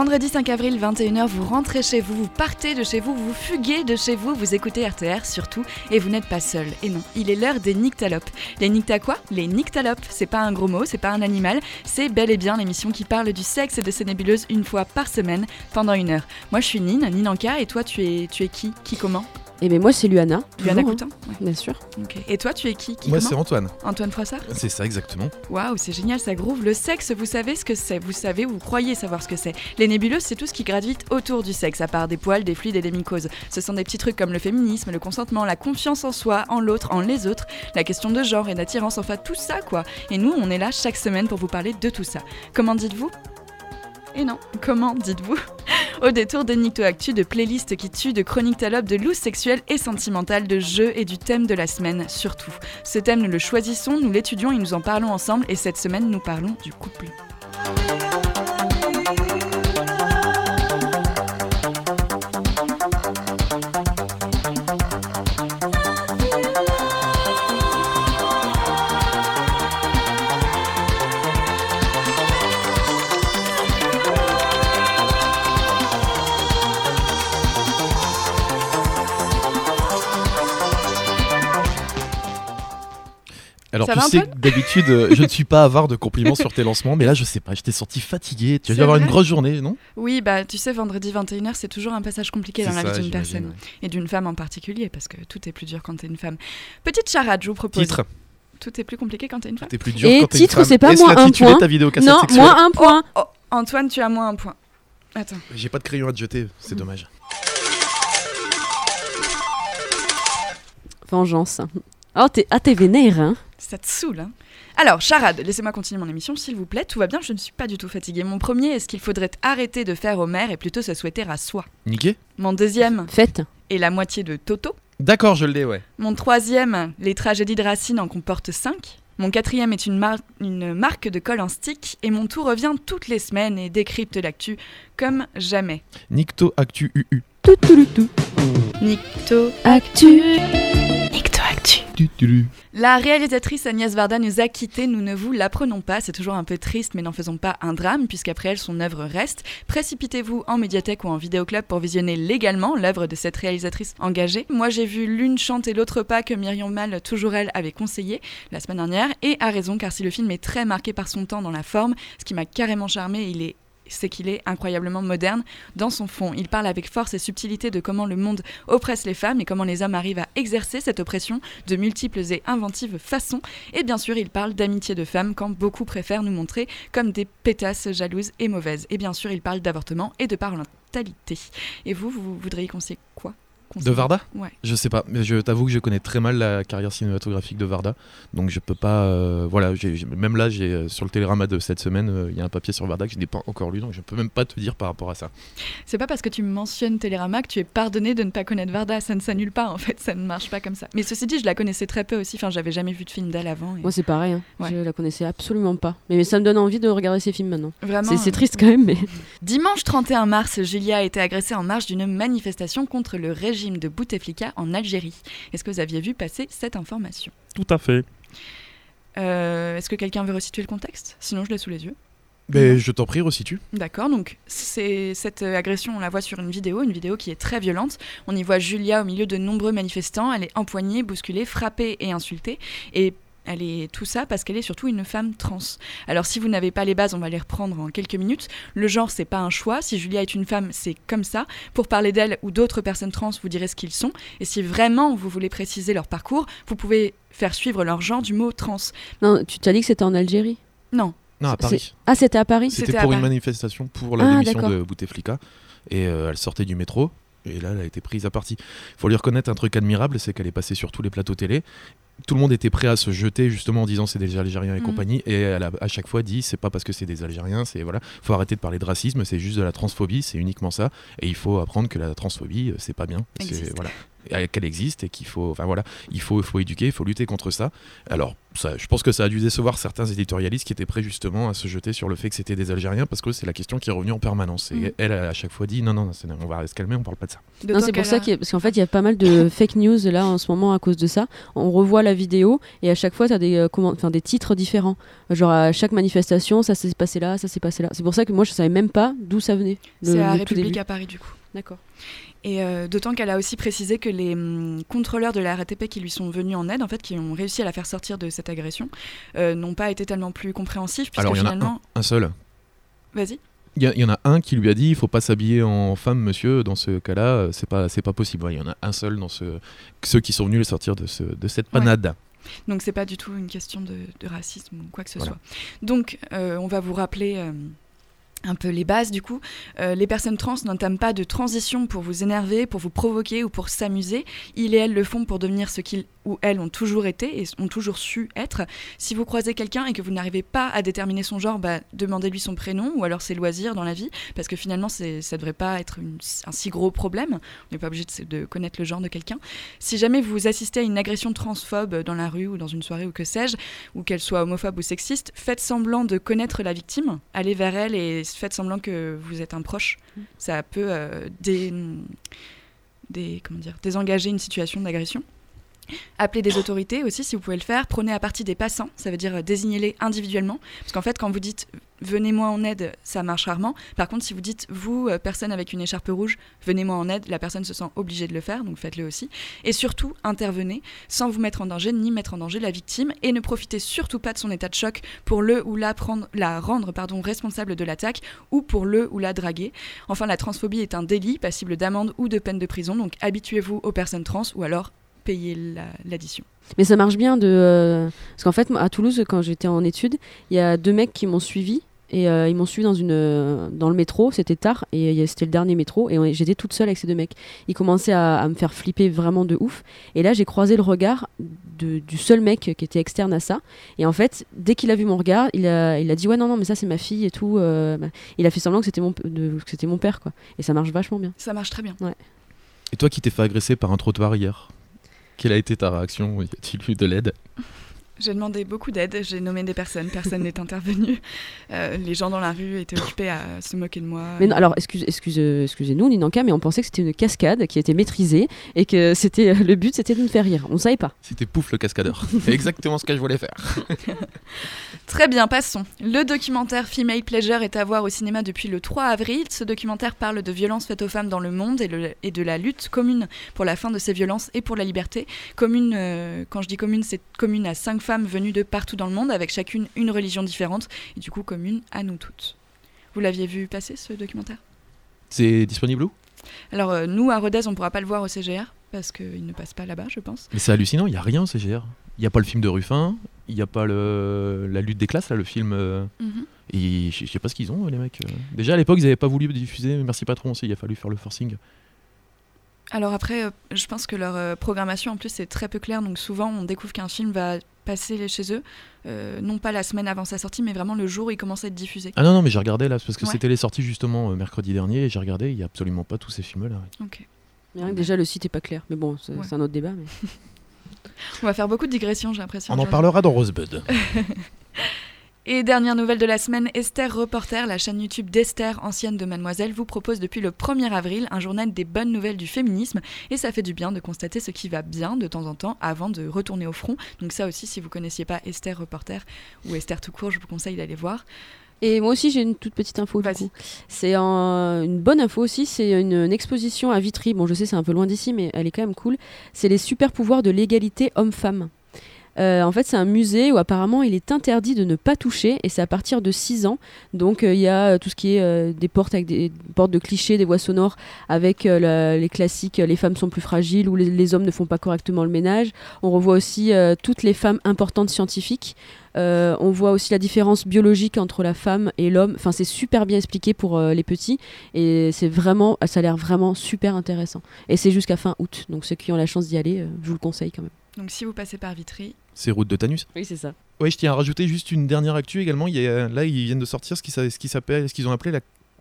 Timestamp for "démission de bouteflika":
254.40-255.38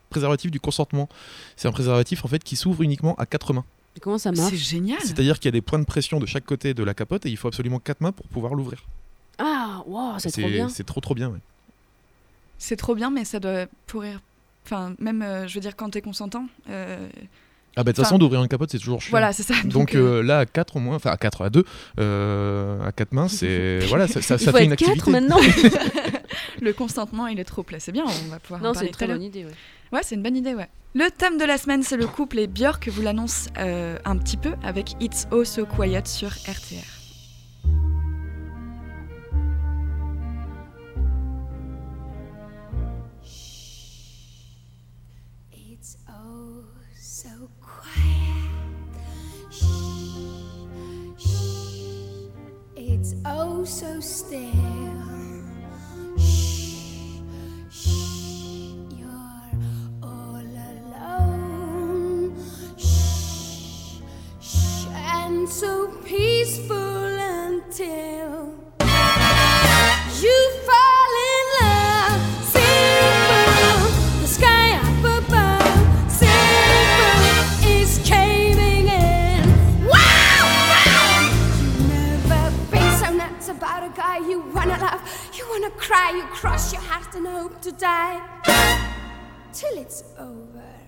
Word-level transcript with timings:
préservatif 0.10 0.50
du 0.52 0.60
consentement. 0.60 1.08
C'est 1.56 1.68
un 1.68 1.72
préservatif 1.72 2.26
en 2.26 2.28
fait 2.28 2.44
qui 2.44 2.56
s'ouvre 2.56 2.82
uniquement 2.82 3.16
à 3.16 3.26
quatre 3.26 3.54
mains. 3.54 3.66
Comment 4.02 4.18
ça 4.18 4.32
marche? 4.32 4.52
C'est 4.52 4.58
génial. 4.58 5.00
C'est-à-dire 5.02 5.40
qu'il 5.40 5.46
y 5.48 5.50
a 5.50 5.52
des 5.52 5.62
points 5.62 5.80
de 5.80 5.84
pression 5.86 6.20
de 6.20 6.26
chaque 6.26 6.46
côté 6.46 6.74
de 6.74 6.84
la 6.84 6.94
capote 6.94 7.26
et 7.26 7.30
il 7.30 7.38
faut 7.38 7.48
absolument 7.48 7.80
quatre 7.80 8.02
mains 8.02 8.12
pour 8.12 8.26
pouvoir 8.28 8.56
l'ouvrir. 8.56 8.84
Ah, 9.38 9.84
wow, 9.88 10.18
c'est 10.20 10.32
trop 10.32 10.48
bien. 10.50 10.70
C'est 10.70 10.84
trop 10.86 11.02
trop 11.02 11.16
bien. 11.16 11.30
ouais. 11.30 11.40
C'est 12.58 12.76
trop 12.76 12.96
bien, 12.96 13.10
mais 13.10 13.24
ça 13.26 13.40
doit 13.40 13.68
pourrir. 13.88 14.22
Enfin, 14.66 14.94
même, 15.00 15.22
euh, 15.22 15.48
je 15.48 15.56
veux 15.56 15.62
dire, 15.62 15.76
quand 15.76 15.90
t'es 15.90 16.02
consentant. 16.02 16.48
euh, 16.70 17.08
Ah 17.76 17.84
bah 17.84 17.92
de 17.92 17.96
toute 17.96 18.04
façon 18.04 18.18
d'ouvrir 18.18 18.42
une 18.42 18.48
capote 18.48 18.70
c'est 18.72 18.80
toujours 18.80 19.02
chiant. 19.02 19.12
Voilà, 19.12 19.32
c'est 19.32 19.44
ça. 19.44 19.54
Donc 19.66 19.96
euh, 19.96 20.20
euh, 20.20 20.24
là 20.24 20.40
à 20.40 20.46
4 20.46 20.76
au 20.76 20.80
moins, 20.80 20.96
enfin 20.96 21.12
à 21.12 21.18
4 21.18 21.44
à 21.44 21.50
2, 21.50 21.60
à 22.86 22.92
4 22.92 23.12
mains 23.14 23.28
c'est 23.28 23.80
voilà 23.90 24.08
ça, 24.08 24.22
ça, 24.22 24.36
Il 24.36 24.40
ça 24.40 24.52
faut 24.52 24.58
fait 24.58 24.64
être 24.66 24.72
une 24.72 24.76
quatre 24.76 24.90
activité. 24.90 25.12
maintenant. 25.12 25.38
le 26.62 26.74
consentement, 26.74 27.28
il 27.28 27.40
est 27.40 27.46
trop 27.46 27.64
plat. 27.64 27.80
C'est 27.80 27.92
bien, 27.92 28.04
on 28.06 28.30
va 28.30 28.40
pouvoir 28.40 28.62
non, 28.62 28.74
c'est 28.74 28.86
une 28.86 28.92
très 28.92 29.08
bonne 29.08 29.24
idée. 29.24 29.46
Ouais. 29.46 29.52
Ouais, 29.92 30.02
c'est 30.04 30.16
une 30.16 30.24
bonne 30.24 30.38
idée, 30.38 30.54
ouais. 30.54 30.68
Le 30.96 31.10
thème 31.12 31.38
de 31.38 31.46
la 31.46 31.58
semaine, 31.58 31.84
c'est 31.84 31.98
le 31.98 32.08
couple 32.08 32.40
et 32.40 32.48
Björk 32.48 32.90
vous 32.90 33.02
l'annonce 33.02 33.48
euh, 33.58 33.98
un 34.06 34.18
petit 34.18 34.38
peu 34.38 34.54
avec 34.64 34.96
It's 35.00 35.28
Oh 35.32 35.44
So 35.44 35.66
Quiet 35.66 36.06
sur 36.06 36.30
RTR. 36.30 36.99
Oh 53.26 53.64
so 53.66 54.00
still. 54.00 54.50
Shh, 56.18 57.20
shh. 57.72 57.90
You're 58.98 59.52
all 60.04 60.46
alone. 60.74 62.36
Shh, 62.78 64.02
shh. 64.42 64.88
And 64.94 65.48
so 65.50 65.88
peaceful 66.06 66.76
until 66.78 68.69
cry, 85.90 86.12
you 86.16 86.24
cross 86.26 86.72
your 86.72 86.84
heart 86.84 87.16
and 87.16 87.26
hope 87.26 87.60
to 87.62 87.72
die 87.72 88.22
till 89.52 89.76
it's 89.76 90.04
over, 90.20 90.79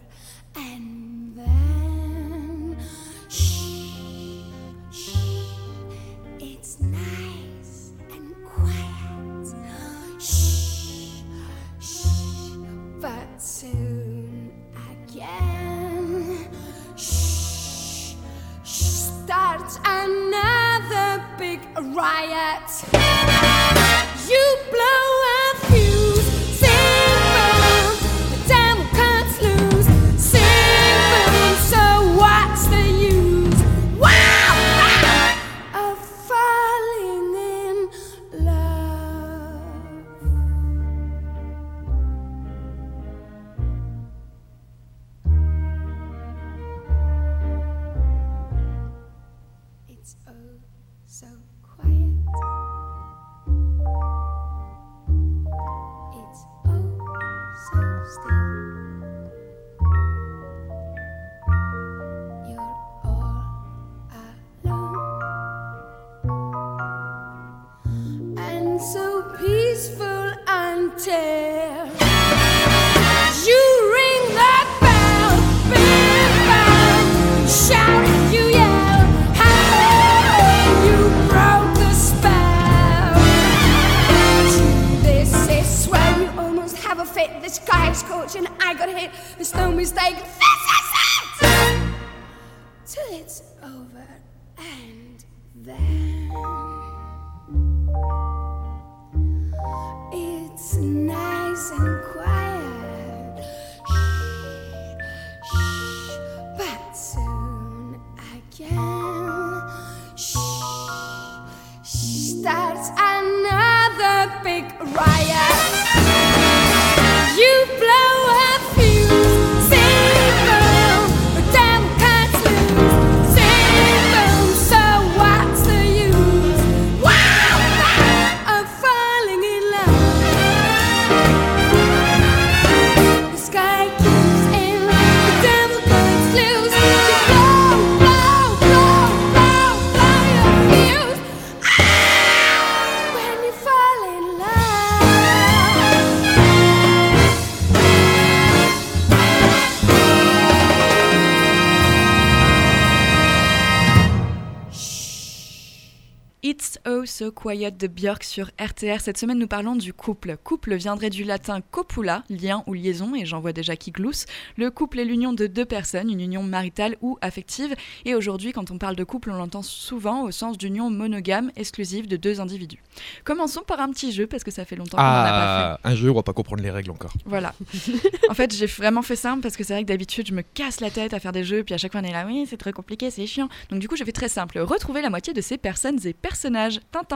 So 157.21 157.31
Quiet 157.31 157.69
de 157.69 157.85
Björk 157.85 158.23
sur 158.23 158.49
RTR. 158.59 158.99
Cette 158.99 159.19
semaine, 159.19 159.37
nous 159.37 159.47
parlons 159.47 159.75
du 159.75 159.93
couple. 159.93 160.37
Couple 160.43 160.73
viendrait 160.73 161.11
du 161.11 161.23
latin 161.23 161.61
copula, 161.61 162.23
lien 162.31 162.63
ou 162.65 162.73
liaison, 162.73 163.13
et 163.13 163.27
j'en 163.27 163.39
vois 163.39 163.53
déjà 163.53 163.75
qui 163.75 163.91
glousse. 163.91 164.25
Le 164.57 164.71
couple 164.71 164.97
est 164.97 165.05
l'union 165.05 165.31
de 165.31 165.45
deux 165.45 165.65
personnes, 165.65 166.09
une 166.09 166.19
union 166.19 166.41
maritale 166.41 166.95
ou 167.01 167.19
affective. 167.21 167.75
Et 168.05 168.15
aujourd'hui, 168.15 168.53
quand 168.53 168.71
on 168.71 168.79
parle 168.79 168.95
de 168.95 169.03
couple, 169.03 169.29
on 169.29 169.35
l'entend 169.35 169.61
souvent 169.61 170.23
au 170.23 170.31
sens 170.31 170.57
d'union 170.57 170.89
monogame, 170.89 171.51
exclusive 171.55 172.07
de 172.07 172.17
deux 172.17 172.41
individus. 172.41 172.81
Commençons 173.23 173.61
par 173.61 173.81
un 173.81 173.91
petit 173.91 174.11
jeu, 174.11 174.25
parce 174.25 174.43
que 174.43 174.49
ça 174.49 174.65
fait 174.65 174.75
longtemps 174.75 174.97
qu'on 174.97 175.03
n'en 175.03 175.09
a 175.09 175.23
pas 175.23 175.29
fait. 175.29 175.79
Ah, 175.83 175.89
un 175.91 175.93
jeu, 175.93 176.09
on 176.09 176.15
va 176.15 176.23
pas 176.23 176.33
comprendre 176.33 176.63
les 176.63 176.71
règles 176.71 176.89
encore. 176.89 177.13
Voilà. 177.25 177.53
en 178.31 178.33
fait, 178.33 178.51
j'ai 178.51 178.65
vraiment 178.65 179.03
fait 179.03 179.15
simple 179.15 179.41
parce 179.41 179.57
que 179.57 179.63
c'est 179.63 179.73
vrai 179.73 179.83
que 179.83 179.87
d'habitude, 179.87 180.25
je 180.25 180.33
me 180.33 180.41
casse 180.41 180.79
la 180.79 180.89
tête 180.89 181.13
à 181.13 181.19
faire 181.19 181.33
des 181.33 181.43
jeux, 181.43 181.63
puis 181.63 181.75
à 181.75 181.77
chaque 181.77 181.91
fois, 181.91 182.01
on 182.01 182.03
est 182.03 182.13
là, 182.13 182.25
oui, 182.25 182.47
c'est 182.49 182.57
très 182.57 182.73
compliqué, 182.73 183.11
c'est 183.11 183.27
chiant. 183.27 183.47
Donc, 183.69 183.79
du 183.79 183.87
coup, 183.87 183.95
j'ai 183.95 184.05
fait 184.05 184.11
très 184.11 184.27
simple. 184.27 184.57
Retrouver 184.57 185.03
la 185.03 185.11
moitié 185.11 185.33
de 185.33 185.41
ces 185.41 185.59
personnes 185.59 185.99
et 186.03 186.13
personnages. 186.13 186.79
Tintin. 186.91 187.11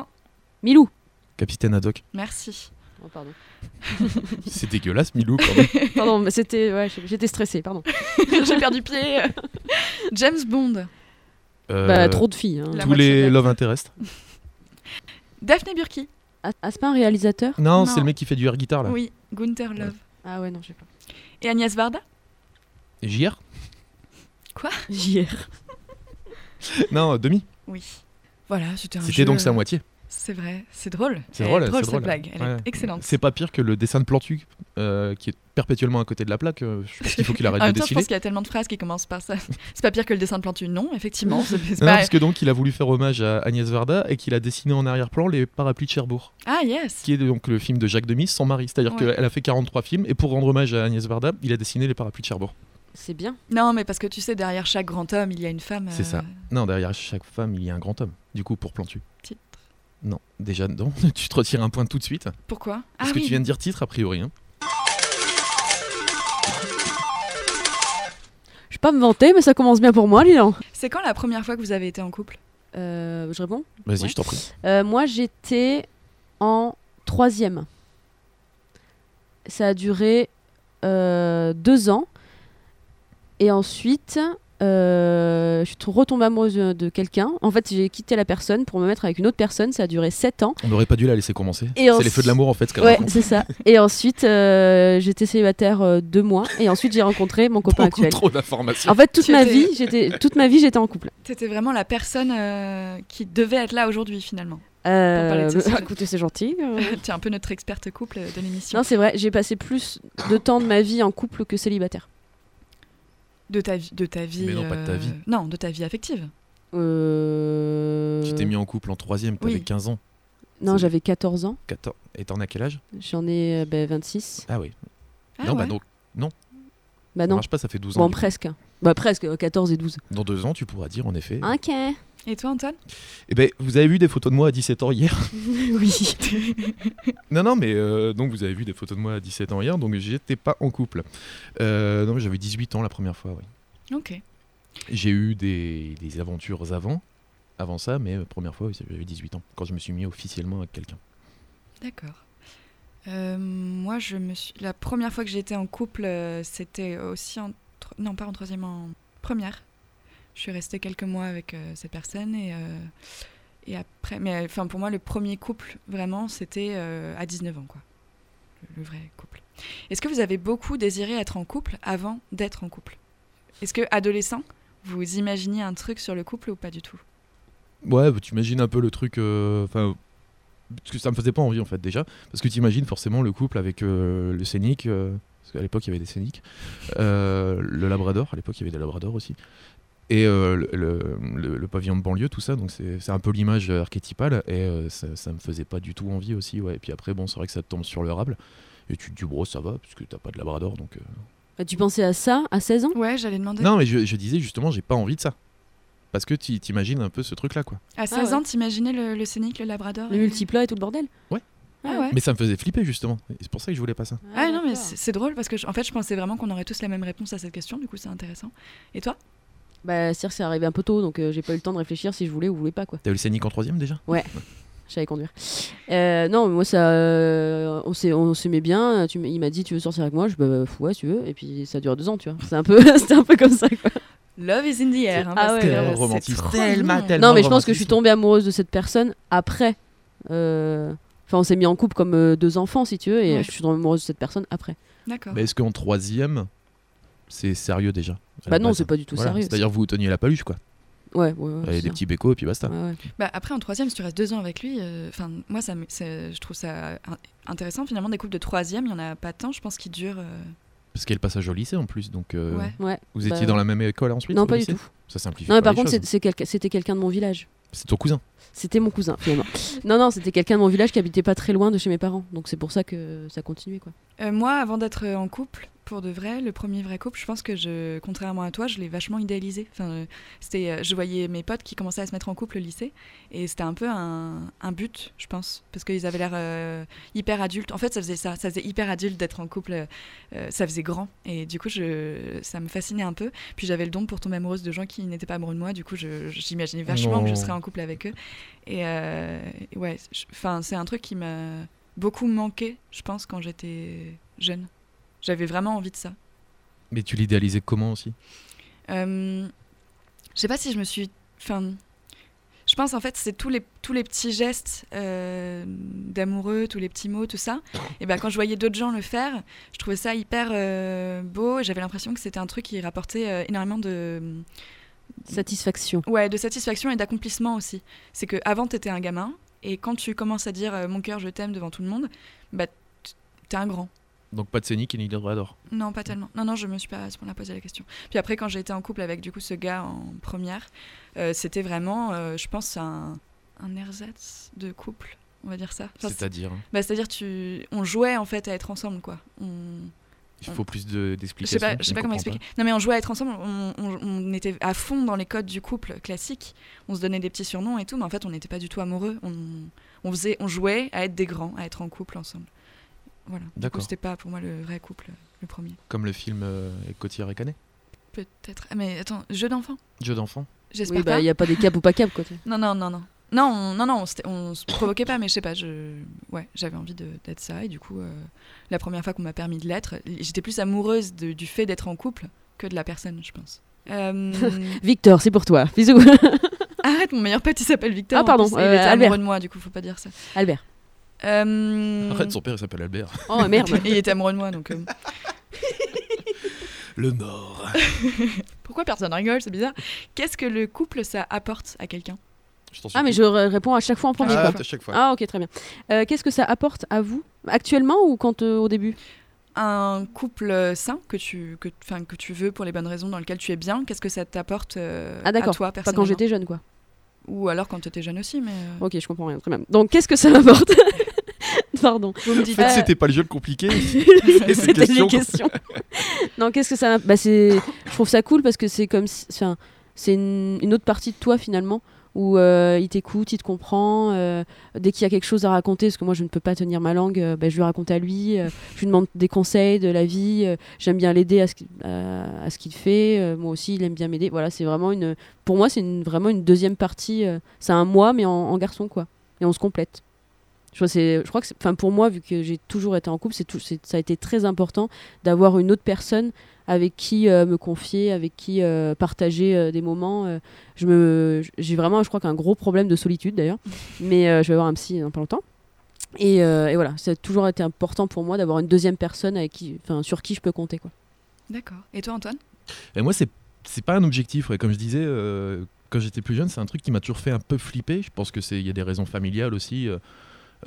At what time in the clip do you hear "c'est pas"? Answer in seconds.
16.71-16.89, 33.03-33.31, 39.37-39.91, 248.73-248.97, 473.67-473.95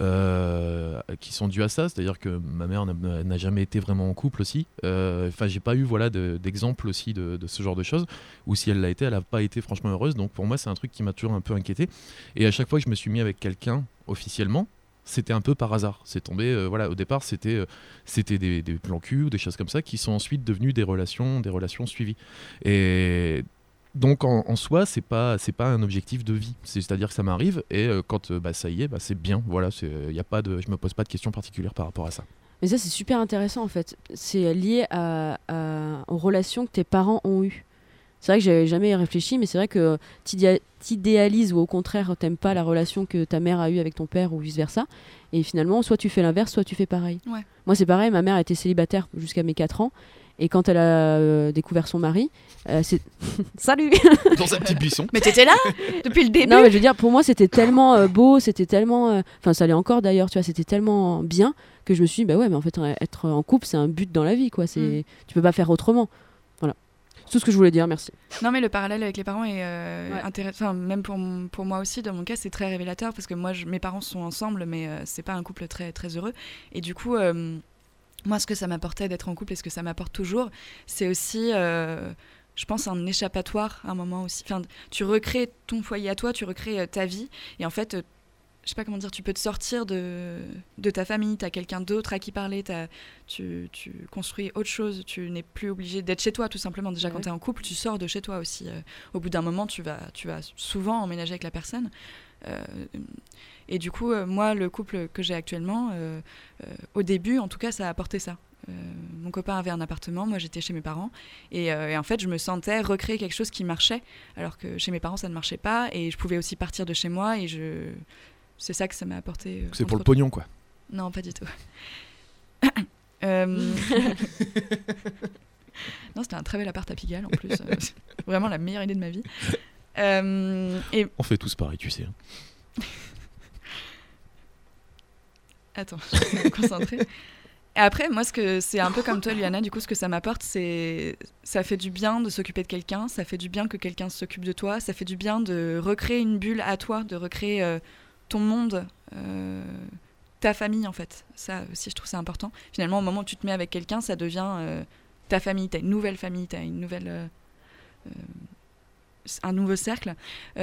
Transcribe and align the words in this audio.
Euh, 0.00 1.00
qui 1.20 1.32
sont 1.32 1.48
dues 1.48 1.62
à 1.62 1.68
ça, 1.68 1.88
c'est-à-dire 1.88 2.18
que 2.18 2.28
ma 2.28 2.66
mère 2.66 2.86
n'a- 2.86 3.36
jamais 3.38 3.62
été 3.62 3.80
vraiment 3.80 4.08
en 4.08 4.14
couple 4.14 4.42
aussi. 4.42 4.66
Euh, 4.84 5.28
Enfin, 5.28 5.46
j'ai 5.46 5.60
pas 5.60 5.74
eu 5.74 5.82
voilà 5.82 6.10
de- 6.10 6.38
d'exemple 6.42 6.88
aussi 6.88 7.12
de, 7.14 7.38
ce 7.46 7.62
genre 7.62 7.76
de 7.76 7.82
choses. 7.82 8.06
Ou 8.46 8.54
si 8.54 8.70
elle 8.70 8.80
l'a 8.80 8.90
été, 8.90 9.04
elle 9.04 9.12
n'a 9.12 9.20
pas 9.20 9.42
été 9.42 9.60
franchement 9.60 9.90
heureuse. 9.90 10.14
Donc 10.14 10.30
pour 10.32 10.46
moi, 10.46 10.56
c'est 10.58 10.70
un 10.70 10.74
truc 10.74 10.90
qui 10.90 11.02
m'a 11.02 11.12
toujours 11.12 11.32
un 11.34 11.40
peu 11.40 11.54
inquiété. 11.54 11.88
Et 12.36 12.46
à 12.46 12.50
chaque 12.50 12.68
fois 12.68 12.78
que 12.78 12.84
je 12.84 12.90
me 12.90 12.94
suis 12.94 13.10
mis 13.10 13.20
avec 13.20 13.38
quelqu'un 13.40 13.84
officiellement, 14.06 14.66
c'était 15.04 15.32
un 15.32 15.40
peu 15.40 15.54
par 15.54 15.72
hasard. 15.72 16.00
C'est 16.04 16.22
tombé, 16.22 16.44
euh, 16.52 16.66
voilà, 16.66 16.90
au 16.90 16.94
départ, 16.94 17.22
c'était 17.22 17.64
c'était 18.04 18.38
des, 18.38 18.60
des 18.62 18.74
plans 18.74 18.98
cul 19.00 19.24
ou 19.24 19.30
des 19.30 19.38
choses 19.38 19.56
comme 19.56 19.68
ça 19.68 19.80
qui 19.82 19.96
sont 19.98 20.12
ensuite 20.12 20.44
devenues 20.44 20.72
des 20.72 20.82
relations, 20.82 21.40
des 21.40 21.50
relations 21.50 21.86
suivies. 21.86 22.16
Et 22.64 23.42
donc 23.94 24.24
en, 24.24 24.44
en 24.46 24.56
soi, 24.56 24.86
c'est 24.86 25.00
pas 25.00 25.38
c'est 25.38 25.52
pas 25.52 25.66
un 25.66 25.82
objectif 25.82 26.24
de 26.24 26.34
vie. 26.34 26.54
C'est- 26.62 26.80
C'est-à-dire 26.80 27.08
que 27.08 27.14
ça 27.14 27.22
m'arrive 27.22 27.62
et 27.70 27.86
euh, 27.86 28.02
quand 28.06 28.30
euh, 28.30 28.40
bah, 28.40 28.52
ça 28.52 28.68
y 28.70 28.82
est, 28.82 28.88
bah, 28.88 28.98
c'est 29.00 29.14
bien. 29.20 29.42
Voilà, 29.46 29.70
c'est 29.70 29.90
y 30.12 30.20
a 30.20 30.24
pas 30.24 30.42
de, 30.42 30.60
je 30.60 30.70
me 30.70 30.76
pose 30.76 30.94
pas 30.94 31.04
de 31.04 31.08
questions 31.08 31.30
particulières 31.30 31.74
par 31.74 31.86
rapport 31.86 32.06
à 32.06 32.10
ça. 32.10 32.24
Mais 32.60 32.68
ça, 32.68 32.76
c'est 32.78 32.88
super 32.88 33.18
intéressant 33.20 33.62
en 33.62 33.68
fait. 33.68 33.96
C'est 34.14 34.52
lié 34.54 34.84
à, 34.90 35.38
à- 35.48 36.04
aux 36.08 36.16
relations 36.18 36.66
que 36.66 36.72
tes 36.72 36.84
parents 36.84 37.20
ont 37.24 37.42
eues. 37.44 37.64
C'est 38.20 38.32
vrai 38.32 38.38
que 38.40 38.44
j'avais 38.44 38.66
jamais 38.66 38.96
réfléchi, 38.96 39.38
mais 39.38 39.46
c'est 39.46 39.58
vrai 39.58 39.68
que 39.68 39.96
t'idéa- 40.24 40.58
t'idéalises 40.80 41.52
ou 41.52 41.58
au 41.58 41.66
contraire 41.66 42.16
t'aimes 42.18 42.36
pas 42.36 42.52
la 42.52 42.64
relation 42.64 43.06
que 43.06 43.22
ta 43.24 43.38
mère 43.38 43.60
a 43.60 43.70
eue 43.70 43.78
avec 43.78 43.94
ton 43.94 44.06
père 44.06 44.32
ou 44.32 44.40
vice 44.40 44.56
versa. 44.56 44.86
Et 45.32 45.44
finalement, 45.44 45.82
soit 45.82 45.96
tu 45.96 46.08
fais 46.08 46.22
l'inverse, 46.22 46.50
soit 46.52 46.64
tu 46.64 46.74
fais 46.74 46.86
pareil. 46.86 47.20
Ouais. 47.28 47.44
Moi, 47.66 47.76
c'est 47.76 47.86
pareil. 47.86 48.10
Ma 48.10 48.22
mère 48.22 48.36
était 48.38 48.56
célibataire 48.56 49.08
jusqu'à 49.16 49.44
mes 49.44 49.54
4 49.54 49.80
ans. 49.82 49.92
Et 50.38 50.48
quand 50.48 50.68
elle 50.68 50.76
a 50.76 51.16
euh, 51.18 51.52
découvert 51.52 51.88
son 51.88 51.98
mari, 51.98 52.30
euh, 52.68 52.80
c'est. 52.84 53.00
Salut 53.58 53.90
Dans 54.36 54.54
un 54.54 54.58
petit 54.58 54.74
buisson. 54.74 55.06
Mais 55.12 55.20
t'étais 55.20 55.44
là 55.44 55.54
depuis 56.04 56.22
le 56.24 56.30
début 56.30 56.46
Non, 56.46 56.62
mais 56.62 56.68
je 56.70 56.74
veux 56.74 56.80
dire, 56.80 56.94
pour 56.94 57.10
moi, 57.10 57.22
c'était 57.22 57.48
tellement 57.48 57.94
euh, 57.94 58.06
beau, 58.08 58.38
c'était 58.38 58.66
tellement. 58.66 59.10
euh, 59.10 59.22
Enfin, 59.40 59.52
ça 59.52 59.66
l'est 59.66 59.72
encore 59.72 60.00
d'ailleurs, 60.02 60.30
tu 60.30 60.38
vois, 60.38 60.44
c'était 60.44 60.64
tellement 60.64 61.22
bien 61.22 61.54
que 61.84 61.94
je 61.94 62.02
me 62.02 62.06
suis 62.06 62.22
dit, 62.22 62.24
bah 62.26 62.36
ouais, 62.36 62.48
mais 62.48 62.54
en 62.54 62.60
fait, 62.60 62.78
être 63.00 63.28
en 63.28 63.42
couple, 63.42 63.66
c'est 63.66 63.76
un 63.78 63.88
but 63.88 64.12
dans 64.12 64.22
la 64.24 64.34
vie, 64.34 64.50
quoi. 64.50 64.66
C'est, 64.66 64.78
Mm. 64.80 65.02
Tu 65.26 65.34
peux 65.34 65.42
pas 65.42 65.52
faire 65.52 65.70
autrement. 65.70 66.08
Voilà. 66.60 66.74
C'est 67.26 67.32
tout 67.32 67.38
ce 67.40 67.44
que 67.44 67.50
je 67.50 67.56
voulais 67.56 67.70
dire, 67.70 67.86
merci. 67.88 68.12
Non, 68.42 68.50
mais 68.52 68.60
le 68.60 68.68
parallèle 68.68 69.02
avec 69.02 69.16
les 69.16 69.24
parents 69.24 69.44
est 69.44 69.62
euh, 69.64 70.10
Ouais. 70.14 70.20
intéressant. 70.22 70.66
Enfin, 70.66 70.72
même 70.74 71.02
pour, 71.02 71.18
pour 71.50 71.64
moi 71.64 71.78
aussi, 71.80 72.00
dans 72.02 72.12
mon 72.12 72.24
cas, 72.24 72.36
c'est 72.36 72.50
très 72.50 72.66
révélateur 72.68 73.12
parce 73.12 73.26
que 73.26 73.34
moi, 73.34 73.52
je- 73.52 73.66
mes 73.66 73.78
parents 73.80 74.00
sont 74.00 74.20
ensemble, 74.20 74.64
mais 74.66 74.86
euh, 74.86 74.98
c'est 75.04 75.22
pas 75.22 75.32
un 75.34 75.42
couple 75.42 75.66
très, 75.66 75.90
très 75.92 76.16
heureux. 76.16 76.32
Et 76.72 76.80
du 76.80 76.94
coup, 76.94 77.16
euh, 77.16 77.56
moi, 78.24 78.38
ce 78.38 78.46
que 78.46 78.54
ça 78.54 78.66
m'apportait 78.66 79.08
d'être 79.08 79.28
en 79.28 79.34
couple 79.34 79.52
et 79.52 79.56
ce 79.56 79.62
que 79.62 79.70
ça 79.70 79.82
m'apporte 79.82 80.12
toujours, 80.12 80.50
c'est 80.86 81.08
aussi, 81.08 81.52
euh, 81.54 82.12
je 82.56 82.64
pense, 82.64 82.88
un 82.88 83.06
échappatoire 83.06 83.80
à 83.84 83.92
un 83.92 83.94
moment 83.94 84.24
aussi. 84.24 84.42
Enfin, 84.44 84.62
tu 84.90 85.04
recrées 85.04 85.50
ton 85.66 85.82
foyer 85.82 86.10
à 86.10 86.14
toi, 86.14 86.32
tu 86.32 86.44
recrées 86.44 86.80
euh, 86.80 86.86
ta 86.86 87.06
vie. 87.06 87.28
Et 87.58 87.64
en 87.66 87.70
fait, 87.70 87.94
euh, 87.94 88.02
je 88.64 88.70
sais 88.70 88.74
pas 88.74 88.84
comment 88.84 88.98
dire, 88.98 89.10
tu 89.10 89.22
peux 89.22 89.32
te 89.32 89.38
sortir 89.38 89.86
de, 89.86 90.40
de 90.76 90.90
ta 90.90 91.04
famille, 91.06 91.38
tu 91.38 91.44
as 91.44 91.50
quelqu'un 91.50 91.80
d'autre 91.80 92.12
à 92.12 92.18
qui 92.18 92.32
parler, 92.32 92.62
t'as- 92.62 92.88
tu, 93.26 93.68
tu 93.72 94.06
construis 94.10 94.50
autre 94.54 94.68
chose, 94.68 95.04
tu 95.06 95.30
n'es 95.30 95.42
plus 95.42 95.70
obligé 95.70 96.02
d'être 96.02 96.20
chez 96.20 96.32
toi 96.32 96.48
tout 96.50 96.58
simplement. 96.58 96.92
Déjà, 96.92 97.10
quand 97.10 97.20
tu 97.20 97.28
es 97.28 97.32
en 97.32 97.38
couple, 97.38 97.62
tu 97.62 97.74
sors 97.74 97.98
de 97.98 98.06
chez 98.06 98.20
toi 98.20 98.38
aussi. 98.38 98.66
au 99.14 99.20
bout 99.20 99.30
d'un 99.30 99.42
moment, 99.42 99.66
tu 99.66 99.80
vas, 99.82 100.00
tu 100.12 100.26
vas 100.26 100.40
souvent 100.56 101.00
emménager 101.02 101.32
avec 101.32 101.44
la 101.44 101.50
personne. 101.50 101.88
Euh, 102.46 102.62
et 103.68 103.78
du 103.78 103.90
coup, 103.90 104.12
euh, 104.12 104.26
moi, 104.26 104.54
le 104.54 104.68
couple 104.70 105.08
que 105.08 105.22
j'ai 105.22 105.34
actuellement, 105.34 105.90
euh, 105.92 106.20
euh, 106.64 106.74
au 106.94 107.02
début, 107.02 107.38
en 107.38 107.48
tout 107.48 107.58
cas, 107.58 107.72
ça 107.72 107.86
a 107.86 107.90
apporté 107.90 108.18
ça. 108.18 108.36
Euh, 108.68 108.72
mon 109.22 109.30
copain 109.30 109.56
avait 109.56 109.70
un 109.70 109.80
appartement, 109.80 110.26
moi 110.26 110.38
j'étais 110.38 110.60
chez 110.60 110.72
mes 110.74 110.80
parents, 110.82 111.10
et, 111.52 111.72
euh, 111.72 111.88
et 111.90 111.96
en 111.96 112.02
fait 112.02 112.20
je 112.20 112.28
me 112.28 112.36
sentais 112.38 112.80
recréer 112.80 113.16
quelque 113.16 113.32
chose 113.34 113.50
qui 113.50 113.64
marchait, 113.64 114.02
alors 114.36 114.58
que 114.58 114.76
chez 114.78 114.90
mes 114.90 115.00
parents 115.00 115.16
ça 115.16 115.28
ne 115.28 115.32
marchait 115.32 115.56
pas, 115.56 115.88
et 115.92 116.10
je 116.10 116.18
pouvais 116.18 116.36
aussi 116.36 116.54
partir 116.56 116.84
de 116.84 116.92
chez 116.92 117.08
moi, 117.08 117.38
et 117.38 117.46
je, 117.48 117.92
c'est 118.58 118.72
ça 118.74 118.86
que 118.88 118.94
ça 118.96 119.06
m'a 119.06 119.16
apporté. 119.16 119.62
euh, 119.62 119.68
C'est 119.72 119.84
pour 119.86 119.96
le 119.96 120.00
autres. 120.00 120.04
pognon 120.04 120.28
quoi. 120.28 120.44
Non, 120.92 121.10
pas 121.10 121.22
du 121.22 121.32
tout. 121.32 121.46
Euh, 123.24 123.46
non, 126.14 126.22
c'était 126.22 126.36
un 126.36 126.42
très 126.44 126.56
bel 126.58 126.68
appart 126.68 126.88
à 126.88 126.94
Pigalle 126.94 127.26
en 127.26 127.30
plus. 127.30 127.50
vraiment 128.28 128.46
la 128.48 128.58
meilleure 128.58 128.82
idée 128.84 128.94
de 128.94 129.00
ma 129.00 129.10
vie. 129.10 129.24
Euh, 129.98 130.78
et 130.92 131.08
On 131.18 131.24
fait 131.24 131.36
tous 131.36 131.54
pareil, 131.56 131.78
tu 131.78 131.90
sais. 131.90 132.04
hein. 132.04 132.82
Attends, 135.78 135.98
je 136.12 136.36
vais 136.36 136.44
me 136.44 136.50
concentrer. 136.50 136.98
Et 137.78 137.80
après, 137.80 138.08
moi, 138.08 138.24
ce 138.24 138.32
que 138.32 138.58
c'est 138.58 138.80
un 138.80 138.90
peu 138.90 139.04
comme 139.04 139.20
toi, 139.20 139.32
Liana, 139.34 139.60
du 139.60 139.70
coup, 139.70 139.78
ce 139.78 139.86
que 139.86 139.94
ça 139.94 140.08
m'apporte, 140.08 140.42
c'est 140.42 141.16
ça 141.44 141.62
fait 141.62 141.76
du 141.76 141.92
bien 141.92 142.20
de 142.20 142.28
s'occuper 142.28 142.64
de 142.64 142.66
quelqu'un, 142.66 143.06
ça 143.06 143.24
fait 143.24 143.38
du 143.38 143.48
bien 143.48 143.68
que 143.68 143.76
quelqu'un 143.76 144.08
s'occupe 144.08 144.44
de 144.44 144.52
toi, 144.52 144.80
ça 144.80 144.92
fait 144.92 145.04
du 145.04 145.16
bien 145.16 145.38
de 145.38 145.80
recréer 145.80 146.18
une 146.18 146.38
bulle 146.38 146.60
à 146.60 146.76
toi, 146.76 147.04
de 147.04 147.14
recréer 147.14 147.62
euh, 147.62 147.78
ton 148.28 148.40
monde, 148.40 148.84
euh, 149.14 149.62
ta 150.40 150.54
famille, 150.54 150.88
en 150.88 150.92
fait. 150.92 151.24
Ça 151.36 151.62
aussi, 151.70 151.90
je 151.90 151.94
trouve 151.94 152.08
ça 152.08 152.18
important. 152.18 152.50
Finalement, 152.72 152.98
au 152.98 153.02
moment 153.02 153.20
où 153.20 153.24
tu 153.24 153.36
te 153.36 153.46
mets 153.46 153.52
avec 153.52 153.70
quelqu'un, 153.70 154.00
ça 154.00 154.16
devient 154.16 154.56
euh, 154.58 154.82
ta 155.28 155.38
famille, 155.38 155.68
t'as 155.68 155.78
une 155.78 155.90
nouvelle 155.90 156.16
famille, 156.16 156.48
t'as 156.48 156.62
une 156.62 156.80
nouvelle. 156.80 157.30
un 159.44 159.52
nouveau 159.52 159.76
cercle, 159.76 160.14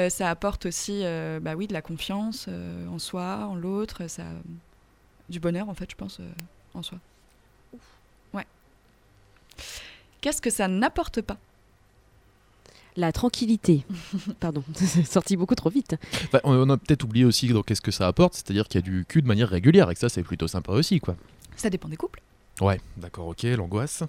ça 0.09 0.29
apporte 0.29 0.65
aussi, 0.65 1.03
bah 1.41 1.53
oui, 1.55 1.67
de 1.67 1.73
la 1.73 1.81
confiance 1.81 2.49
en 2.91 2.99
soi, 2.99 3.47
en 3.49 3.55
l'autre, 3.55 4.07
ça, 4.09 4.23
du 5.29 5.39
bonheur 5.39 5.69
en 5.69 5.73
fait, 5.73 5.89
je 5.89 5.95
pense, 5.95 6.19
euh, 6.19 6.29
en 6.73 6.83
soi. 6.83 6.99
Ouais. 8.33 8.45
Qu'est-ce 10.21 10.41
que 10.41 10.49
ça 10.49 10.67
n'apporte 10.67 11.21
pas? 11.21 11.37
La 12.97 13.11
tranquillité. 13.11 13.85
Pardon, 14.39 14.63
c'est 14.73 15.05
sorti 15.05 15.35
beaucoup 15.35 15.55
trop 15.55 15.69
vite. 15.69 15.95
Enfin, 16.25 16.39
on 16.43 16.55
on 16.55 16.69
a 16.69 16.77
peut-être 16.77 17.03
oublié 17.03 17.25
aussi 17.25 17.47
donc, 17.49 17.65
qu'est-ce 17.65 17.81
que 17.81 17.91
ça 17.91 18.07
apporte, 18.07 18.35
c'est-à-dire 18.35 18.67
qu'il 18.67 18.79
y 18.79 18.83
a 18.83 18.87
du 18.87 19.05
cul 19.05 19.21
de 19.21 19.27
manière 19.27 19.49
régulière, 19.49 19.91
et 19.91 19.93
que 19.93 19.99
ça, 19.99 20.09
c'est 20.09 20.23
plutôt 20.23 20.47
sympa 20.47 20.71
aussi, 20.71 20.99
quoi. 20.99 21.15
Ça 21.57 21.69
dépend 21.69 21.89
des 21.89 21.97
couples. 21.97 22.21
Ouais, 22.61 22.79
d'accord, 22.97 23.27
ok, 23.27 23.43
l'angoisse. 23.43 24.03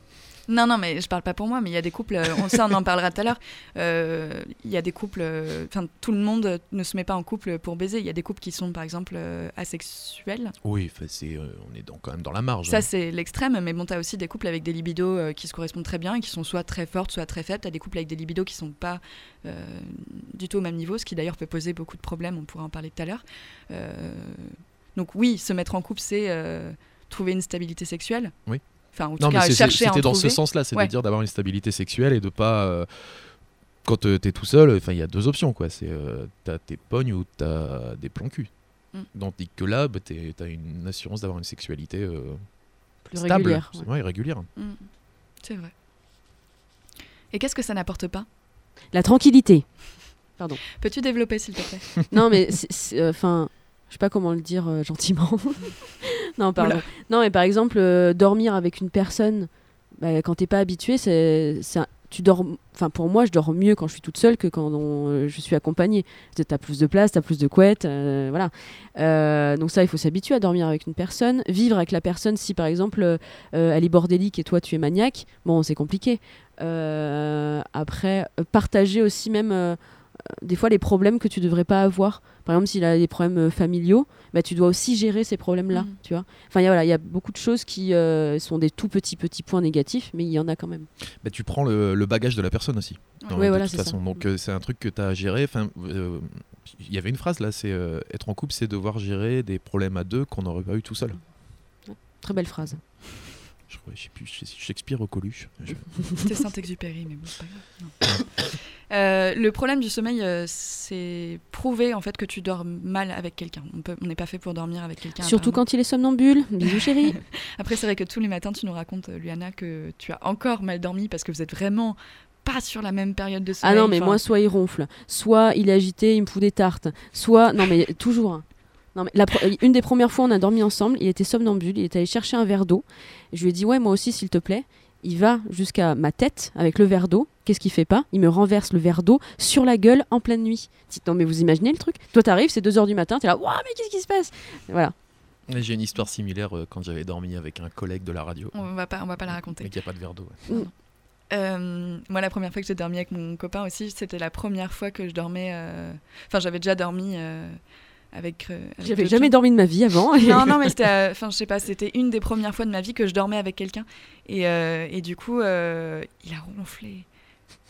Non, 0.48 0.64
non, 0.68 0.78
mais 0.78 1.00
je 1.00 1.09
parle 1.09 1.22
pas 1.22 1.35
pour 1.35 1.48
moi, 1.48 1.61
mais 1.61 1.70
il 1.70 1.72
y 1.72 1.76
a 1.76 1.82
des 1.82 1.90
couples, 1.90 2.14
euh, 2.14 2.24
on, 2.38 2.48
ça 2.48 2.68
on 2.70 2.72
en 2.72 2.85
parlera 2.85 3.11
tout 3.11 3.20
à 3.20 3.24
l'heure. 3.24 3.40
Euh, 3.76 4.44
Il 4.64 4.70
y 4.70 4.76
a 4.76 4.82
des 4.82 4.92
couples, 4.92 5.18
euh, 5.20 5.66
enfin 5.68 5.88
tout 6.00 6.12
le 6.12 6.18
monde 6.18 6.61
ne 6.70 6.82
se 6.85 6.96
met 6.96 7.02
pas 7.02 7.16
en 7.16 7.24
couple 7.24 7.59
pour 7.59 7.74
baiser. 7.74 7.98
Il 7.98 8.06
y 8.06 8.09
a 8.09 8.12
des 8.12 8.22
couples 8.22 8.38
qui 8.38 8.52
sont 8.52 8.70
par 8.70 8.85
exemple 8.85 9.18
asexuels. 9.56 10.52
Oui, 10.62 10.88
c'est, 11.09 11.37
euh, 11.37 11.48
on 11.68 11.74
est 11.76 11.82
dans- 11.82 11.98
quand 11.98 12.12
même 12.12 12.22
dans 12.22 12.30
la 12.30 12.42
marge. 12.42 12.68
Ça 12.70 12.76
hein. 12.76 12.80
c'est 12.80 13.11
l'extrême, 13.11 13.59
mais 13.61 13.72
bon, 13.72 13.87
t'as 13.87 13.98
aussi 13.98 14.16
des 14.16 14.28
couples 14.28 14.46
avec 14.46 14.62
des 14.62 14.72
libidos 14.72 15.18
euh, 15.18 15.32
qui 15.32 15.48
se 15.48 15.52
correspondent 15.52 15.85
très 15.85 15.98
bien 15.98 16.14
et 16.14 16.20
qui 16.20 16.30
sont 16.30 16.44
soit 16.44 16.62
très 16.62 16.87
fortes, 16.87 17.11
soit 17.11 17.26
très 17.26 17.42
faibles. 17.42 17.62
T'as 17.62 17.70
des 17.70 17.80
couples 17.80 17.98
avec 17.98 18.06
des 18.09 18.16
libidos 18.16 18.44
qui 18.44 18.54
sont 18.54 18.70
pas 18.70 19.00
euh, 19.46 19.52
du 20.35 20.48
tout 20.48 20.59
au 20.59 20.62
même 20.62 20.76
niveau, 20.76 20.96
ce 20.96 21.04
qui 21.04 21.16
d'ailleurs 21.16 21.37
peut 21.37 21.46
poser 21.46 21.72
beaucoup 21.72 21.96
de 21.96 22.02
problèmes. 22.02 22.38
On 22.38 22.44
pourra 22.44 22.62
en 22.62 22.68
parler 22.68 22.92
tout 22.94 23.02
à 23.02 23.06
l'heure. 23.06 23.24
Euh, 23.72 23.90
donc 24.96 25.16
oui, 25.16 25.38
se 25.38 25.52
mettre 25.52 25.74
en 25.74 25.82
couple, 25.82 26.00
c'est 26.00 26.26
euh, 26.30 26.70
trouver 27.11 27.33
une 27.33 27.40
stabilité 27.42 27.85
sexuelle. 27.85 28.33
Oui. 28.47 28.61
Enfin, 28.92 29.07
en 29.09 29.16
tout 29.16 29.23
Non, 29.23 29.29
mais 29.29 29.35
cas, 29.35 29.40
c'est- 29.42 29.55
chercher 29.55 29.87
à 29.87 29.90
en 29.90 29.92
c'était 29.92 30.03
dans 30.03 30.12
trouver. 30.12 30.29
ce 30.31 30.35
sens-là, 30.35 30.64
c'est 30.64 30.75
Ouais. 30.77 30.87
de 30.87 30.90
dire 30.90 31.03
d'avoir 31.03 31.21
une 31.21 31.27
stabilité 31.29 31.71
sexuelle 31.71 32.12
et 32.12 32.21
de 32.21 32.29
pas. 32.29 32.64
euh, 32.64 32.87
quand 33.85 34.05
euh, 34.07 34.19
t'es 34.19 34.33
tout 34.33 34.45
seul, 34.47 34.75
enfin, 34.77 34.92
il 34.92 34.99
y 34.99 35.03
a 35.03 35.07
deux 35.07 35.29
options, 35.29 35.53
quoi. 35.53 35.69
C'est 35.69 35.88
euh, 35.88 36.27
t'as 36.45 36.59
tes 36.59 36.77
pognes 36.77 37.12
ou 37.12 37.25
t'as 37.37 37.95
des 37.97 38.09
plans 38.09 38.29
cul. 38.29 38.49
Mm. 38.95 39.01
Tandis 39.21 39.49
que 39.55 39.64
là, 39.64 39.87
bah, 39.88 40.01
t'as 40.03 40.47
une 40.47 40.87
assurance 40.88 41.21
d'avoir 41.21 41.38
une 41.38 41.45
sexualité 41.45 41.99
euh, 42.03 42.21
Plus 43.05 43.19
stable, 43.19 43.35
régulière. 43.53 43.71
ouais. 43.75 43.87
ouais, 43.87 44.03
régulière. 44.03 44.42
Mm. 44.57 44.73
C'est 45.42 45.55
vrai. 45.55 45.71
Et 47.33 47.38
qu'est-ce 47.38 47.55
que 47.55 47.62
ça 47.62 47.75
n'apporte 47.75 48.09
pas? 48.09 48.25
La 48.92 49.03
tranquillité. 49.03 49.64
Peux-tu 50.81 51.01
développer, 51.01 51.38
s'il 51.38 51.55
te 51.55 51.62
plaît? 51.62 52.05
Non, 52.12 52.29
mais 52.31 52.51
c'est, 52.51 53.01
euh, 53.01 53.11
enfin, 53.11 53.49
je 53.88 53.95
sais 53.95 53.99
pas 53.99 54.11
comment 54.11 54.33
le 54.33 54.40
dire 54.40 54.66
euh, 54.69 54.83
gentiment. 54.83 55.31
non, 56.38 56.53
pardon. 56.53 56.75
Oula. 56.77 56.83
Non, 57.11 57.20
mais 57.20 57.31
par 57.31 57.42
exemple, 57.42 57.79
euh, 57.79 58.12
dormir 58.14 58.55
avec 58.55 58.81
une 58.81 58.90
personne, 58.90 59.49
bah, 60.01 60.18
quand 60.22 60.35
t'es 60.35 60.46
pas 60.46 60.59
habitué, 60.59 60.99
c'est, 60.99 61.61
tu 62.11 62.22
dors. 62.22 62.44
Enfin, 62.75 62.90
pour 62.90 63.09
moi, 63.09 63.25
je 63.25 63.33
dors 63.33 63.53
mieux 63.53 63.75
quand 63.75 63.87
je 63.88 63.92
suis 63.94 64.01
toute 64.03 64.18
seule 64.18 64.37
que 64.37 64.46
quand 64.46 64.70
on- 64.72 65.09
euh, 65.09 65.29
je 65.29 65.40
suis 65.40 65.57
accompagnée. 65.57 66.05
T'as 66.46 66.59
plus 66.59 66.79
de 66.79 66.87
place, 66.87 67.11
t'as 67.12 67.20
plus 67.22 67.38
de 67.38 67.46
couettes, 67.49 67.85
euh, 67.87 68.29
voilà. 68.31 68.51
Euh, 68.99 69.57
donc 69.57 69.70
ça, 69.70 69.83
il 69.83 69.88
faut 69.88 69.96
s'habituer 69.96 70.35
à 70.35 70.40
dormir 70.40 70.66
avec 70.68 70.87
une 70.87 70.94
personne, 70.94 71.42
vivre 71.49 71.77
avec 71.77 71.90
la 71.90 72.01
personne. 72.01 72.37
Si 72.37 72.53
par 72.55 72.66
exemple, 72.66 73.18
elle 73.53 73.85
est 73.85 73.88
bordélique 73.88 74.38
et 74.38 74.44
toi 74.44 74.61
tu 74.61 74.75
es 74.75 74.79
maniaque, 74.79 75.27
bon, 75.46 75.62
c'est 75.62 75.75
compliqué. 75.75 76.20
Après, 77.72 78.27
partager 78.53 79.03
aussi 79.03 79.31
même 79.31 79.77
des 80.43 80.57
fois 80.57 80.69
les 80.69 80.79
problèmes 80.79 81.19
que 81.19 81.29
tu 81.29 81.41
devrais 81.41 81.65
pas 81.65 81.83
avoir. 81.83 82.23
Par 82.45 82.55
exemple, 82.55 82.69
s'il 82.69 82.85
a 82.85 82.97
des 82.97 83.09
problèmes 83.09 83.39
euh, 83.39 83.51
familiaux, 83.51 84.07
bah, 84.33 84.43
tu 84.43 84.55
dois 84.55 84.69
aussi 84.69 84.97
gérer 84.97 85.25
ces 85.25 85.37
problèmes-là, 85.37 85.83
Mhm. 85.83 85.95
tu 86.03 86.15
vois. 86.15 86.25
Enfin, 86.49 86.61
il 86.61 86.65
y 86.65 86.67
a- 86.67 86.71
voilà, 86.71 86.85
il 86.85 86.89
y 86.89 86.93
a 86.93 86.99
beaucoup 86.99 87.33
de 87.33 87.37
choses 87.37 87.65
qui 87.65 87.93
euh, 87.95 88.39
sont 88.39 88.59
des 88.59 88.71
tout 88.71 88.89
petits 88.89 89.17
petits 89.17 89.43
points 89.43 89.61
négatifs, 89.61 90.11
mais 90.15 90.25
il 90.25 90.31
y 90.31 90.39
en 90.39 90.47
a 90.49 90.55
quand 90.57 90.69
même. 90.69 90.87
Bah, 91.25 91.31
tu 91.31 91.43
prends 91.45 91.65
le, 91.65 91.95
le 91.95 92.07
bagage 92.07 92.37
de 92.37 92.43
la 92.43 92.51
personne 92.51 92.79
aussi. 92.79 92.95
Ouais. 92.95 93.29
dans- 93.31 93.39
Ouais, 93.39 93.45
de 93.47 93.49
voilà, 93.51 93.65
toute 93.65 93.73
c'est 93.73 93.77
ça. 93.79 93.85
façon. 93.85 94.03
Donc 94.03 94.25
euh, 94.27 94.37
c'est 94.37 94.53
un 94.53 94.61
truc 94.61 94.79
que 94.79 94.89
tu 94.89 95.01
as 95.01 95.09
à 95.09 95.15
gérer. 95.15 95.45
Enfin, 95.45 95.69
euh, 95.85 96.19
il 96.81 96.95
y 96.95 96.99
avait 96.99 97.11
une 97.11 97.17
phrase 97.17 97.41
là, 97.41 97.51
c'est 97.53 97.73
euh, 97.73 98.01
être 98.12 98.29
en 98.29 98.35
couple, 98.35 98.53
c'est 98.53 98.69
devoir 98.69 98.99
gérer 98.99 99.43
des 99.43 99.59
problèmes 99.59 99.97
à 99.97 100.05
deux 100.05 100.25
qu'on 100.25 100.43
n'aurait 100.43 100.62
pas 100.62 100.75
eu 100.77 100.83
tout 100.83 100.95
seul. 100.95 101.12
Très 102.21 102.35
belle 102.35 102.47
phrase. 102.47 102.77
Je, 103.68 103.79
crois- 103.79 103.92
je 103.96 104.02
sais 104.05 104.11
plus, 104.14 104.26
Shakespeare 104.59 105.00
au 105.00 105.07
Coluche. 105.07 105.48
Je- 105.64 105.74
C'était 106.16 106.35
Saint-Exupéry, 106.35 107.07
mais 107.09 107.16
bon, 107.16 107.26
c'est 107.26 107.38
pas 107.38 107.44
grave. 108.00 108.11
Non. 108.20 108.24
Euh, 108.92 109.35
le 109.35 109.50
problème 109.50 109.81
du 109.81 109.88
sommeil, 109.90 110.22
euh, 110.22 110.44
c'est 110.46 111.40
prouver 111.50 111.92
en 111.92 112.00
fait 112.00 112.16
que 112.16 112.24
tu 112.24 112.40
dors 112.40 112.64
mal 112.64 113.11
avec 113.11 113.35
quelqu'un. 113.35 113.64
On 114.00 114.07
n'est 114.07 114.14
pas 114.14 114.26
fait 114.26 114.38
pour 114.38 114.55
dormir 114.55 114.85
avec 114.85 115.00
quelqu'un. 115.00 115.24
Surtout 115.24 115.50
quand 115.50 115.72
il 115.72 115.81
est 115.81 115.85
somnambule. 115.85 116.44
Bisous 116.52 116.79
chérie. 116.79 117.12
Après, 117.59 117.74
c'est 117.74 117.87
vrai 117.87 117.96
que 117.96 118.05
tous 118.05 118.20
les 118.20 118.29
matins, 118.29 118.52
tu 118.52 118.64
nous 118.64 118.72
racontes, 118.72 119.09
euh, 119.09 119.18
Luana, 119.18 119.50
que 119.50 119.90
tu 119.98 120.12
as 120.12 120.24
encore 120.24 120.62
mal 120.62 120.79
dormi 120.81 121.09
parce 121.09 121.24
que 121.24 121.33
vous 121.33 121.42
êtes 121.42 121.50
vraiment 121.52 121.96
pas 122.44 122.61
sur 122.61 122.81
la 122.81 122.92
même 122.92 123.16
période 123.16 123.42
de 123.42 123.50
Ah 123.50 123.55
sommeil. 123.55 123.76
non, 123.79 123.88
mais 123.88 123.96
Enfin, 123.96 124.05
moi, 124.07 124.18
soit 124.18 124.38
il 124.38 124.46
ronfle, 124.46 124.87
soit 125.09 125.52
il 125.57 125.68
est 125.68 125.72
agité, 125.72 126.14
il 126.14 126.20
me 126.20 126.26
fout 126.26 126.40
des 126.40 126.52
tartes, 126.52 126.87
soit. 127.12 127.52
Non, 127.52 127.66
mais 127.66 127.87
toujours. 127.98 128.42
Non, 128.96 129.04
mais 129.04 129.11
la 129.14 129.26
pro- 129.26 129.46
Une 129.62 129.72
des 129.72 129.82
premières 129.82 130.11
fois, 130.11 130.24
on 130.24 130.30
a 130.30 130.38
dormi 130.38 130.62
ensemble, 130.62 130.96
il 131.00 131.06
était 131.06 131.22
somnambule, 131.24 131.76
il 131.78 131.85
est 131.85 131.94
allé 131.96 132.06
chercher 132.06 132.37
un 132.37 132.44
verre 132.44 132.66
d'eau. 132.66 132.82
Je 133.32 133.42
lui 133.44 133.50
ai 133.50 133.52
dit, 133.52 133.64
ouais, 133.64 133.78
moi 133.78 133.92
aussi, 133.92 134.11
s'il 134.11 134.30
te 134.30 134.38
plaît. 134.38 134.64
Il 135.04 135.18
va 135.18 135.38
jusqu'à 135.50 135.94
ma 135.94 136.11
tête 136.11 136.50
avec 136.56 136.78
le 136.80 136.85
verre 136.87 137.06
d'eau. 137.06 137.28
Qu'est-ce 137.44 137.61
qu'il 137.61 137.70
fait 137.70 137.85
pas? 137.85 138.04
Il 138.12 138.18
me 138.20 138.28
renverse 138.28 138.72
le 138.72 138.80
verre 138.80 139.02
d'eau 139.04 139.20
sur 139.38 139.64
la 139.64 139.76
gueule 139.76 140.04
en 140.11 140.18
pleine 140.18 140.42
nuit. 140.42 140.68
Dites, 140.90 141.06
non, 141.06 141.14
mais 141.14 141.24
vous 141.24 141.40
imaginez 141.42 141.70
le 141.70 141.78
truc? 141.78 141.94
Toi, 142.12 142.22
t'arrives, 142.24 142.50
c'est 142.50 142.64
2h 142.64 142.87
du 142.88 142.94
matin, 142.96 143.18
t'es 143.20 143.28
là, 143.28 143.37
waouh, 143.37 143.54
mais 143.64 143.70
qu'est-ce 143.76 143.90
qui 143.90 144.00
se 144.00 144.06
passe? 144.09 144.30
Voilà. 144.68 144.92
Et 145.54 145.62
J'ai 145.62 145.74
une 145.74 145.80
histoire 145.82 146.09
similaire 146.09 146.56
euh, 146.56 146.66
quand 146.68 146.82
j'avais 146.82 147.04
dormi 147.04 147.37
avec 147.37 147.61
un 147.61 147.68
collègue 147.68 148.02
de 148.02 148.11
la 148.11 148.24
radio. 148.24 148.50
On 148.54 148.72
va 148.74 148.88
pas, 148.88 149.00
on 149.04 149.06
va 149.06 149.16
pas 149.16 149.26
la 149.26 149.35
raconter. 149.35 149.62
Mais 149.62 149.70
qu'il 149.70 149.78
n'y 149.80 149.85
a 149.85 149.87
pas 149.87 149.92
de 149.92 149.98
verre 150.00 150.14
d'eau. 150.14 150.26
ouais. 150.50 150.64
Euh, 151.32 151.98
moi, 152.09 152.20
la 152.20 152.30
première 152.30 152.52
fois 152.52 152.62
que 152.62 152.68
j'ai 152.68 152.74
dormi 152.74 152.96
avec 152.96 153.11
mon 153.11 153.37
copain 153.37 153.64
aussi, 153.66 153.90
c'était 153.90 154.18
la 154.18 154.30
première 154.30 154.72
fois 154.72 154.90
que 154.90 155.09
je 155.09 155.12
dormais. 155.14 155.50
euh, 155.52 155.92
Enfin, 156.28 156.38
j'avais 156.40 156.59
déjà 156.61 156.74
dormi 156.76 157.14
euh, 157.16 157.48
avec. 158.16 158.46
euh, 158.50 158.59
avec 158.79 158.87
J'avais 158.87 159.07
jamais 159.07 159.31
dormi 159.31 159.50
de 159.50 159.57
ma 159.57 159.66
vie 159.66 159.85
avant. 159.85 160.16
non, 160.16 160.46
non, 160.46 160.59
mais 160.61 160.68
c'était, 160.68 160.87
euh, 160.87 161.11
enfin, 161.11 161.31
je 161.31 161.37
sais 161.37 161.46
pas, 161.46 161.59
c'était 161.59 161.90
une 161.94 162.11
des 162.11 162.20
premières 162.20 162.55
fois 162.55 162.64
de 162.64 162.70
ma 162.70 162.81
vie 162.81 162.94
que 162.94 163.07
je 163.07 163.14
dormais 163.14 163.37
avec 163.37 163.57
quelqu'un. 163.57 163.85
Et, 164.29 164.46
euh, 164.46 164.88
et 164.90 165.00
du 165.02 165.16
coup, 165.16 165.40
il 165.40 165.44
a 165.44 166.40
ronflé 166.57 167.05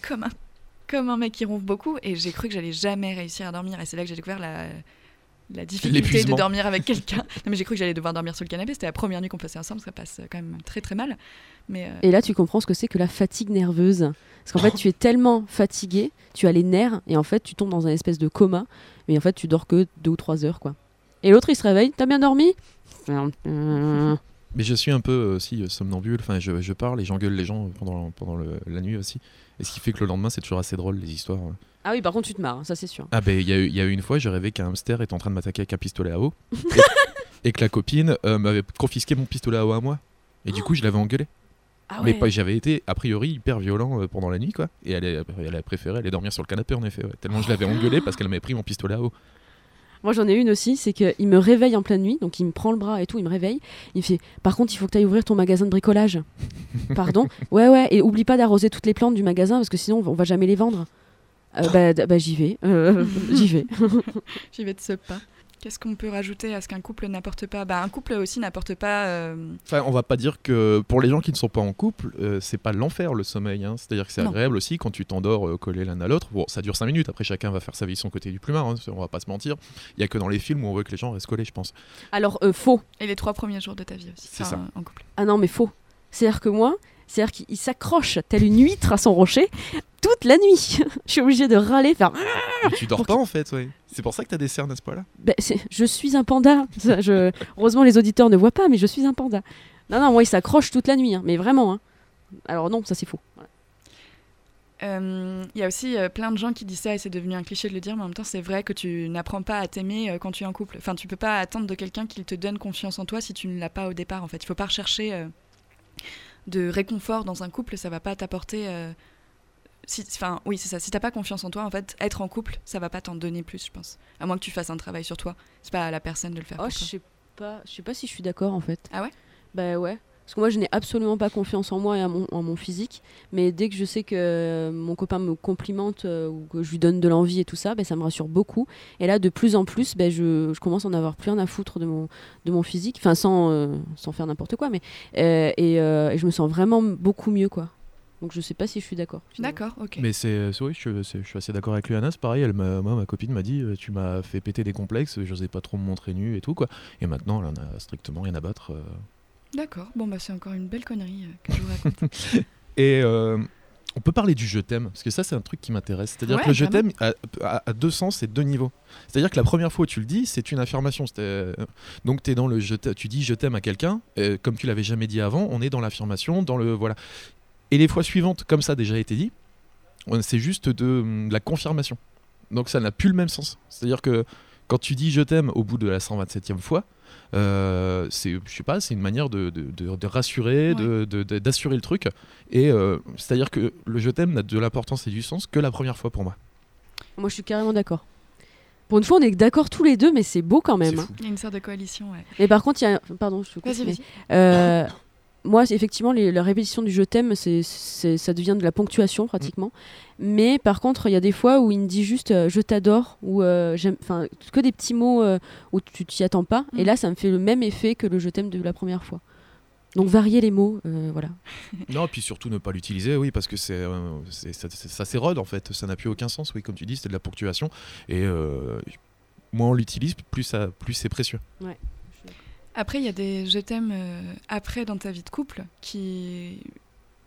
comme 0.06 0.22
un, 0.24 0.30
comme 0.86 1.10
un 1.10 1.16
mec 1.16 1.32
qui 1.32 1.44
ronfle 1.44 1.64
beaucoup. 1.64 1.98
Et 2.02 2.16
j'ai 2.16 2.32
cru 2.32 2.48
que 2.48 2.54
j'allais 2.54 2.72
jamais 2.72 3.14
réussir 3.14 3.46
à 3.48 3.52
dormir. 3.52 3.80
Et 3.80 3.86
c'est 3.86 3.96
là 3.96 4.02
que 4.04 4.08
j'ai 4.08 4.16
découvert 4.16 4.38
la, 4.38 4.66
la 5.54 5.64
difficulté 5.64 6.24
de 6.24 6.32
dormir 6.34 6.66
avec 6.66 6.84
quelqu'un. 6.84 7.16
non, 7.44 7.50
mais 7.50 7.56
j'ai 7.56 7.64
cru 7.64 7.74
que 7.74 7.78
j'allais 7.78 7.94
devoir 7.94 8.12
dormir 8.12 8.34
sur 8.34 8.44
le 8.44 8.48
canapé. 8.48 8.72
C'était 8.74 8.86
la 8.86 8.92
première 8.92 9.20
nuit 9.20 9.28
qu'on 9.28 9.38
passait 9.38 9.58
ensemble. 9.58 9.80
Ça 9.80 9.92
passe 9.92 10.20
quand 10.30 10.38
même 10.38 10.58
très 10.64 10.80
très 10.80 10.94
mal. 10.94 11.16
Mais 11.68 11.86
euh, 11.86 11.92
Et 12.02 12.10
là, 12.10 12.22
tu 12.22 12.34
comprends 12.34 12.60
ce 12.60 12.66
que 12.66 12.74
c'est 12.74 12.88
que 12.88 12.98
la 12.98 13.08
fatigue 13.08 13.50
nerveuse. 13.50 14.10
Parce 14.44 14.52
qu'en 14.52 14.58
fait, 14.58 14.70
tu 14.76 14.88
es 14.88 14.92
tellement 14.92 15.44
fatigué, 15.46 16.10
tu 16.34 16.46
as 16.46 16.52
les 16.52 16.62
nerfs, 16.62 17.00
et 17.06 17.16
en 17.16 17.22
fait, 17.22 17.42
tu 17.42 17.54
tombes 17.54 17.70
dans 17.70 17.86
un 17.86 17.90
espèce 17.90 18.18
de 18.18 18.28
coma, 18.28 18.66
mais 19.08 19.16
en 19.16 19.20
fait, 19.20 19.32
tu 19.34 19.46
dors 19.48 19.66
que 19.66 19.86
deux 20.02 20.10
ou 20.10 20.16
trois 20.16 20.44
heures, 20.44 20.60
quoi. 20.60 20.74
Et 21.22 21.30
l'autre, 21.30 21.48
il 21.50 21.56
se 21.56 21.62
réveille, 21.62 21.92
t'as 21.96 22.06
bien 22.06 22.18
dormi? 22.20 22.54
Euh, 23.46 24.16
Mais 24.54 24.62
je 24.64 24.74
suis 24.74 24.90
un 24.90 25.00
peu 25.00 25.12
euh, 25.12 25.36
aussi 25.36 25.62
euh, 25.62 25.68
somnambule. 25.68 26.18
Enfin, 26.20 26.38
je, 26.40 26.60
je 26.60 26.72
parle 26.72 27.00
et 27.00 27.04
j'engueule 27.04 27.34
les 27.34 27.44
gens 27.44 27.70
pendant, 27.78 28.10
pendant 28.12 28.36
le- 28.36 28.60
la 28.66 28.80
nuit 28.80 28.96
aussi. 28.96 29.20
Et 29.60 29.64
ce 29.64 29.72
qui 29.72 29.80
fait 29.80 29.92
que 29.92 30.00
le 30.00 30.06
lendemain, 30.06 30.30
c'est 30.30 30.40
toujours 30.40 30.58
assez 30.58 30.76
drôle 30.76 30.96
les 30.98 31.10
histoires. 31.12 31.38
euh. 31.38 31.52
Ah 31.84 31.92
oui, 31.92 32.02
par 32.02 32.12
contre, 32.12 32.26
tu 32.28 32.34
te 32.34 32.40
marres, 32.42 32.64
ça 32.66 32.74
c'est 32.74 32.86
sûr. 32.86 33.06
Ah 33.12 33.20
ben 33.20 33.38
il 33.40 33.48
y, 33.48 33.52
a 33.52 33.56
eu- 33.58 33.66
il 33.66 33.74
y 33.74 33.80
a 33.80 33.84
eu 33.84 33.90
une 33.90 34.02
fois, 34.02 34.18
j'ai 34.18 34.28
rêvé 34.28 34.50
qu'un 34.52 34.66
hamster 34.66 35.00
était 35.02 35.14
en 35.14 35.18
train 35.18 35.30
de 35.30 35.34
m'attaquer 35.36 35.60
avec 35.62 35.72
un 35.72 35.78
pistolet 35.78 36.10
à 36.10 36.18
eau 36.20 36.34
et, 36.52 37.48
et 37.48 37.52
que 37.52 37.60
la 37.60 37.68
copine 37.68 38.16
euh, 38.26 38.38
m'avait 38.38 38.62
confisqué 38.78 39.14
mon 39.14 39.24
pistolet 39.24 39.56
à 39.58 39.64
eau 39.66 39.72
à 39.72 39.80
moi. 39.80 39.98
Et 40.44 40.52
du 40.52 40.62
coup, 40.62 40.74
je 40.74 40.82
l'avais 40.82 40.98
engueulé. 40.98 41.26
Ah 41.88 42.00
Mais 42.04 42.14
pas, 42.14 42.28
j'avais 42.28 42.56
été 42.56 42.82
a 42.88 42.94
priori 42.96 43.30
hyper 43.30 43.60
violent 43.60 44.02
euh, 44.02 44.08
pendant 44.08 44.28
la 44.28 44.38
nuit 44.40 44.52
quoi. 44.52 44.68
Et 44.84 44.90
elle, 44.92 45.04
est- 45.04 45.22
elle 45.38 45.54
a 45.54 45.62
préféré 45.62 45.98
aller 46.00 46.10
dormir 46.10 46.32
sur 46.32 46.42
le 46.42 46.48
canapé 46.48 46.74
en 46.74 46.82
effet. 46.82 47.04
ouais. 47.04 47.12
Tellement 47.20 47.40
je 47.42 47.48
l'avais 47.48 47.64
engueulé 47.64 48.00
parce 48.00 48.16
qu'elle 48.16 48.26
m'avait 48.28 48.40
pris 48.40 48.54
mon 48.54 48.64
pistolet 48.64 48.94
à 48.94 49.00
eau. 49.00 49.12
Moi, 50.02 50.12
j'en 50.12 50.28
ai 50.28 50.34
une 50.34 50.50
aussi, 50.50 50.76
c'est 50.76 50.92
qu'il 50.92 51.28
me 51.28 51.38
réveille 51.38 51.76
en 51.76 51.82
pleine 51.82 52.02
nuit, 52.02 52.18
donc 52.20 52.38
il 52.40 52.46
me 52.46 52.52
prend 52.52 52.72
le 52.72 52.78
bras 52.78 53.02
et 53.02 53.06
tout, 53.06 53.18
il 53.18 53.24
me 53.24 53.28
réveille. 53.28 53.60
Il 53.94 53.98
me 53.98 54.02
fait 54.02 54.18
Par 54.42 54.56
contre, 54.56 54.72
il 54.72 54.76
faut 54.76 54.86
que 54.86 54.92
tu 54.92 54.98
ailles 54.98 55.04
ouvrir 55.04 55.24
ton 55.24 55.34
magasin 55.34 55.64
de 55.64 55.70
bricolage. 55.70 56.20
Pardon 56.94 57.26
Ouais, 57.50 57.68
ouais, 57.68 57.88
et 57.90 58.02
oublie 58.02 58.24
pas 58.24 58.36
d'arroser 58.36 58.70
toutes 58.70 58.86
les 58.86 58.94
plantes 58.94 59.14
du 59.14 59.22
magasin 59.22 59.56
parce 59.56 59.68
que 59.68 59.76
sinon, 59.76 60.02
on 60.06 60.12
va 60.14 60.24
jamais 60.24 60.46
les 60.46 60.56
vendre. 60.56 60.86
Euh, 61.58 61.92
bah, 61.94 62.06
bah, 62.06 62.18
j'y 62.18 62.36
vais, 62.36 62.58
euh, 62.64 63.04
j'y 63.32 63.46
vais. 63.46 63.66
j'y 64.52 64.64
vais 64.64 64.74
de 64.74 64.80
ce 64.80 64.92
pas. 64.92 65.20
Qu'est-ce 65.66 65.80
qu'on 65.80 65.96
peut 65.96 66.10
rajouter 66.10 66.54
à 66.54 66.60
ce 66.60 66.68
qu'un 66.68 66.80
couple 66.80 67.08
n'apporte 67.08 67.48
pas? 67.48 67.64
Bah, 67.64 67.82
Un 67.82 67.88
couple 67.88 68.12
aussi 68.12 68.38
n'apporte 68.38 68.76
pas. 68.76 69.06
euh, 69.06 69.52
Enfin, 69.64 69.82
on 69.84 69.90
va 69.90 70.04
pas 70.04 70.16
dire 70.16 70.40
que 70.40 70.80
pour 70.86 71.00
les 71.00 71.08
gens 71.08 71.18
qui 71.20 71.32
ne 71.32 71.36
sont 71.36 71.48
pas 71.48 71.60
en 71.60 71.72
couple, 71.72 72.12
euh, 72.20 72.38
c'est 72.40 72.56
pas 72.56 72.70
l'enfer 72.72 73.14
le 73.14 73.24
sommeil. 73.24 73.64
hein. 73.64 73.74
C'est-à-dire 73.76 74.06
que 74.06 74.12
c'est 74.12 74.20
agréable 74.20 74.56
aussi 74.56 74.78
quand 74.78 74.92
tu 74.92 75.04
t'endors 75.04 75.48
euh, 75.48 75.58
collés 75.58 75.84
l'un 75.84 76.00
à 76.00 76.06
l'autre. 76.06 76.28
Bon, 76.30 76.44
ça 76.46 76.62
dure 76.62 76.76
5 76.76 76.86
minutes. 76.86 77.08
Après, 77.08 77.24
chacun 77.24 77.50
va 77.50 77.58
faire 77.58 77.74
sa 77.74 77.84
vie 77.84 77.94
de 77.94 77.98
son 77.98 78.10
côté 78.10 78.30
du 78.30 78.38
plumard. 78.38 78.68
hein, 78.68 78.74
on 78.86 79.00
va 79.00 79.08
pas 79.08 79.18
se 79.18 79.28
mentir. 79.28 79.56
Il 79.96 80.02
y 80.02 80.04
a 80.04 80.06
que 80.08 80.18
dans 80.18 80.28
les 80.28 80.38
films 80.38 80.62
où 80.64 80.68
on 80.68 80.72
veut 80.74 80.84
que 80.84 80.92
les 80.92 80.96
gens 80.98 81.10
restent 81.10 81.26
collés, 81.26 81.44
je 81.44 81.50
pense. 81.50 81.74
Alors, 82.12 82.38
euh, 82.44 82.52
faux. 82.52 82.80
Et 83.00 83.08
les 83.08 83.16
trois 83.16 83.34
premiers 83.34 83.60
jours 83.60 83.74
de 83.74 83.82
ta 83.82 83.96
vie 83.96 84.12
aussi. 84.16 84.28
C'est 84.30 84.44
ça. 84.44 84.60
En 84.76 84.84
couple. 84.84 85.04
Ah 85.16 85.24
non, 85.24 85.36
mais 85.36 85.48
faux. 85.48 85.72
C'est-à-dire 86.12 86.38
que 86.38 86.48
moi, 86.48 86.76
c'est-à-dire 87.06 87.32
qu'il 87.32 87.46
il 87.48 87.56
s'accroche 87.56 88.18
tel 88.28 88.42
une 88.44 88.60
huître 88.62 88.92
à 88.92 88.96
son 88.96 89.14
rocher 89.14 89.48
toute 90.02 90.24
la 90.24 90.36
nuit. 90.38 90.78
je 91.06 91.12
suis 91.12 91.20
obligée 91.20 91.48
de 91.48 91.56
râler, 91.56 91.94
faire. 91.94 92.12
Mais 92.64 92.70
tu 92.76 92.86
dors 92.86 93.04
pas 93.06 93.14
en 93.14 93.26
fait, 93.26 93.50
ouais. 93.52 93.68
C'est 93.92 94.02
pour 94.02 94.14
ça 94.14 94.24
que 94.24 94.28
t'as 94.28 94.36
des 94.38 94.48
cernes 94.48 94.70
à 94.72 94.76
ce 94.76 94.82
point-là. 94.82 95.04
Ben, 95.18 95.34
c'est- 95.38 95.60
je 95.70 95.84
suis 95.84 96.16
un 96.16 96.24
panda. 96.24 96.66
Je- 96.84 97.30
Heureusement, 97.56 97.82
les 97.84 97.96
auditeurs 97.98 98.28
ne 98.30 98.36
voient 98.36 98.50
pas, 98.52 98.68
mais 98.68 98.76
je 98.78 98.86
suis 98.86 99.04
un 99.06 99.14
panda. 99.14 99.42
Non, 99.90 100.00
non, 100.00 100.12
moi, 100.12 100.22
il 100.22 100.26
s'accroche 100.26 100.70
toute 100.70 100.86
la 100.88 100.96
nuit, 100.96 101.14
hein, 101.14 101.22
mais 101.24 101.36
vraiment. 101.36 101.72
hein. 101.72 101.80
Alors 102.48 102.70
non, 102.70 102.82
ça 102.84 102.94
c'est 102.96 103.06
faux. 103.06 103.20
Voilà. 103.36 103.48
Euh, 104.82 105.42
Il 105.54 105.60
y 105.60 105.64
a 105.64 105.68
aussi 105.68 105.96
euh, 105.96 106.08
plein 106.08 106.30
de 106.30 106.36
gens 106.36 106.52
qui 106.52 106.64
disent 106.66 106.80
ça 106.80 106.94
et 106.94 106.98
c'est 106.98 107.08
devenu 107.08 107.34
un 107.34 107.42
cliché 107.42 107.68
de 107.68 107.74
le 107.74 107.80
dire, 107.80 107.96
mais 107.96 108.02
en 108.02 108.06
même 108.06 108.14
temps, 108.14 108.24
c'est 108.24 108.40
vrai 108.42 108.62
que 108.62 108.72
tu 108.74 109.08
n'apprends 109.08 109.42
pas 109.42 109.58
à 109.60 109.66
t'aimer 109.68 110.10
euh, 110.10 110.18
quand 110.18 110.32
tu 110.32 110.44
es 110.44 110.46
en 110.46 110.52
couple. 110.52 110.76
Enfin, 110.78 110.94
tu 110.94 111.06
peux 111.08 111.16
pas 111.16 111.38
attendre 111.38 111.66
de 111.66 111.74
quelqu'un 111.74 112.06
qu'il 112.06 112.24
te 112.24 112.34
donne 112.34 112.58
confiance 112.58 112.98
en 112.98 113.06
toi 113.06 113.20
si 113.20 113.32
tu 113.32 113.48
ne 113.48 113.58
l'as 113.58 113.70
pas 113.70 113.88
au 113.88 113.94
départ. 113.94 114.22
En 114.22 114.28
fait, 114.28 114.42
il 114.42 114.46
faut 114.46 114.54
pas 114.54 114.66
rechercher 114.66 115.14
euh, 115.14 115.26
de 116.46 116.68
réconfort 116.68 117.24
dans 117.24 117.42
un 117.42 117.50
couple, 117.50 117.76
ça 117.76 117.88
va 117.90 118.00
pas 118.00 118.14
t'apporter. 118.16 118.68
euh, 118.68 118.92
si- 119.86 120.04
Enfin, 120.08 120.40
oui, 120.46 120.58
c'est 120.58 120.68
ça. 120.68 120.80
Si 120.80 120.90
t'as 120.90 121.00
pas 121.00 121.10
confiance 121.10 121.44
en 121.44 121.50
toi, 121.50 121.64
en 121.64 121.70
fait, 121.70 121.96
être 122.00 122.20
en 122.22 122.28
couple, 122.28 122.58
ça 122.64 122.78
va 122.78 122.88
pas 122.90 123.00
t'en 123.00 123.14
donner 123.14 123.42
plus, 123.42 123.66
je 123.66 123.70
pense. 123.70 123.98
À 124.20 124.26
moins 124.26 124.36
que 124.36 124.42
tu 124.44 124.50
fasses 124.50 124.70
un 124.70 124.76
travail 124.76 125.04
sur 125.04 125.16
toi. 125.16 125.36
C'est 125.62 125.72
pas 125.72 125.86
à 125.86 125.90
la 125.90 126.00
personne 126.00 126.32
de 126.34 126.38
le 126.38 126.44
faire. 126.44 126.58
Oh, 126.60 126.68
je 126.70 126.78
sais 126.78 127.00
pas, 127.36 127.60
je 127.66 127.72
sais 127.72 127.82
pas 127.82 127.94
si 127.94 128.06
je 128.06 128.12
suis 128.12 128.22
d'accord 128.22 128.52
en 128.54 128.60
fait. 128.60 128.80
Ah 128.92 129.02
ouais? 129.02 129.10
Bah 129.54 129.76
ouais. 129.78 129.98
Parce 130.26 130.34
que 130.34 130.40
moi, 130.40 130.50
je 130.50 130.58
n'ai 130.58 130.66
absolument 130.72 131.16
pas 131.16 131.30
confiance 131.30 131.70
en 131.70 131.78
moi 131.78 131.96
et 131.96 132.02
en 132.02 132.08
mon, 132.08 132.26
en 132.32 132.42
mon 132.42 132.56
physique. 132.56 133.00
Mais 133.32 133.52
dès 133.52 133.68
que 133.68 133.76
je 133.76 133.84
sais 133.84 134.02
que 134.02 134.16
euh, 134.16 134.72
mon 134.72 134.96
copain 134.96 135.20
me 135.20 135.36
complimente 135.36 136.04
euh, 136.04 136.26
ou 136.28 136.48
que 136.50 136.64
je 136.64 136.72
lui 136.72 136.80
donne 136.80 136.98
de 136.98 137.06
l'envie 137.08 137.38
et 137.38 137.44
tout 137.44 137.54
ça, 137.54 137.76
bah, 137.76 137.84
ça 137.84 137.94
me 137.94 138.02
rassure 138.02 138.26
beaucoup. 138.26 138.66
Et 138.98 139.06
là, 139.06 139.20
de 139.20 139.28
plus 139.28 139.54
en 139.54 139.64
plus, 139.64 139.94
bah, 139.96 140.10
je, 140.10 140.50
je 140.52 140.58
commence 140.58 140.84
à 140.84 140.88
en 140.88 140.94
avoir 140.94 141.14
plus 141.14 141.30
rien 141.30 141.38
à 141.38 141.46
foutre 141.46 141.78
de 141.78 141.86
mon, 141.86 142.08
de 142.44 142.50
mon 142.50 142.64
physique. 142.64 142.96
Enfin, 142.98 143.14
sans, 143.14 143.50
euh, 143.52 143.76
sans 143.94 144.10
faire 144.10 144.26
n'importe 144.26 144.56
quoi. 144.56 144.68
Mais, 144.68 144.80
euh, 145.16 145.52
et, 145.56 145.80
euh, 145.80 146.10
et 146.10 146.18
je 146.18 146.26
me 146.26 146.32
sens 146.32 146.50
vraiment 146.50 146.82
beaucoup 146.82 147.30
mieux, 147.30 147.48
quoi. 147.48 147.70
Donc 148.20 148.32
je 148.32 148.40
sais 148.40 148.54
pas 148.54 148.66
si 148.66 148.80
je 148.80 148.84
suis 148.84 148.96
d'accord. 148.96 149.20
D'accord, 149.38 149.76
ok. 149.80 149.98
Mais 150.02 150.12
c'est, 150.12 150.50
oui, 150.60 150.72
je, 150.76 151.02
je 151.02 151.22
suis 151.22 151.36
assez 151.36 151.52
d'accord 151.52 151.74
avec 151.74 151.88
lui, 151.88 151.94
Anna. 151.94 152.10
C'est 152.10 152.20
pareil, 152.20 152.42
elle 152.42 152.54
moi, 152.54 152.80
ma 152.82 153.06
copine 153.06 153.30
m'a 153.30 153.42
dit 153.42 153.62
Tu 153.78 153.92
m'as 153.92 154.22
fait 154.22 154.40
péter 154.40 154.64
des 154.64 154.72
complexes, 154.72 155.22
j'osais 155.22 155.48
pas 155.48 155.60
trop 155.60 155.76
me 155.76 155.84
montrer 155.84 156.14
nu 156.14 156.34
et 156.36 156.40
tout, 156.40 156.54
quoi. 156.54 156.66
Et 157.00 157.06
maintenant, 157.06 157.42
elle 157.42 157.48
en 157.48 157.74
a 157.76 157.78
strictement 157.78 158.22
rien 158.22 158.34
à 158.34 158.40
battre. 158.40 158.72
D'accord. 159.54 159.88
Bon, 159.96 160.06
bah, 160.06 160.16
c'est 160.18 160.32
encore 160.32 160.52
une 160.52 160.68
belle 160.68 160.84
connerie 160.84 161.24
euh, 161.24 161.32
que 161.42 161.52
je 161.52 161.60
vous 161.62 161.68
raconte. 161.68 162.02
Et 162.76 163.00
euh, 163.02 163.38
on 163.96 164.00
peut 164.00 164.12
parler 164.12 164.34
du 164.34 164.46
je 164.46 164.60
t'aime, 164.60 164.90
parce 164.90 165.02
que 165.02 165.10
ça, 165.10 165.24
c'est 165.24 165.34
un 165.34 165.40
truc 165.40 165.60
qui 165.62 165.72
m'intéresse. 165.72 166.10
C'est-à-dire 166.18 166.36
Ouais, 166.36 166.42
que 166.42 166.48
le 166.48 166.54
je 166.54 166.64
t'aime 166.66 166.92
a, 167.00 167.12
a- 167.42 167.62
a 167.64 167.72
deux 167.72 167.90
sens 167.90 168.22
et 168.22 168.26
deux 168.26 168.42
niveaux. 168.42 168.70
C'est-à-dire 169.08 169.30
que 169.30 169.36
la 169.36 169.44
première 169.44 169.72
fois 169.72 169.84
où 169.84 169.86
tu 169.86 170.00
le 170.00 170.06
dis, 170.06 170.26
c'est 170.26 170.52
une 170.52 170.58
affirmation. 170.58 171.06
Euh, 171.18 171.54
Donc, 172.04 172.28
es 172.28 172.34
dans 172.34 172.46
le 172.48 172.60
je 172.60 172.74
tu 172.74 173.08
dis 173.08 173.22
je 173.22 173.32
t'aime 173.32 173.54
à 173.54 173.60
quelqu'un, 173.62 174.00
comme 174.42 174.56
tu 174.56 174.66
l'avais 174.66 174.82
jamais 174.82 175.06
dit 175.06 175.20
avant, 175.22 175.48
on 175.50 175.62
est 175.62 175.70
dans 175.70 175.80
l'affirmation, 175.80 176.42
dans 176.42 176.58
le. 176.58 176.72
Voilà. 176.72 176.94
Et 177.70 177.78
les 177.78 177.88
fois 177.88 178.02
suivantes, 178.02 178.44
comme 178.44 178.60
ça 178.62 178.72
a 178.72 178.76
déjà 178.76 178.98
été 178.98 179.14
dit, 179.16 179.32
c'est 180.20 180.38
juste 180.38 180.68
de, 180.68 180.84
hum, 181.00 181.28
de 181.28 181.32
la 181.32 181.40
confirmation. 181.40 181.96
Donc, 182.50 182.68
ça 182.68 182.78
n'a 182.80 182.92
plus 182.92 183.08
le 183.08 183.14
même 183.14 183.28
sens. 183.30 183.58
C'est-à-dire 183.70 184.02
que 184.02 184.24
quand 184.68 184.78
tu 184.78 184.94
dis 184.94 185.10
je 185.10 185.22
t'aime 185.22 185.50
au 185.54 185.64
bout 185.64 185.78
de 185.78 185.88
la 185.88 185.98
127e 185.98 186.58
fois, 186.58 186.84
euh, 187.34 188.06
c'est 188.10 188.32
je 188.44 188.54
sais 188.54 188.62
pas 188.62 188.80
c'est 188.80 188.94
une 188.94 189.00
manière 189.00 189.28
de, 189.30 189.50
de- 189.50 189.70
de- 189.70 189.96
de 189.96 190.06
rassurer 190.06 190.74
de- 190.74 191.04
de- 191.04 191.22
de- 191.22 191.38
d'assurer 191.38 191.74
le 191.76 191.80
truc 191.82 192.08
et 192.50 192.70
euh, 192.70 192.98
c'est 193.16 193.34
à 193.34 193.36
dire 193.36 193.50
que 193.50 193.72
le 193.84 193.98
je 193.98 194.10
t'aime 194.10 194.32
n'a 194.32 194.42
de 194.42 194.58
l'importance 194.58 195.06
et 195.06 195.10
du 195.10 195.22
sens 195.22 195.46
que 195.46 195.58
la 195.60 195.70
première 195.70 195.96
fois 195.96 196.10
pour 196.10 196.22
moi 196.24 196.36
Moi, 197.16 197.28
je 197.28 197.34
suis 197.34 197.42
carrément 197.44 197.72
d'accord. 197.72 198.04
Pour 198.88 198.98
une 198.98 199.04
fois, 199.04 199.18
on 199.18 199.20
est 199.22 199.32
d'accord 199.32 199.68
tous 199.68 199.82
les 199.82 199.96
deux, 199.96 200.12
mais 200.12 200.22
c'est 200.22 200.42
beau 200.42 200.60
quand 200.60 200.76
même. 200.76 200.98
hein. 201.00 201.08
Il 201.18 201.24
y 201.24 201.26
a 201.26 201.30
une 201.30 201.36
sorte 201.36 201.54
de 201.54 201.58
coalition, 201.58 202.12
ouais. 202.12 202.24
Mais 202.38 202.46
par 202.46 202.62
contre, 202.62 202.82
il 202.82 202.84
y 202.84 202.88
a. 202.88 203.00
Pardon, 203.18 203.42
je 203.42 203.48
te 203.50 203.54
coupe, 203.54 203.66
Vas-y, 203.66 203.84
mais- 203.84 203.92
vas-y. 203.92 204.00
Euh, 204.30 204.86
moi, 205.46 205.64
effectivement, 205.70 206.12
les- 206.12 206.32
la 206.32 206.42
répétition 206.42 206.82
du 206.82 206.90
je 206.90 207.02
t'aime, 207.02 207.34
c'est, 207.34 207.62
c'est- 207.62 208.18
ça 208.18 208.34
devient 208.34 208.56
de 208.58 208.62
la 208.64 208.72
ponctuation 208.72 209.26
pratiquement. 209.26 209.72
Mais 210.18 210.58
par 210.58 210.80
contre, 210.80 211.06
il 211.06 211.12
y 211.12 211.16
a 211.16 211.20
des 211.20 211.32
fois 211.32 211.60
où 211.60 211.70
il 211.72 211.78
me 211.80 211.86
dit 211.86 212.04
juste 212.04 212.30
euh, 212.30 212.48
je 212.48 212.60
t'adore 212.60 213.18
ou 213.22 213.42
euh, 213.42 213.76
j'aime, 213.76 213.96
enfin 214.02 214.26
que 214.52 214.60
des 214.60 214.72
petits 214.72 214.94
mots 214.94 215.22
euh, 215.22 215.38
où 215.72 215.80
tu 215.80 216.04
t'y 216.04 216.24
attends 216.24 216.44
pas. 216.44 216.64
Et 216.76 216.82
Mm. 216.82 216.86
là, 216.86 216.96
ça 216.96 217.08
me 217.10 217.14
fait 217.14 217.30
le 217.30 217.38
même 217.38 217.62
effet 217.62 217.94
que 217.94 218.06
le 218.06 218.18
je 218.18 218.28
t'aime 218.28 218.50
de 218.50 218.62
la 218.62 218.72
première 218.72 219.04
fois. 219.04 219.20
Donc 219.94 220.08
varier 220.08 220.42
les 220.42 220.50
mots, 220.50 220.78
voilà. 220.84 221.28
non 221.88 222.06
puis 222.06 222.20
surtout 222.20 222.50
ne 222.50 222.58
pas 222.58 222.70
l'utiliser 222.70 223.16
oui 223.16 223.30
parce 223.30 223.46
que 223.46 223.56
c'est, 223.56 223.82
ça, 224.30 225.04
s'érode 225.06 225.38
en 225.38 225.44
fait 225.46 225.72
ça 225.72 225.86
n'a 225.86 225.96
plus 225.96 226.10
aucun 226.10 226.28
sens 226.28 226.52
oui 226.54 226.62
comme 226.62 226.74
tu 226.74 226.84
dis 226.84 226.96
c'est 226.96 227.08
de 227.08 227.14
la 227.14 227.18
ponctuation 227.18 227.70
et 228.10 228.22
moins 229.54 229.68
on 229.70 229.72
l'utilise 229.74 230.14
plus 230.30 230.42
ça 230.42 230.68
plus 230.80 230.92
c'est 230.92 231.08
précieux 231.08 231.40
Après, 232.76 232.98
il 232.98 233.04
y 233.04 233.08
a 233.08 233.12
des 233.12 233.46
je 233.46 233.58
t'aime 233.58 233.90
euh, 233.90 234.34
après 234.48 234.84
dans 234.84 234.98
ta 234.98 235.10
vie 235.10 235.22
de 235.22 235.30
couple 235.30 235.64
qui, 235.80 236.60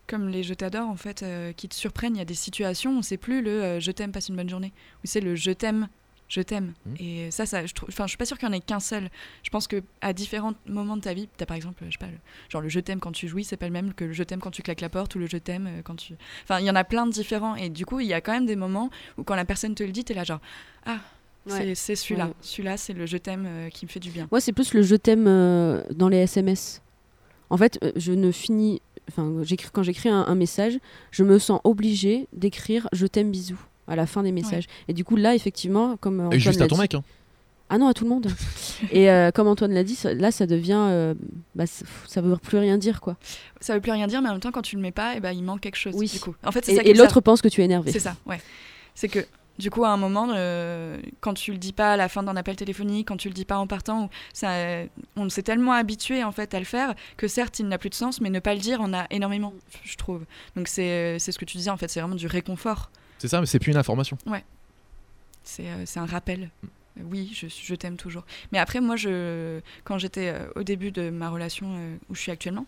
comme 0.06 0.30
les 0.30 0.44
je 0.44 0.54
t'adore 0.54 0.88
en 0.88 0.96
fait, 0.96 1.24
euh, 1.24 1.54
qui 1.54 1.68
te 1.68 1.74
surprennent. 1.74 2.16
Il 2.16 2.20
y 2.20 2.22
a 2.22 2.26
des 2.26 2.36
situations 2.36 3.00
où 3.00 3.02
c'est 3.02 3.18
plus 3.18 3.42
le 3.42 3.50
euh, 3.50 3.80
je 3.80 3.92
t'aime, 3.92 4.12
passe 4.12 4.30
une 4.30 4.36
bonne 4.36 4.48
journée, 4.48 4.72
où 5.04 5.08
c'est 5.08 5.22
le 5.22 5.36
je 5.36 5.50
t'aime, 5.50 5.88
je 6.28 6.42
t'aime. 6.42 6.74
Mhm. 6.86 6.96
Et 7.00 7.32
ça, 7.32 7.48
ça, 7.48 7.66
je 7.66 7.74
trouve, 7.74 7.90
enfin, 7.90 8.06
je 8.06 8.10
suis 8.10 8.18
pas 8.20 8.26
sûre 8.26 8.38
qu'il 8.38 8.48
y 8.48 8.52
en 8.52 8.54
ait 8.54 8.60
qu'un 8.60 8.80
seul. 8.80 9.10
Je 9.42 9.50
pense 9.50 9.68
que 9.68 9.82
à 10.02 10.14
différents 10.14 10.54
moments 10.68 10.98
de 10.98 11.02
ta 11.02 11.16
vie, 11.16 11.28
t'as 11.36 11.48
par 11.48 11.58
exemple, 11.58 11.84
je 11.88 11.94
sais 11.94 11.98
pas, 11.98 12.12
le, 12.12 12.20
genre 12.50 12.62
le 12.62 12.70
je 12.70 12.80
t'aime 12.80 13.00
quand 13.00 13.12
tu 13.12 13.28
jouis, 13.28 13.44
c'est 13.44 13.58
pas 13.58 13.66
le 13.66 13.74
même 13.74 13.96
que 13.96 14.06
le 14.06 14.14
je 14.14 14.22
t'aime 14.22 14.42
quand 14.42 14.52
tu 14.52 14.62
claques 14.62 14.82
la 14.82 14.90
porte 14.90 15.16
ou 15.16 15.20
le 15.20 15.26
je 15.26 15.38
t'aime 15.38 15.82
quand 15.84 15.96
tu. 15.96 16.14
Enfin, 16.44 16.60
il 16.60 16.68
y 16.68 16.70
en 16.70 16.76
a 16.76 16.84
plein 16.84 17.08
de 17.08 17.12
différents. 17.12 17.56
Et 17.56 17.70
du 17.70 17.88
coup, 17.88 18.02
il 18.02 18.08
y 18.08 18.14
a 18.14 18.22
quand 18.22 18.34
même 18.34 18.46
des 18.46 18.56
moments 18.56 18.92
où 19.18 19.24
quand 19.24 19.36
la 19.36 19.46
personne 19.46 19.74
te 19.74 19.82
le 19.82 19.92
dit, 19.92 20.04
t'es 20.04 20.14
là 20.14 20.24
genre 20.24 20.42
ah. 20.86 21.00
C'est- 21.48 21.76
C'est 21.76 21.96
celui-là. 21.96 22.28
Ouais. 22.28 22.34
Celui-là, 22.42 22.78
c'est 22.78 22.94
le 22.94 23.06
je 23.06 23.18
t'aime 23.18 23.46
euh, 23.48 23.70
qui 23.70 23.86
me 23.86 23.90
fait 23.90 24.00
du 24.00 24.10
bien. 24.12 24.28
Moi, 24.32 24.42
c'est 24.42 24.54
plus 24.54 24.74
le 24.74 24.82
je 24.82 24.96
t'aime 24.96 25.26
euh, 25.28 25.84
dans 25.96 26.10
les 26.10 26.18
SMS. 26.18 26.82
En 27.50 27.58
fait, 27.58 27.80
euh, 27.84 27.92
je 27.96 28.12
ne 28.14 28.32
finis. 28.32 28.82
Enfin, 29.10 29.34
j'écris 29.42 29.70
quand 29.74 29.82
j'écris 29.84 30.10
un, 30.10 30.24
un 30.28 30.36
message, 30.36 30.78
je 31.12 31.24
me 31.24 31.40
sens 31.40 31.60
obligée 31.64 32.28
d'écrire 32.34 32.88
je 32.94 33.08
t'aime 33.08 33.32
bisous 33.32 33.60
à 33.88 33.96
la 33.96 34.06
fin 34.06 34.22
des 34.22 34.32
messages. 34.32 34.66
Et 34.88 34.94
du 34.94 35.04
coup, 35.04 35.16
là, 35.16 35.34
effectivement, 35.34 35.98
comme 35.98 36.20
euh, 36.20 36.24
et 36.24 36.26
Antoine 36.28 36.40
juste 36.40 36.62
à 36.62 36.64
l'a 36.66 36.68
ton 36.68 36.76
dit- 36.76 36.82
mec 36.82 36.94
hein. 36.96 37.04
Ah 37.72 37.78
non, 37.78 37.88
à 37.88 37.94
tout 37.94 38.04
le 38.04 38.10
monde. 38.10 38.28
et 38.92 39.12
euh, 39.12 39.30
comme 39.32 39.48
Antoine 39.48 39.72
l'a 39.74 39.84
dit, 39.84 39.94
ça- 39.96 40.14
là, 40.14 40.32
ça 40.32 40.46
devient. 40.48 40.74
euh, 40.90 41.14
bah, 41.56 41.66
ça 41.68 42.22
veut 42.22 42.36
plus 42.38 42.58
rien 42.58 42.78
dire, 42.80 43.00
quoi. 43.02 43.16
Ça 43.62 43.74
veut 43.76 43.82
plus 43.82 43.92
rien 43.92 44.08
dire, 44.08 44.22
mais 44.24 44.30
en 44.30 44.34
même 44.34 44.42
temps, 44.42 44.52
quand 44.52 44.62
tu 44.64 44.76
le 44.76 44.82
mets 44.82 44.92
pas, 44.92 45.14
eh 45.16 45.20
ben, 45.20 45.32
il 45.32 45.44
manque 45.44 45.62
quelque 45.62 45.76
chose. 45.78 45.94
Oui. 45.96 46.08
Du 46.12 46.20
coup. 46.20 46.36
En 46.44 46.52
fait, 46.52 46.66
c'est 46.66 46.76
ça 46.76 46.82
Et, 46.84 46.90
et 46.90 46.94
l'autre 46.96 47.22
pense 47.22 47.42
que 47.44 47.48
tu 47.48 47.62
es 47.62 47.66
énervé. 47.66 47.92
C'est 47.92 48.00
ça, 48.00 48.16
ouais. 48.26 48.40
C'est 48.96 49.08
que, 49.08 49.20
du 49.60 49.70
coup, 49.70 49.86
à 49.86 49.90
un 49.90 49.98
moment, 49.98 50.30
euh, 50.36 50.98
quand 51.20 51.36
tu 51.36 51.52
le 51.52 51.58
dis 51.60 51.74
pas 51.74 51.94
à 51.94 51.98
la 51.98 52.10
fin 52.10 52.24
d'un 52.24 52.36
appel 52.36 52.56
téléphonique, 52.56 53.08
quand 53.10 53.18
tu 53.18 53.28
le 53.28 53.34
dis 53.36 53.46
pas 53.46 53.58
en 53.58 53.68
partant, 53.68 54.10
ça, 54.34 54.86
on 55.16 55.30
s'est 55.30 55.44
tellement 55.44 55.74
habitué 55.74 56.24
en 56.24 56.32
fait 56.32 56.54
à 56.56 56.60
le 56.60 56.66
faire 56.66 56.96
que 57.18 57.28
certes, 57.28 57.60
il 57.60 57.68
n'a 57.68 57.78
plus 57.78 57.90
de 57.92 57.96
sens, 57.96 58.22
mais 58.22 58.30
ne 58.32 58.40
pas 58.40 58.56
le 58.56 58.60
dire 58.62 58.82
en 58.82 58.94
a 58.94 59.06
énormément, 59.12 59.54
je 59.84 59.96
trouve. 59.98 60.26
Donc 60.56 60.68
c'est 60.68 60.90
euh, 60.90 61.20
c'est 61.20 61.32
ce 61.32 61.38
que 61.38 61.46
tu 61.46 61.58
disais 61.58 61.70
en 61.70 61.78
fait, 61.78 61.90
c'est 61.90 62.00
vraiment 62.00 62.16
du 62.16 62.26
réconfort. 62.28 62.90
c'est 63.20 63.28
ça 63.28 63.40
mais 63.42 63.46
c'est 63.46 63.60
plus 63.60 63.72
une 63.72 63.78
information 63.78 64.18
C'est 65.44 65.68
euh, 65.68 65.84
c'est 65.86 66.00
un 66.00 66.06
rappel. 66.06 66.50
Euh, 66.64 67.04
Oui, 67.04 67.32
je, 67.34 67.48
je 67.48 67.76
t'aime 67.76 67.96
toujours. 67.98 68.26
Mais 68.52 68.60
après, 68.60 68.82
moi, 68.82 68.96
je, 68.98 69.62
quand 69.84 69.98
j'étais 69.98 70.30
euh, 70.30 70.48
au 70.56 70.64
début 70.64 70.92
de 70.92 71.10
ma 71.10 71.30
relation 71.30 71.68
euh, 71.76 71.96
où 72.10 72.16
je 72.16 72.22
suis 72.22 72.32
actuellement, 72.32 72.66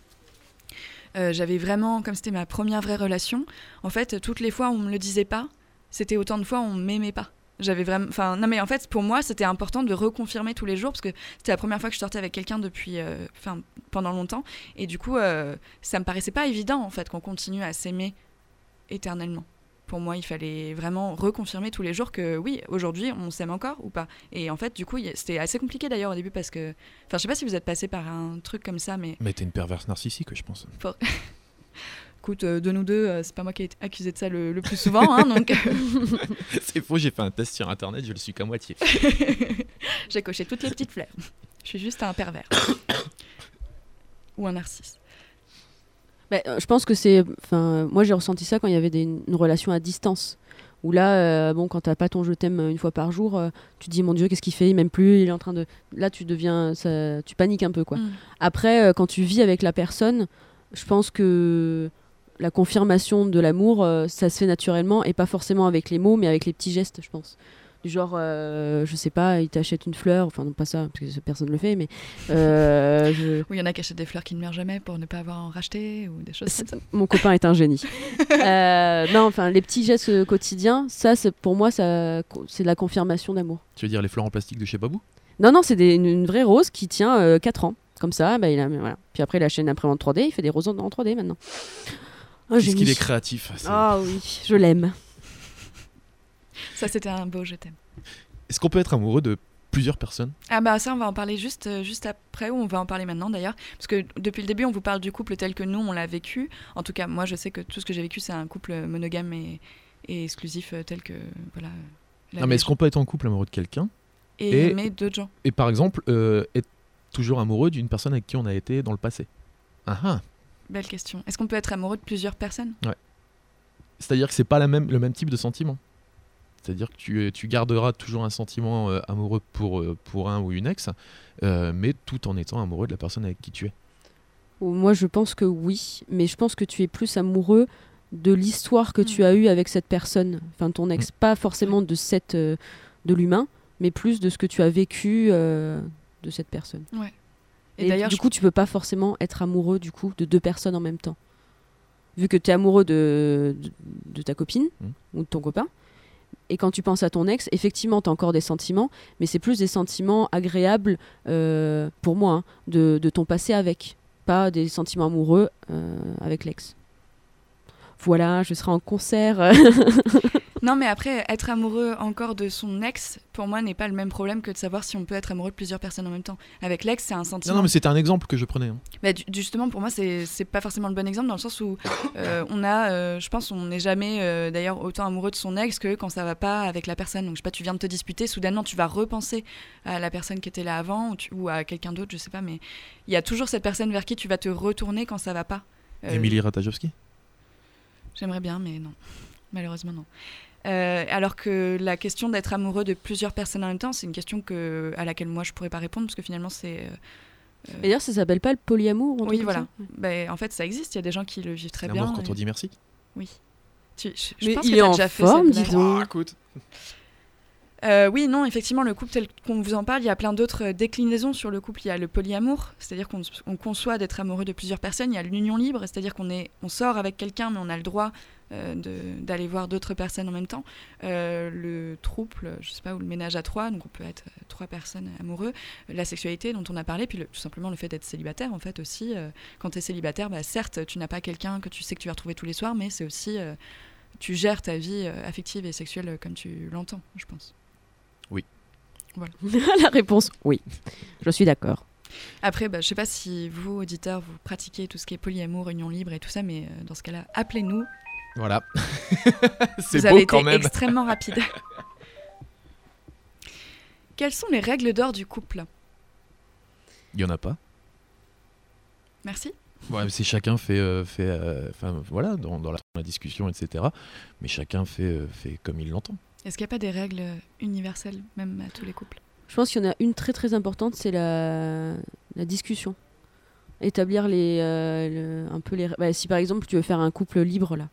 euh, 1.16 1.32
j'avais 1.32 1.58
vraiment, 1.58 2.00
comme 2.02 2.14
c'était 2.14 2.30
ma 2.30 2.46
première 2.46 2.80
vraie 2.80 2.96
relation, 2.96 3.44
en 3.82 3.90
fait, 3.90 4.20
toutes 4.20 4.40
les 4.40 4.50
fois 4.50 4.70
où 4.70 4.74
on 4.74 4.78
me 4.78 4.90
le 4.90 4.98
disait 4.98 5.26
pas, 5.26 5.48
c'était 5.92 6.16
autant 6.16 6.38
de 6.38 6.44
fois 6.44 6.58
où 6.58 6.64
on 6.64 6.74
m'aimait 6.74 7.12
pas. 7.12 7.30
J'avais 7.60 7.84
vraiment, 7.84 8.06
enfin, 8.08 8.36
non 8.36 8.48
mais 8.48 8.60
en 8.60 8.66
fait, 8.66 8.88
pour 8.88 9.04
moi, 9.04 9.22
c'était 9.22 9.44
important 9.44 9.84
de 9.84 9.94
reconfirmer 9.94 10.54
tous 10.54 10.66
les 10.66 10.76
jours 10.76 10.90
parce 10.90 11.02
que 11.02 11.12
c'était 11.36 11.52
la 11.52 11.56
première 11.56 11.80
fois 11.80 11.90
que 11.90 11.94
je 11.94 12.00
sortais 12.00 12.18
avec 12.18 12.32
quelqu'un 12.32 12.58
depuis, 12.58 12.98
euh, 12.98 13.26
enfin, 13.36 13.60
pendant 13.92 14.10
longtemps, 14.10 14.42
et 14.74 14.88
du 14.88 14.98
coup, 14.98 15.16
euh, 15.16 15.54
ça 15.80 16.00
me 16.00 16.04
paraissait 16.04 16.32
pas 16.32 16.48
évident 16.48 16.82
en 16.82 16.90
fait 16.90 17.08
qu'on 17.08 17.20
continue 17.20 17.62
à 17.62 17.72
s'aimer 17.72 18.14
éternellement. 18.90 19.44
Pour 19.86 20.00
moi, 20.00 20.16
il 20.16 20.22
fallait 20.22 20.72
vraiment 20.72 21.14
reconfirmer 21.14 21.70
tous 21.70 21.82
les 21.82 21.92
jours 21.92 22.10
que 22.10 22.38
oui, 22.38 22.62
aujourd'hui, 22.68 23.12
on 23.12 23.30
s'aime 23.30 23.50
encore 23.50 23.76
ou 23.84 23.90
pas. 23.90 24.08
Et 24.32 24.48
en 24.48 24.56
fait, 24.56 24.74
du 24.74 24.86
coup, 24.86 24.98
c'était 25.14 25.38
assez 25.38 25.58
compliqué 25.58 25.90
d'ailleurs 25.90 26.12
au 26.12 26.14
début 26.14 26.30
parce 26.30 26.50
que, 26.50 26.70
enfin, 27.06 27.18
je 27.18 27.18
sais 27.18 27.28
pas 27.28 27.34
si 27.34 27.44
vous 27.44 27.54
êtes 27.54 27.66
passé 27.66 27.88
par 27.88 28.08
un 28.08 28.40
truc 28.42 28.62
comme 28.62 28.78
ça, 28.78 28.96
mais 28.96 29.16
mais 29.20 29.34
t'es 29.34 29.44
une 29.44 29.52
perverse 29.52 29.86
narcissique 29.86 30.34
je 30.34 30.42
pense 30.42 30.66
écoute, 32.22 32.44
euh, 32.44 32.60
de 32.60 32.70
nous 32.70 32.84
deux, 32.84 33.08
euh, 33.08 33.22
c'est 33.24 33.34
pas 33.34 33.42
moi 33.42 33.52
qui 33.52 33.62
ai 33.62 33.64
été 33.64 33.76
accusé 33.80 34.12
de 34.12 34.16
ça 34.18 34.28
le, 34.28 34.52
le 34.52 34.62
plus 34.62 34.76
souvent, 34.76 35.12
hein, 35.12 35.24
donc 35.26 35.52
c'est 36.62 36.80
faux 36.80 36.96
j'ai 36.96 37.10
fait 37.10 37.22
un 37.22 37.32
test 37.32 37.54
sur 37.56 37.68
internet 37.68 38.04
je 38.04 38.12
le 38.12 38.18
suis 38.18 38.32
qu'à 38.32 38.44
moitié 38.44 38.76
j'ai 40.08 40.22
coché 40.22 40.44
toutes 40.44 40.62
les 40.62 40.70
petites 40.70 40.92
fleurs. 40.92 41.08
Je 41.64 41.68
suis 41.68 41.78
juste 41.78 42.02
un 42.02 42.12
pervers 42.12 42.48
ou 44.38 44.46
un 44.46 44.52
narcisse. 44.52 44.98
Bah, 46.30 46.38
euh, 46.46 46.58
je 46.60 46.66
pense 46.66 46.84
que 46.84 46.94
c'est. 46.94 47.24
Enfin, 47.44 47.88
moi, 47.90 48.04
j'ai 48.04 48.14
ressenti 48.14 48.44
ça 48.44 48.58
quand 48.58 48.66
il 48.68 48.72
y 48.72 48.76
avait 48.76 48.90
des- 48.90 49.02
une 49.02 49.34
relation 49.34 49.70
à 49.72 49.78
distance. 49.80 50.38
Où 50.82 50.90
là, 50.90 51.14
euh, 51.14 51.54
bon, 51.54 51.68
quand 51.68 51.82
t'as 51.82 51.94
pas 51.94 52.08
ton 52.08 52.24
je 52.24 52.32
t'aime 52.32 52.58
une 52.68 52.78
fois 52.78 52.90
par 52.90 53.12
jour, 53.12 53.38
euh, 53.38 53.50
tu 53.78 53.88
te 53.88 53.92
dis 53.92 54.02
mon 54.02 54.14
Dieu, 54.14 54.26
qu'est-ce 54.26 54.42
qu'il 54.42 54.52
fait? 54.52 54.68
Il 54.68 54.74
m'aime 54.74 54.90
plus, 54.90 55.20
il 55.22 55.28
est 55.28 55.32
en 55.32 55.38
train 55.38 55.52
de. 55.52 55.66
Là, 55.96 56.10
tu 56.10 56.24
deviens, 56.24 56.74
ça, 56.74 57.22
tu 57.22 57.36
paniques 57.36 57.62
un 57.62 57.70
peu 57.70 57.84
quoi. 57.84 57.98
Mm. 57.98 58.10
Après, 58.40 58.82
euh, 58.82 58.92
quand 58.92 59.06
tu 59.06 59.22
vis 59.22 59.40
avec 59.42 59.62
la 59.62 59.72
personne, 59.72 60.26
je 60.72 60.84
pense 60.84 61.10
que 61.12 61.90
la 62.38 62.50
confirmation 62.50 63.26
de 63.26 63.40
l'amour, 63.40 63.84
euh, 63.84 64.06
ça 64.08 64.30
se 64.30 64.38
fait 64.38 64.46
naturellement 64.46 65.04
et 65.04 65.12
pas 65.12 65.26
forcément 65.26 65.66
avec 65.66 65.90
les 65.90 65.98
mots, 65.98 66.16
mais 66.16 66.26
avec 66.26 66.44
les 66.46 66.52
petits 66.52 66.72
gestes, 66.72 67.00
je 67.02 67.08
pense. 67.10 67.36
Du 67.84 67.90
genre, 67.90 68.12
euh, 68.14 68.86
je 68.86 68.94
sais 68.94 69.10
pas, 69.10 69.40
il 69.40 69.48
t'achète 69.48 69.86
une 69.86 69.94
fleur, 69.94 70.28
enfin 70.28 70.44
non 70.44 70.52
pas 70.52 70.64
ça, 70.64 70.86
parce 70.94 71.12
que 71.12 71.18
personne 71.20 71.48
ne 71.48 71.52
le 71.52 71.58
fait, 71.58 71.74
mais 71.74 71.88
euh, 72.30 73.12
je- 73.14 73.40
Ou 73.42 73.54
il 73.54 73.58
y 73.58 73.60
en 73.60 73.66
a 73.66 73.72
qui 73.72 73.80
achètent 73.80 73.96
des 73.96 74.06
fleurs 74.06 74.22
qui 74.22 74.36
ne 74.36 74.40
meurent 74.40 74.52
jamais 74.52 74.78
pour 74.78 74.98
ne 74.98 75.06
pas 75.06 75.18
avoir 75.18 75.38
à 75.38 75.40
en 75.42 75.48
racheter 75.48 76.08
ou 76.08 76.22
des 76.22 76.32
choses 76.32 76.56
comme 76.56 76.66
ça. 76.68 76.76
mon 76.92 77.08
copain 77.08 77.32
est 77.32 77.44
un 77.44 77.54
génie. 77.54 77.82
Euh, 78.44 79.06
non, 79.12 79.26
enfin 79.26 79.50
les 79.50 79.60
petits 79.60 79.84
gestes 79.84 80.08
euh, 80.08 80.24
quotidiens, 80.24 80.86
ça, 80.88 81.14
c'est 81.16 81.32
pour 81.32 81.54
moi, 81.54 81.70
ça, 81.70 82.22
c'est 82.48 82.62
de 82.62 82.66
la 82.68 82.74
confirmation 82.74 83.34
d'amour. 83.34 83.58
Tu 83.76 83.84
veux 83.84 83.90
dire 83.90 84.00
les 84.02 84.08
fleurs 84.08 84.24
en 84.24 84.30
plastique 84.30 84.58
de 84.58 84.64
chez 84.64 84.78
Babou? 84.78 85.00
Non, 85.38 85.52
non, 85.52 85.62
c'est 85.62 85.74
une, 85.94 86.06
une 86.06 86.26
vraie 86.26 86.42
rose 86.44 86.70
qui 86.70 86.88
tient 86.88 87.38
4 87.38 87.64
ans. 87.64 87.74
Comme 88.00 88.12
ça, 88.12 88.38
bah, 88.38 88.48
il 88.50 88.58
a, 88.58 88.68
voilà. 88.68 88.96
Puis 89.12 89.22
après, 89.22 89.38
il 89.38 89.44
achète 89.44 89.62
une 89.62 89.68
imprimante 89.68 90.00
3D, 90.04 90.24
il 90.26 90.32
fait 90.32 90.42
des 90.42 90.50
roses 90.50 90.66
en 90.68 90.76
en 90.78 90.88
3D 90.88 91.14
maintenant. 91.14 91.36
Génie. 92.60 92.76
qu'il 92.76 92.88
est 92.90 92.94
créatif. 92.98 93.52
Ah 93.66 93.98
oui, 94.00 94.20
je 94.46 94.54
l'aime. 94.56 94.92
Ça, 96.74 96.88
c'était 96.88 97.08
un 97.08 97.26
beau 97.26 97.44
je 97.44 97.54
t'aime. 97.54 97.74
Est-ce 98.48 98.60
qu'on 98.60 98.68
peut 98.68 98.78
être 98.78 98.94
amoureux 98.94 99.20
de 99.22 99.36
plusieurs 99.70 99.96
personnes? 99.96 100.32
Ah 100.50 100.60
bah 100.60 100.78
ça, 100.78 100.92
on 100.92 100.98
va 100.98 101.06
en 101.08 101.12
parler 101.14 101.38
juste, 101.38 101.66
euh, 101.66 101.82
juste 101.82 102.04
après, 102.04 102.50
ou 102.50 102.56
on 102.56 102.66
va 102.66 102.78
en 102.80 102.84
parler 102.86 103.06
maintenant 103.06 103.30
d'ailleurs. 103.30 103.54
Parce 103.78 103.86
que 103.86 104.04
depuis 104.20 104.42
le 104.42 104.46
début, 104.46 104.64
on 104.66 104.70
vous 104.72 104.82
parle 104.82 105.00
du 105.00 105.10
couple 105.12 105.36
tel 105.36 105.54
que 105.54 105.62
nous, 105.62 105.78
on 105.78 105.92
l'a 105.92 106.06
vécu. 106.06 106.50
En 106.74 106.82
tout 106.82 106.92
cas, 106.92 107.06
moi, 107.06 107.24
je 107.24 107.36
sais 107.36 107.50
que 107.50 107.62
tout 107.62 107.80
ce 107.80 107.86
que 107.86 107.92
j'ai 107.94 108.02
vécu, 108.02 108.20
c'est 108.20 108.32
un 108.34 108.46
couple 108.46 108.74
monogame 108.86 109.32
et, 109.32 109.60
et 110.08 110.24
exclusif 110.24 110.74
euh, 110.74 110.82
tel 110.82 111.02
que... 111.02 111.14
Voilà. 111.54 111.68
Non, 112.34 112.46
mais 112.46 112.56
est-ce 112.56 112.64
qu'on 112.66 112.76
peut 112.76 112.86
être 112.86 112.96
en 112.98 113.04
couple 113.06 113.28
amoureux 113.28 113.46
de 113.46 113.50
quelqu'un? 113.50 113.88
Et, 114.38 114.50
et- 114.50 114.70
aimer 114.70 114.90
d'autres 114.90 115.14
gens. 115.14 115.30
et 115.44 115.52
par 115.52 115.68
exemple 115.68 116.00
euh, 116.08 116.44
être 116.54 116.68
toujours 117.12 117.38
amoureux 117.40 117.70
d'une 117.70 117.88
personne 117.88 118.12
avec 118.14 118.26
qui 118.26 118.36
on 118.36 118.46
a 118.46 118.54
été 118.54 118.82
dans 118.82 118.90
le 118.92 118.96
passé? 118.98 119.26
Ah 119.86 119.98
ah 120.02 120.20
Belle 120.70 120.86
question. 120.86 121.22
Est-ce 121.26 121.36
qu'on 121.38 121.46
peut 121.46 121.56
être 121.56 121.72
amoureux 121.72 121.96
de 121.96 122.02
plusieurs 122.02 122.34
personnes? 122.34 122.72
C'est-à-dire 123.98 124.28
que 124.28 124.34
c'est 124.34 124.44
pas 124.44 124.58
la 124.58 124.68
même, 124.68 124.90
le 124.90 124.98
même 124.98 125.12
type 125.12 125.30
de 125.30 125.36
sentiment. 125.36 125.76
C'est-à-dire 126.62 126.88
que 126.90 126.96
tu, 126.96 127.30
tu 127.32 127.48
garderas 127.48 127.92
toujours 127.92 128.24
un 128.24 128.30
sentiment 128.30 128.88
euh, 128.90 129.00
amoureux 129.08 129.40
pour, 129.52 129.80
euh, 129.80 129.96
pour 130.04 130.30
un 130.30 130.40
ou 130.40 130.52
une 130.52 130.66
ex, 130.66 130.88
euh, 131.42 131.72
mais 131.74 131.94
tout 132.06 132.28
en 132.28 132.36
étant 132.36 132.62
amoureux 132.62 132.86
de 132.86 132.92
la 132.92 132.96
personne 132.96 133.24
avec 133.24 133.40
qui 133.40 133.50
tu 133.50 133.66
es. 133.66 133.72
Oh, 134.60 134.72
Moi, 134.72 134.92
je 134.92 135.06
pense 135.06 135.34
que 135.34 135.44
oui, 135.44 136.02
mais 136.08 136.26
je 136.28 136.36
pense 136.36 136.54
que 136.54 136.64
tu 136.64 136.82
es 136.82 136.86
plus 136.88 137.16
amoureux 137.16 137.66
de 138.12 138.32
l'histoire 138.32 138.92
que 138.92 139.02
tu 139.02 139.22
Mm. 139.22 139.24
as 139.24 139.34
eue 139.34 139.48
avec 139.48 139.68
cette 139.68 139.86
personne, 139.86 140.40
enfin 140.54 140.70
ton 140.70 140.88
ex, 140.90 141.10
pas 141.10 141.34
forcément 141.34 141.80
de 141.82 141.94
cette, 141.94 142.34
euh, 142.34 142.56
de 143.06 143.14
l'humain, 143.14 143.48
mais 143.80 143.90
plus 143.90 144.20
de 144.20 144.28
ce 144.30 144.38
que 144.38 144.46
tu 144.46 144.62
as 144.62 144.70
vécu 144.70 145.28
euh, 145.32 145.80
de 146.22 146.30
cette 146.30 146.48
personne. 146.48 146.84
Et, 147.82 147.86
Et, 147.86 147.88
d'ailleurs, 147.88 148.08
du 148.08 148.16
je- 148.16 148.20
coup, 148.20 148.30
tu 148.30 148.40
peux 148.40 148.50
pas 148.50 148.66
forcément 148.66 149.16
être 149.20 149.42
amoureux 149.42 149.78
du 149.78 149.92
coup 149.92 150.12
de 150.16 150.24
deux 150.24 150.40
personnes 150.40 150.76
en 150.76 150.80
même 150.80 150.98
temps. 150.98 151.16
Vu 152.16 152.28
que 152.28 152.36
tu 152.36 152.50
es 152.50 152.54
amoureux 152.54 152.84
de, 152.84 153.56
de, 153.60 153.70
de 154.14 154.22
ta 154.22 154.34
copine 154.34 154.68
Mm. 154.80 154.86
ou 155.14 155.20
de 155.20 155.26
ton 155.26 155.40
copain. 155.40 155.66
Et 156.50 156.56
quand 156.58 156.70
tu 156.70 156.82
penses 156.82 157.02
à 157.02 157.08
ton 157.10 157.26
ex, 157.26 157.48
effectivement, 157.52 158.02
tu 158.02 158.10
as 158.10 158.12
encore 158.12 158.32
des 158.32 158.40
sentiments, 158.42 158.90
mais 159.20 159.26
c'est 159.26 159.38
plus 159.38 159.58
des 159.58 159.66
sentiments 159.66 160.28
agréables 160.32 160.98
euh, 161.28 161.88
pour 162.02 162.14
moi 162.16 162.32
hein, 162.32 162.44
de, 162.68 162.98
de 163.00 163.10
ton 163.10 163.24
passé 163.24 163.54
avec, 163.54 163.96
pas 164.26 164.50
des 164.50 164.68
sentiments 164.68 165.06
amoureux 165.06 165.48
euh, 165.70 165.96
avec 166.20 166.44
l'ex. 166.44 166.74
Voilà, 168.00 168.42
je 168.42 168.52
serai 168.54 168.70
en 168.72 168.80
concert. 168.80 169.52
Non, 170.64 170.76
mais 170.76 170.86
après, 170.86 171.24
être 171.28 171.50
amoureux 171.50 171.96
encore 171.98 172.36
de 172.36 172.48
son 172.48 172.82
ex, 172.82 173.18
pour 173.32 173.48
moi, 173.48 173.62
n'est 173.62 173.74
pas 173.74 173.88
le 173.88 173.94
même 173.94 174.10
problème 174.10 174.42
que 174.42 174.52
de 174.52 174.56
savoir 174.56 174.84
si 174.84 174.96
on 174.96 175.04
peut 175.04 175.16
être 175.16 175.32
amoureux 175.32 175.50
de 175.50 175.56
plusieurs 175.56 175.80
personnes 175.80 176.06
en 176.06 176.10
même 176.10 176.22
temps. 176.22 176.38
Avec 176.62 176.84
l'ex, 176.84 177.02
c'est 177.02 177.14
un 177.14 177.24
sentiment. 177.24 177.54
Non, 177.54 177.58
non, 177.58 177.62
mais 177.64 177.68
c'était 177.68 177.88
un 177.88 177.96
exemple 177.96 178.28
que 178.28 178.36
je 178.36 178.44
prenais. 178.44 178.68
hein. 178.68 178.78
Bah, 179.02 179.08
justement, 179.34 179.68
pour 179.70 179.80
moi, 179.80 179.90
c'est 179.90 180.44
pas 180.44 180.60
forcément 180.60 180.88
le 180.88 180.94
bon 180.94 181.08
exemple 181.08 181.26
dans 181.26 181.34
le 181.34 181.40
sens 181.40 181.60
où 181.60 181.78
euh, 182.14 182.44
on 182.48 182.62
a, 182.62 182.92
euh, 182.92 183.18
je 183.18 183.28
pense, 183.28 183.50
on 183.50 183.64
n'est 183.66 183.80
jamais 183.80 184.18
euh, 184.20 184.52
d'ailleurs 184.52 184.80
autant 184.84 185.04
amoureux 185.04 185.32
de 185.32 185.36
son 185.36 185.56
ex 185.56 185.80
que 185.80 185.96
quand 185.96 186.10
ça 186.10 186.22
va 186.24 186.36
pas 186.36 186.62
avec 186.62 186.86
la 186.86 186.94
personne. 186.94 187.26
Donc, 187.26 187.34
je 187.34 187.38
sais 187.38 187.42
pas, 187.42 187.50
tu 187.50 187.64
viens 187.64 187.74
de 187.74 187.78
te 187.80 187.86
disputer, 187.88 188.28
soudainement, 188.28 188.62
tu 188.62 188.76
vas 188.76 188.86
repenser 188.86 189.44
à 189.84 189.98
la 189.98 190.10
personne 190.12 190.38
qui 190.38 190.48
était 190.48 190.62
là 190.62 190.78
avant 190.78 191.10
ou, 191.10 191.16
tu- 191.16 191.34
ou 191.34 191.48
à 191.48 191.64
quelqu'un 191.64 191.92
d'autre, 191.92 192.12
je 192.12 192.18
sais 192.18 192.30
pas, 192.30 192.40
mais 192.40 192.60
il 193.08 193.12
y 193.12 193.16
a 193.16 193.22
toujours 193.22 193.48
cette 193.48 193.64
personne 193.64 193.90
vers 193.90 194.04
qui 194.04 194.14
tu 194.14 194.28
vas 194.28 194.38
te 194.38 194.48
retourner 194.48 195.06
quand 195.06 195.18
ça 195.18 195.32
va 195.32 195.42
pas. 195.42 195.62
Émilie 196.08 196.40
Ratajkowski 196.40 196.90
J'aimerais 198.14 198.40
bien, 198.40 198.60
mais 198.60 198.78
non. 198.78 198.92
Malheureusement, 199.52 199.92
non. 199.92 200.04
Euh, 200.66 201.04
alors 201.10 201.34
que 201.36 201.76
la 201.80 201.96
question 201.96 202.28
d'être 202.28 202.52
amoureux 202.52 202.84
de 202.84 202.94
plusieurs 202.94 203.32
personnes 203.32 203.64
en 203.64 203.68
même 203.68 203.78
temps, 203.78 203.92
c'est 203.92 204.06
une 204.06 204.12
question 204.12 204.40
que, 204.40 204.92
à 204.96 205.04
laquelle 205.04 205.28
moi 205.28 205.42
je 205.42 205.52
pourrais 205.52 205.70
pas 205.70 205.78
répondre 205.78 206.06
parce 206.06 206.14
que 206.14 206.22
finalement 206.22 206.50
c'est. 206.50 206.80
euh, 207.68 207.72
D'ailleurs, 207.82 208.00
ça 208.00 208.12
s'appelle 208.12 208.40
pas 208.40 208.52
le 208.52 208.58
polyamour 208.64 209.20
ou 209.20 209.24
un 209.24 209.28
Oui, 209.28 209.40
voilà. 209.42 209.60
ça 209.60 209.84
ben, 209.98 210.30
en 210.30 210.36
fait, 210.36 210.52
ça 210.52 210.64
existe. 210.64 210.94
Il 210.94 210.98
y 210.98 211.00
a 211.00 211.02
des 211.02 211.12
gens 211.12 211.24
qui 211.24 211.42
le 211.42 211.52
vivent 211.52 211.70
très 211.70 211.88
bien. 211.88 212.02
l'amour 212.02 212.16
quand 212.16 212.22
et- 212.22 212.30
on 212.30 212.34
dit 212.34 212.44
merci 212.44 212.70
Oui. 213.16 213.28
Tu- 213.96 214.12
je, 214.14 214.34
je 214.40 214.46
Mais 214.48 214.54
pense 214.54 214.66
il 214.66 214.72
que 214.72 214.76
est 214.76 214.82
en 214.82 214.90
déjà 214.92 215.08
fait 215.08 215.22
forme, 215.24 215.52
cette 215.52 215.64
dis 215.64 215.70
donc. 215.72 215.98
Ah, 216.00 216.04
écoute. 216.04 216.34
Euh, 217.84 218.08
oui, 218.08 218.28
non, 218.28 218.44
effectivement, 218.44 218.84
le 218.84 218.94
couple 218.94 219.12
tel 219.12 219.26
qu'on 219.44 219.60
vous 219.60 219.74
en 219.74 219.82
parle, 219.82 220.02
il 220.02 220.06
y 220.06 220.10
a 220.10 220.14
plein 220.14 220.32
d'autres 220.32 220.66
euh, 220.66 220.72
déclinaisons 220.72 221.32
sur 221.32 221.50
le 221.50 221.60
couple. 221.60 221.80
Il 221.84 221.88
y 221.88 221.90
a 221.90 221.98
le 221.98 222.06
polyamour, 222.06 222.72
c'est-à-dire 222.78 223.08
qu'on 223.08 223.22
on 223.46 223.56
conçoit 223.56 223.98
d'être 223.98 224.20
amoureux 224.20 224.44
de 224.44 224.52
plusieurs 224.52 224.78
personnes. 224.78 225.12
Il 225.12 225.16
y 225.16 225.18
a 225.18 225.22
l'union 225.22 225.56
libre, 225.56 225.80
c'est-à-dire 225.80 226.14
qu'on 226.14 226.28
on 226.62 226.68
sort 226.68 226.96
avec 226.96 227.16
quelqu'un, 227.16 227.50
mais 227.50 227.58
on 227.60 227.68
a 227.68 227.76
le 227.76 227.82
droit 227.82 228.12
euh, 228.52 228.74
d'aller 229.20 229.48
voir 229.48 229.66
d'autres 229.66 229.94
personnes 229.94 230.28
en 230.28 230.32
même 230.32 230.46
temps. 230.46 230.62
Le 231.02 231.96
trouble, 232.02 232.56
je 232.60 232.70
sais 232.70 232.82
pas, 232.82 232.94
ou 232.94 233.00
le 233.00 233.04
ménage 233.04 233.34
à 233.34 233.42
trois, 233.42 233.72
donc 233.72 233.84
on 233.84 233.88
peut 233.88 234.04
être 234.04 234.24
trois 234.46 234.68
personnes 234.68 235.10
amoureux. 235.18 235.52
La 235.88 236.04
sexualité 236.04 236.52
dont 236.52 236.64
on 236.70 236.76
a 236.76 236.84
parlé, 236.84 237.08
puis 237.08 237.18
tout 237.18 237.40
simplement 237.40 237.70
le 237.70 237.76
fait 237.76 237.88
d'être 237.88 238.04
célibataire, 238.04 238.54
en 238.54 238.60
fait 238.60 238.78
aussi. 238.78 239.14
quand 239.58 239.70
tu 239.70 239.78
es 239.78 239.80
célibataire, 239.80 240.30
bah, 240.30 240.44
certes, 240.44 240.86
tu 240.86 241.00
n'as 241.00 241.08
pas 241.08 241.20
quelqu'un 241.20 241.58
que 241.58 241.68
tu 241.68 241.82
sais 241.82 241.96
que 241.96 242.00
tu 242.00 242.06
vas 242.06 242.12
retrouver 242.12 242.36
tous 242.36 242.46
les 242.46 242.52
soirs, 242.52 242.76
mais 242.76 242.90
c'est 242.90 243.04
aussi, 243.04 243.38
tu 244.20 244.34
gères 244.34 244.62
ta 244.62 244.76
vie 244.76 245.08
affective 245.24 245.66
et 245.66 245.72
sexuelle 245.72 246.16
comme 246.20 246.34
tu 246.34 246.68
l'entends, 246.70 247.00
je 247.16 247.24
pense. 247.24 247.54
la 249.82 249.88
réponse, 249.90 250.30
oui. 250.44 250.60
Je 251.24 251.30
suis 251.30 251.44
d'accord. 251.44 251.84
Après, 252.42 252.68
bah, 252.68 252.80
je 252.80 252.88
sais 252.88 252.94
pas 252.94 253.04
si 253.06 253.48
vous, 253.48 253.78
auditeurs, 253.78 254.20
vous 254.20 254.32
pratiquez 254.44 254.88
tout 254.88 254.98
ce 254.98 255.06
qui 255.06 255.14
est 255.14 255.18
polyamour, 255.18 255.70
union 255.70 255.88
libre 255.88 256.12
et 256.12 256.18
tout 256.18 256.28
ça, 256.28 256.42
mais 256.42 256.62
euh, 256.64 256.84
dans 256.84 256.94
ce 256.94 257.02
cas-là, 257.02 257.26
appelez-nous. 257.34 257.84
Voilà. 258.36 258.62
Vous 258.74 259.30
C'est 259.80 260.06
avez 260.06 260.10
beau 260.10 260.16
été 260.16 260.26
quand 260.26 260.42
même. 260.42 260.56
extrêmement 260.62 261.04
rapide. 261.06 261.38
Quelles 264.16 264.32
sont 264.32 264.46
les 264.50 264.60
règles 264.60 264.92
d'or 264.94 265.12
du 265.12 265.26
couple? 265.26 265.64
Il 267.14 267.20
y 267.20 267.24
en 267.24 267.30
a 267.30 267.36
pas. 267.38 267.56
Merci. 269.24 269.52
Ouais, 269.90 270.08
c'est 270.08 270.24
chacun 270.24 270.56
fait, 270.56 270.78
euh, 270.78 271.04
fait 271.04 271.26
euh, 271.28 271.68
voilà, 272.08 272.36
dans, 272.36 272.58
dans 272.58 272.72
la, 272.72 272.78
la 272.94 273.02
discussion, 273.02 273.48
etc. 273.50 273.84
Mais 274.40 274.48
chacun 274.48 274.84
fait, 274.86 275.02
euh, 275.02 275.26
fait 275.26 275.58
comme 275.62 275.80
il 275.80 275.90
l'entend. 275.90 276.14
Est-ce 276.44 276.58
qu'il 276.58 276.64
n'y 276.64 276.68
a 276.68 276.74
pas 276.74 276.78
des 276.78 276.90
règles 276.90 277.22
universelles, 277.60 278.20
même 278.36 278.62
à 278.66 278.70
tous 278.70 278.84
les 278.84 278.92
couples? 278.92 279.20
Je 279.48 279.54
pense 279.54 279.70
qu'il 279.70 279.82
y 279.82 279.86
en 279.86 279.90
a 279.90 279.94
une 280.00 280.14
très 280.14 280.32
très 280.32 280.54
importante, 280.54 280.94
c'est 280.94 281.10
la, 281.10 281.94
discussion. 282.36 282.94
Établir 283.80 284.28
les, 284.28 284.58
euh, 284.60 285.48
un 285.50 285.60
peu 285.60 285.76
les. 285.76 285.88
bah, 285.98 286.12
si 286.12 286.28
par 286.28 286.38
exemple 286.38 286.66
tu 286.66 286.76
veux 286.76 286.82
faire 286.82 287.00
un 287.00 287.10
couple 287.10 287.40
libre 287.40 287.76
là, 287.76 287.88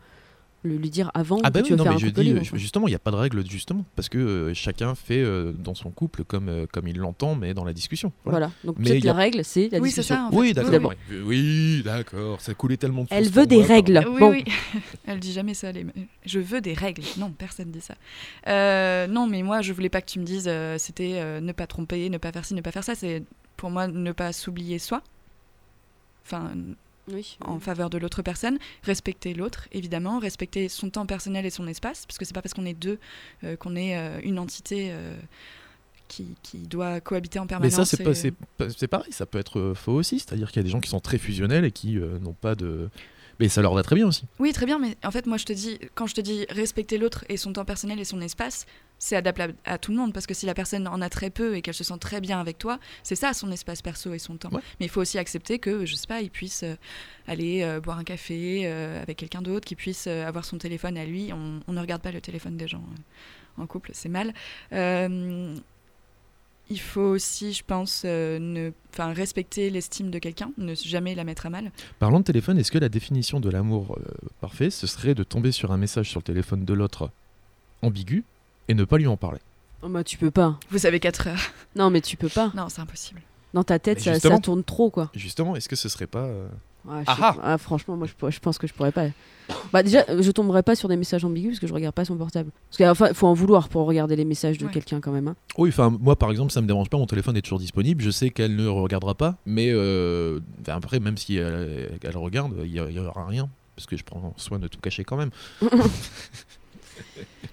le, 0.63 0.75
lui 0.75 0.89
dire 0.89 1.09
avant 1.13 1.39
Ah 1.43 1.49
bah 1.49 1.61
que 1.61 1.67
tu 1.67 1.71
oui, 1.73 1.77
veux 1.77 1.77
non, 1.77 1.83
faire 1.83 1.91
mais 1.93 1.95
un 1.95 1.99
je 1.99 2.05
couple 2.07 2.19
dis, 2.21 2.27
libre. 2.33 2.41
euh, 2.53 2.57
justement, 2.57 2.87
il 2.87 2.91
n'y 2.91 2.95
a 2.95 2.99
pas 2.99 3.11
de 3.11 3.15
règle, 3.15 3.49
justement, 3.49 3.85
parce 3.95 4.09
que 4.09 4.17
euh, 4.17 4.53
chacun 4.53 4.93
fait 4.95 5.21
euh, 5.21 5.53
dans 5.53 5.73
son 5.75 5.89
couple 5.89 6.23
comme, 6.25 6.49
euh, 6.49 6.65
comme 6.71 6.87
il 6.87 6.97
l'entend, 6.97 7.35
mais 7.35 7.53
dans 7.53 7.63
la 7.63 7.73
discussion. 7.73 8.11
Voilà. 8.25 8.39
Voilà. 8.47 8.51
Donc 8.65 8.75
Mais 8.79 8.89
peut-être 8.89 9.03
y 9.05 9.09
a- 9.09 9.13
la 9.13 9.17
règle, 9.19 9.45
c'est 9.45 9.69
la 9.71 9.79
Oui, 9.79 9.89
c'est 9.91 10.01
discussion. 10.01 10.15
ça. 10.15 10.25
en 10.25 10.31
fait. 10.31 10.37
Oui, 10.37 10.53
d'accord. 10.53 10.93
Oui, 11.09 11.17
Oui, 11.25 11.81
d'accord. 11.83 12.41
Ça 12.41 12.53
coulait 12.53 12.77
tellement 12.77 13.03
de 13.03 13.07
Elle 13.11 13.29
veut 13.29 13.45
des 13.47 13.57
moi, 13.57 13.65
règles. 13.67 14.05
Oui, 14.09 14.19
bon. 14.19 14.29
oui. 14.31 14.43
Elle 15.07 15.19
dit 15.19 15.31
jamais 15.33 15.53
ça. 15.53 15.71
Les... 15.71 15.85
Je 16.25 16.39
veux 16.39 16.61
des 16.61 16.73
règles. 16.73 17.03
Non, 17.17 17.31
personne 17.31 17.71
dit 17.71 17.81
ça. 17.81 17.95
Euh, 18.47 19.07
non, 19.07 19.27
mais 19.27 19.43
moi, 19.43 19.61
je 19.61 19.71
voulais 19.73 19.89
pas 19.89 20.01
que 20.01 20.09
tu 20.11 20.19
me 20.19 20.25
dises 20.25 20.45
euh, 20.47 20.77
c'était 20.77 21.13
euh, 21.21 21.39
ne 21.39 21.51
pas 21.53 21.67
tromper, 21.67 22.09
ne 22.09 22.17
pas 22.17 22.31
faire 22.31 22.43
ci, 22.45 22.53
ne 22.53 22.61
pas 22.61 22.71
faire 22.71 22.83
ça. 22.83 22.95
C'est 22.95 23.23
pour 23.57 23.69
moi 23.71 23.87
ne 23.87 24.11
pas 24.11 24.33
s'oublier 24.33 24.77
soi. 24.79 25.01
Enfin, 26.25 26.51
Oui. 27.13 27.37
en 27.45 27.59
faveur 27.59 27.89
de 27.89 27.97
l'autre 27.97 28.21
personne, 28.21 28.57
respecter 28.83 29.33
l'autre, 29.33 29.67
évidemment, 29.71 30.19
respecter 30.19 30.69
son 30.69 30.89
temps 30.89 31.05
personnel 31.05 31.45
et 31.45 31.49
son 31.49 31.67
espace, 31.67 32.05
parce 32.05 32.17
que 32.17 32.25
c'est 32.25 32.33
pas 32.33 32.41
parce 32.41 32.53
qu'on 32.53 32.65
est 32.65 32.73
deux 32.73 32.99
euh, 33.43 33.55
qu'on 33.55 33.75
est 33.75 33.97
euh, 33.97 34.19
une 34.23 34.39
entité 34.39 34.89
euh, 34.91 35.15
qui, 36.07 36.35
qui 36.43 36.57
doit 36.59 36.99
cohabiter 37.01 37.39
en 37.39 37.43
Mais 37.43 37.47
permanence. 37.49 37.75
ça, 37.75 37.85
c'est 37.85 38.01
et- 38.27 38.31
pas, 38.57 38.69
c'est 38.69 38.87
pareil, 38.87 39.11
ça 39.13 39.25
peut 39.25 39.37
être 39.39 39.73
faux 39.75 39.93
aussi. 39.93 40.19
C'est-à-dire 40.19 40.47
qu'il 40.51 40.57
y 40.57 40.61
a 40.61 40.63
des 40.63 40.69
gens 40.69 40.79
qui 40.81 40.89
sont 40.89 40.99
très 40.99 41.17
fusionnels 41.17 41.65
et 41.65 41.71
qui 41.71 41.97
euh, 41.99 42.17
n'ont 42.19 42.33
pas 42.33 42.55
de 42.55 42.89
Mais 43.39 43.47
ça 43.47 43.61
leur 43.61 43.73
va 43.73 43.83
très 43.83 43.95
bien 43.95 44.07
aussi. 44.07 44.23
Oui, 44.39 44.51
très 44.53 44.65
bien, 44.65 44.79
mais 44.79 44.97
en 45.03 45.11
fait, 45.11 45.25
moi, 45.27 45.37
je 45.37 45.45
te 45.45 45.53
dis, 45.53 45.77
quand 45.95 46.07
je 46.07 46.15
te 46.15 46.21
dis 46.21 46.45
respecter 46.49 46.97
l'autre 46.97 47.25
et 47.29 47.37
son 47.37 47.53
temps 47.53 47.63
personnel 47.65 47.99
et 47.99 48.05
son 48.05 48.21
espace, 48.21 48.65
c'est 48.99 49.15
adaptable 49.15 49.55
à 49.65 49.77
tout 49.77 49.91
le 49.91 49.97
monde 49.97 50.13
parce 50.13 50.27
que 50.27 50.33
si 50.33 50.45
la 50.45 50.53
personne 50.53 50.87
en 50.87 51.01
a 51.01 51.09
très 51.09 51.29
peu 51.29 51.55
et 51.55 51.61
qu'elle 51.61 51.73
se 51.73 51.83
sent 51.83 51.97
très 51.99 52.21
bien 52.21 52.39
avec 52.39 52.57
toi, 52.57 52.79
c'est 53.01 53.15
ça 53.15 53.33
son 53.33 53.51
espace 53.51 53.81
perso 53.81 54.13
et 54.13 54.19
son 54.19 54.35
temps. 54.35 54.49
Ouais. 54.51 54.61
Mais 54.79 54.85
il 54.85 54.89
faut 54.89 55.01
aussi 55.01 55.17
accepter 55.17 55.57
que, 55.57 55.85
je 55.85 55.95
sais 55.95 56.07
pas, 56.07 56.21
il 56.21 56.29
puisse 56.29 56.63
euh, 56.63 56.75
aller 57.27 57.63
euh, 57.63 57.79
boire 57.79 57.97
un 57.97 58.03
café 58.03 58.63
euh, 58.65 59.01
avec 59.01 59.17
quelqu'un 59.17 59.41
d'autre, 59.41 59.65
qu'il 59.65 59.77
puisse 59.77 60.05
euh, 60.07 60.27
avoir 60.27 60.45
son 60.45 60.57
téléphone 60.57 60.97
à 60.97 61.05
lui. 61.05 61.31
On, 61.33 61.61
on 61.67 61.73
ne 61.73 61.79
regarde 61.79 62.01
pas 62.01 62.11
le 62.11 62.21
téléphone 62.21 62.57
des 62.57 62.67
gens 62.67 62.83
en 63.57 63.65
couple, 63.65 63.91
c'est 63.93 64.09
mal. 64.09 64.33
Il 66.71 66.79
faut 66.79 67.01
aussi, 67.01 67.53
je 67.53 67.63
pense, 67.65 68.03
ne, 68.03 68.71
respecter 68.95 69.71
l'estime 69.71 70.11
de 70.11 70.19
quelqu'un, 70.19 70.51
ne 70.59 70.75
jamais 70.75 71.15
la 71.15 71.23
mettre 71.23 71.47
à 71.47 71.49
mal. 71.49 71.71
Parlant 71.97 72.19
de 72.19 72.25
téléphone, 72.25 72.59
est-ce 72.59 72.71
que 72.71 72.77
la 72.77 72.89
définition 72.89 73.39
de 73.39 73.49
l'amour 73.49 73.97
parfait, 74.39 74.69
ce 74.69 74.85
serait 74.85 75.15
de 75.15 75.23
tomber 75.23 75.51
sur 75.51 75.71
un 75.71 75.77
message 75.77 76.11
sur 76.11 76.19
le 76.19 76.25
téléphone 76.25 76.65
de 76.65 76.73
l'autre 76.73 77.09
ambigu? 77.81 78.23
Et 78.69 78.73
ne 78.73 78.83
pas 78.85 78.97
lui 78.97 79.07
en 79.07 79.17
parler 79.17 79.39
Oh, 79.81 79.89
bah, 79.89 80.03
tu 80.03 80.17
peux 80.17 80.31
pas. 80.31 80.57
Vous 80.71 80.85
avez 80.85 80.99
4 80.99 81.27
heures. 81.27 81.41
Non, 81.75 81.89
mais 81.89 82.01
tu 82.01 82.15
peux 82.17 82.29
pas. 82.29 82.51
Non, 82.55 82.67
c'est 82.69 82.81
impossible. 82.81 83.21
Dans 83.53 83.63
ta 83.63 83.79
tête, 83.79 83.99
ça, 83.99 84.39
tourne 84.39 84.63
trop, 84.63 84.89
quoi. 84.89 85.09
Justement, 85.15 85.55
est-ce 85.55 85.67
que 85.69 85.75
ce 85.75 85.89
serait 85.89 86.05
pas. 86.07 86.25
euh, 86.25 86.47
je 86.85 86.91
Ah 86.91 86.99
sais 87.05 87.11
ah 87.23 87.33
pas. 87.33 87.39
Ah, 87.43 87.57
franchement, 87.57 87.95
moi, 87.97 88.05
je, 88.05 88.13
pourrais- 88.13 88.31
je 88.31 88.39
pense 88.39 88.57
que 88.57 88.67
je 88.67 88.73
pourrais 88.73 88.91
pas. 88.91 89.05
Bah, 89.73 89.81
déjà, 89.81 90.03
euh, 90.09 90.21
je 90.21 90.29
tomberais 90.31 90.61
pas 90.63 90.75
sur 90.75 90.87
des 90.89 90.97
messages 90.97 91.23
ambigus 91.25 91.51
parce 91.53 91.59
que 91.61 91.67
je 91.67 91.73
regarde 91.73 91.95
pas 91.95 92.05
son 92.05 92.15
portable. 92.17 92.51
Parce 92.69 92.77
qu'il 92.77 92.85
enfin, 92.87 93.13
faut 93.13 93.25
en 93.27 93.33
vouloir 93.33 93.69
pour 93.69 93.87
regarder 93.87 94.15
les 94.15 94.25
messages 94.25 94.57
de 94.59 94.65
Ouais. 94.65 94.71
quelqu'un 94.71 94.99
quand 95.01 95.11
même. 95.11 95.29
hein. 95.29 95.35
Oui, 95.57 95.69
enfin, 95.69 95.89
moi 95.99 96.15
par 96.17 96.29
exemple, 96.29 96.51
ça 96.51 96.61
me 96.61 96.67
dérange 96.67 96.89
pas, 96.89 96.97
mon 96.97 97.07
téléphone 97.07 97.35
est 97.37 97.41
toujours 97.41 97.57
disponible, 97.59 98.03
je 98.03 98.11
sais 98.11 98.29
qu'elle 98.29 98.55
ne 98.55 98.67
regardera 98.67 99.15
pas, 99.15 99.37
mais 99.47 99.69
euh, 99.71 100.39
après, 100.67 100.99
même 100.99 101.17
si 101.17 101.37
elle, 101.37 101.97
elle 102.03 102.17
regarde, 102.17 102.53
il 102.63 102.71
y, 102.71 102.79
a- 102.79 102.87
il 102.89 102.95
y 102.95 102.99
aura 102.99 103.25
rien, 103.25 103.49
parce 103.75 103.87
que 103.87 103.97
je 103.97 104.03
prends 104.03 104.33
soin 104.37 104.59
de 104.59 104.67
tout 104.67 104.79
cacher 104.79 105.03
quand 105.03 105.17
même. 105.17 105.31